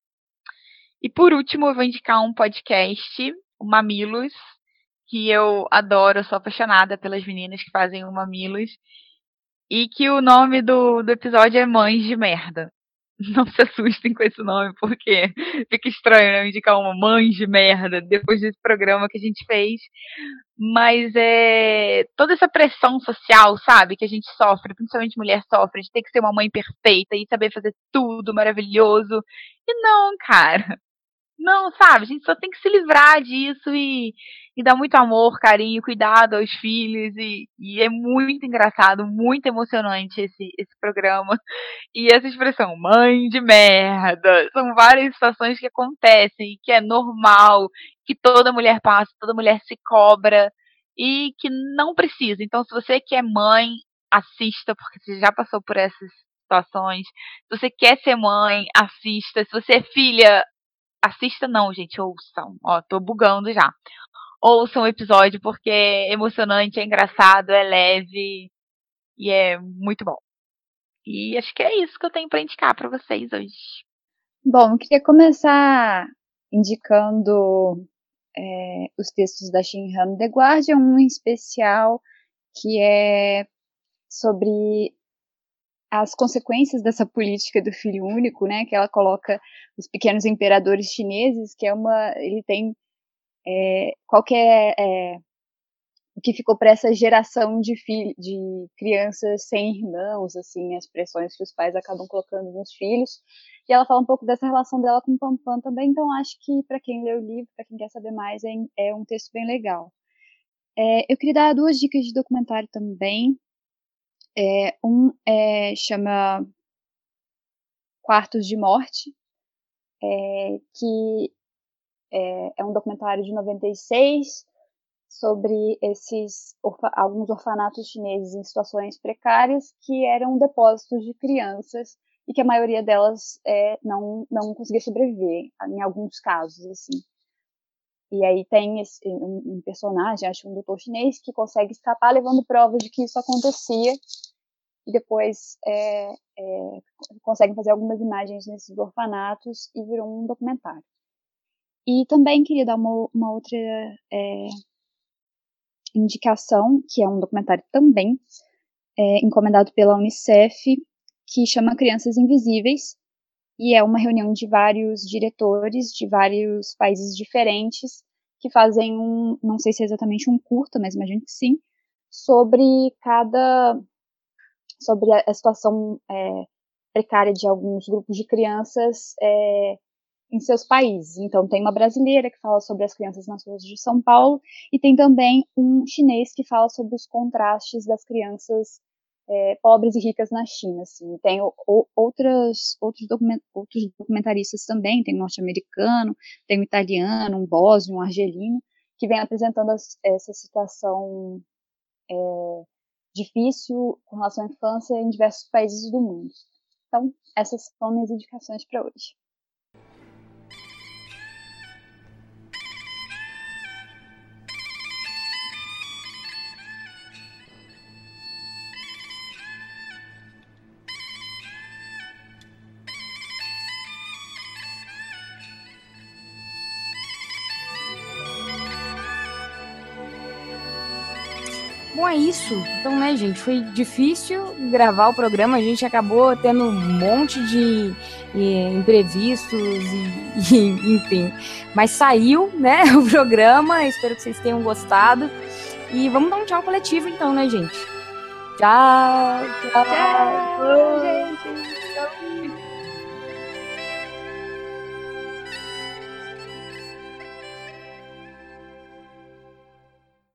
[1.02, 4.32] E por último, eu vou indicar um podcast, o Mamilos,
[5.08, 8.70] que eu adoro, sou apaixonada pelas meninas que fazem o Mamilos.
[9.68, 12.72] E que o nome do, do episódio é Mães de Merda.
[13.36, 15.32] Não se assustem com esse nome, porque
[15.70, 16.48] fica estranho, né?
[16.48, 19.80] Indicar uma mãe de merda depois desse programa que a gente fez.
[20.58, 23.96] Mas é toda essa pressão social, sabe?
[23.96, 27.26] Que a gente sofre, principalmente mulher sofre, de ter que ser uma mãe perfeita e
[27.28, 29.22] saber fazer tudo maravilhoso.
[29.68, 30.78] E não, cara.
[31.38, 32.04] Não, sabe?
[32.04, 34.14] A gente só tem que se livrar disso e,
[34.56, 37.14] e dar muito amor, carinho, cuidado aos filhos.
[37.16, 41.36] E, e é muito engraçado, muito emocionante esse, esse programa.
[41.94, 47.68] E essa expressão, mãe de merda, são várias situações que acontecem, que é normal,
[48.06, 50.50] que toda mulher passa, toda mulher se cobra
[50.96, 52.42] e que não precisa.
[52.42, 53.70] Então, se você que é mãe,
[54.10, 56.10] assista, porque você já passou por essas
[56.42, 57.06] situações.
[57.06, 59.44] Se você quer ser mãe, assista.
[59.44, 60.44] Se você é filha,
[61.04, 62.56] assista não, gente, ouçam.
[62.64, 63.72] Ó, tô bugando já.
[64.40, 68.50] Ouçam o episódio porque é emocionante, é engraçado, é leve
[69.16, 70.16] e é muito bom.
[71.06, 73.84] E acho que é isso que eu tenho para indicar para vocês hoje.
[74.44, 76.06] Bom, eu queria começar
[76.52, 77.86] indicando
[78.36, 82.00] é, os textos da Shinhan The Guardian, um especial
[82.54, 83.46] que é
[84.08, 84.94] sobre
[86.02, 89.40] as consequências dessa política do filho único, né, que ela coloca
[89.78, 92.74] os pequenos imperadores chineses, que é uma, ele tem
[93.46, 95.16] é, qualquer é,
[96.16, 101.36] o que ficou para essa geração de filho, de crianças sem irmãos, assim, as pressões
[101.36, 103.20] que os pais acabam colocando nos filhos.
[103.68, 106.62] E ela fala um pouco dessa relação dela com o Pampam também, então acho que
[106.68, 109.46] para quem lê o livro, para quem quer saber mais, é, é um texto bem
[109.46, 109.92] legal.
[110.76, 113.38] É, eu queria dar duas dicas de documentário também.
[114.36, 116.44] É, um é, chama
[118.02, 119.14] Quartos de Morte,
[120.02, 121.32] é, que
[122.12, 124.46] é, é, um documentário de 96
[125.08, 131.96] sobre esses orfa alguns orfanatos chineses em situações precárias que eram depósitos de crianças
[132.26, 137.00] e que a maioria delas é, não não conseguia sobreviver em alguns casos assim
[138.14, 142.44] e aí tem esse, um, um, personagem, acho um doutor chinês, que consegue escapar levando
[142.44, 143.92] provas de que isso acontecia.
[144.86, 146.82] E depois é, é,
[147.22, 150.84] conseguem fazer algumas imagens nesses orfanatos e virou um documentário.
[151.86, 153.58] E também queria dar uma, uma outra
[154.12, 154.48] é,
[155.94, 158.18] indicação, que é um documentário também,
[158.98, 160.54] é, encomendado pela Unicef,
[161.26, 162.96] que chama Crianças Invisíveis,
[163.58, 168.02] e é uma reunião de vários diretores de vários países diferentes
[168.40, 171.58] que fazem um, não sei se é exatamente um curta, mas imagino que sim,
[172.10, 172.62] sobre
[173.00, 173.80] cada,
[174.80, 176.44] sobre a situação é,
[176.92, 179.78] precária de alguns grupos de crianças é,
[180.30, 181.16] em seus países.
[181.16, 184.40] Então, tem uma brasileira que fala sobre as crianças nas ruas de São Paulo,
[184.72, 188.80] e tem também um chinês que fala sobre os contrastes das crianças
[189.28, 190.82] é, pobres e ricas na China.
[190.82, 191.18] Assim.
[191.18, 191.54] Tem o,
[191.94, 198.00] outras, outros, document, outros documentaristas também, tem um norte-americano, tem um italiano, um bósnio, um
[198.00, 198.62] argelino,
[198.98, 201.40] que vem apresentando as, essa situação
[202.10, 202.14] é,
[203.14, 206.32] difícil com relação à infância em diversos países do mundo.
[206.88, 209.16] Então, essas são minhas indicações para hoje.
[232.44, 232.62] Isso.
[232.80, 235.56] Então, né, gente, foi difícil gravar o programa.
[235.56, 237.94] A gente acabou tendo um monte de
[238.78, 241.32] imprevistos e, e, enfim.
[241.74, 243.84] Mas saiu, né, o programa.
[243.84, 245.30] Espero que vocês tenham gostado.
[245.90, 247.74] E vamos dar um tchau coletivo, então, né, gente?
[248.58, 249.40] Tchau!
[249.72, 249.84] Tchau!
[249.84, 251.73] tchau.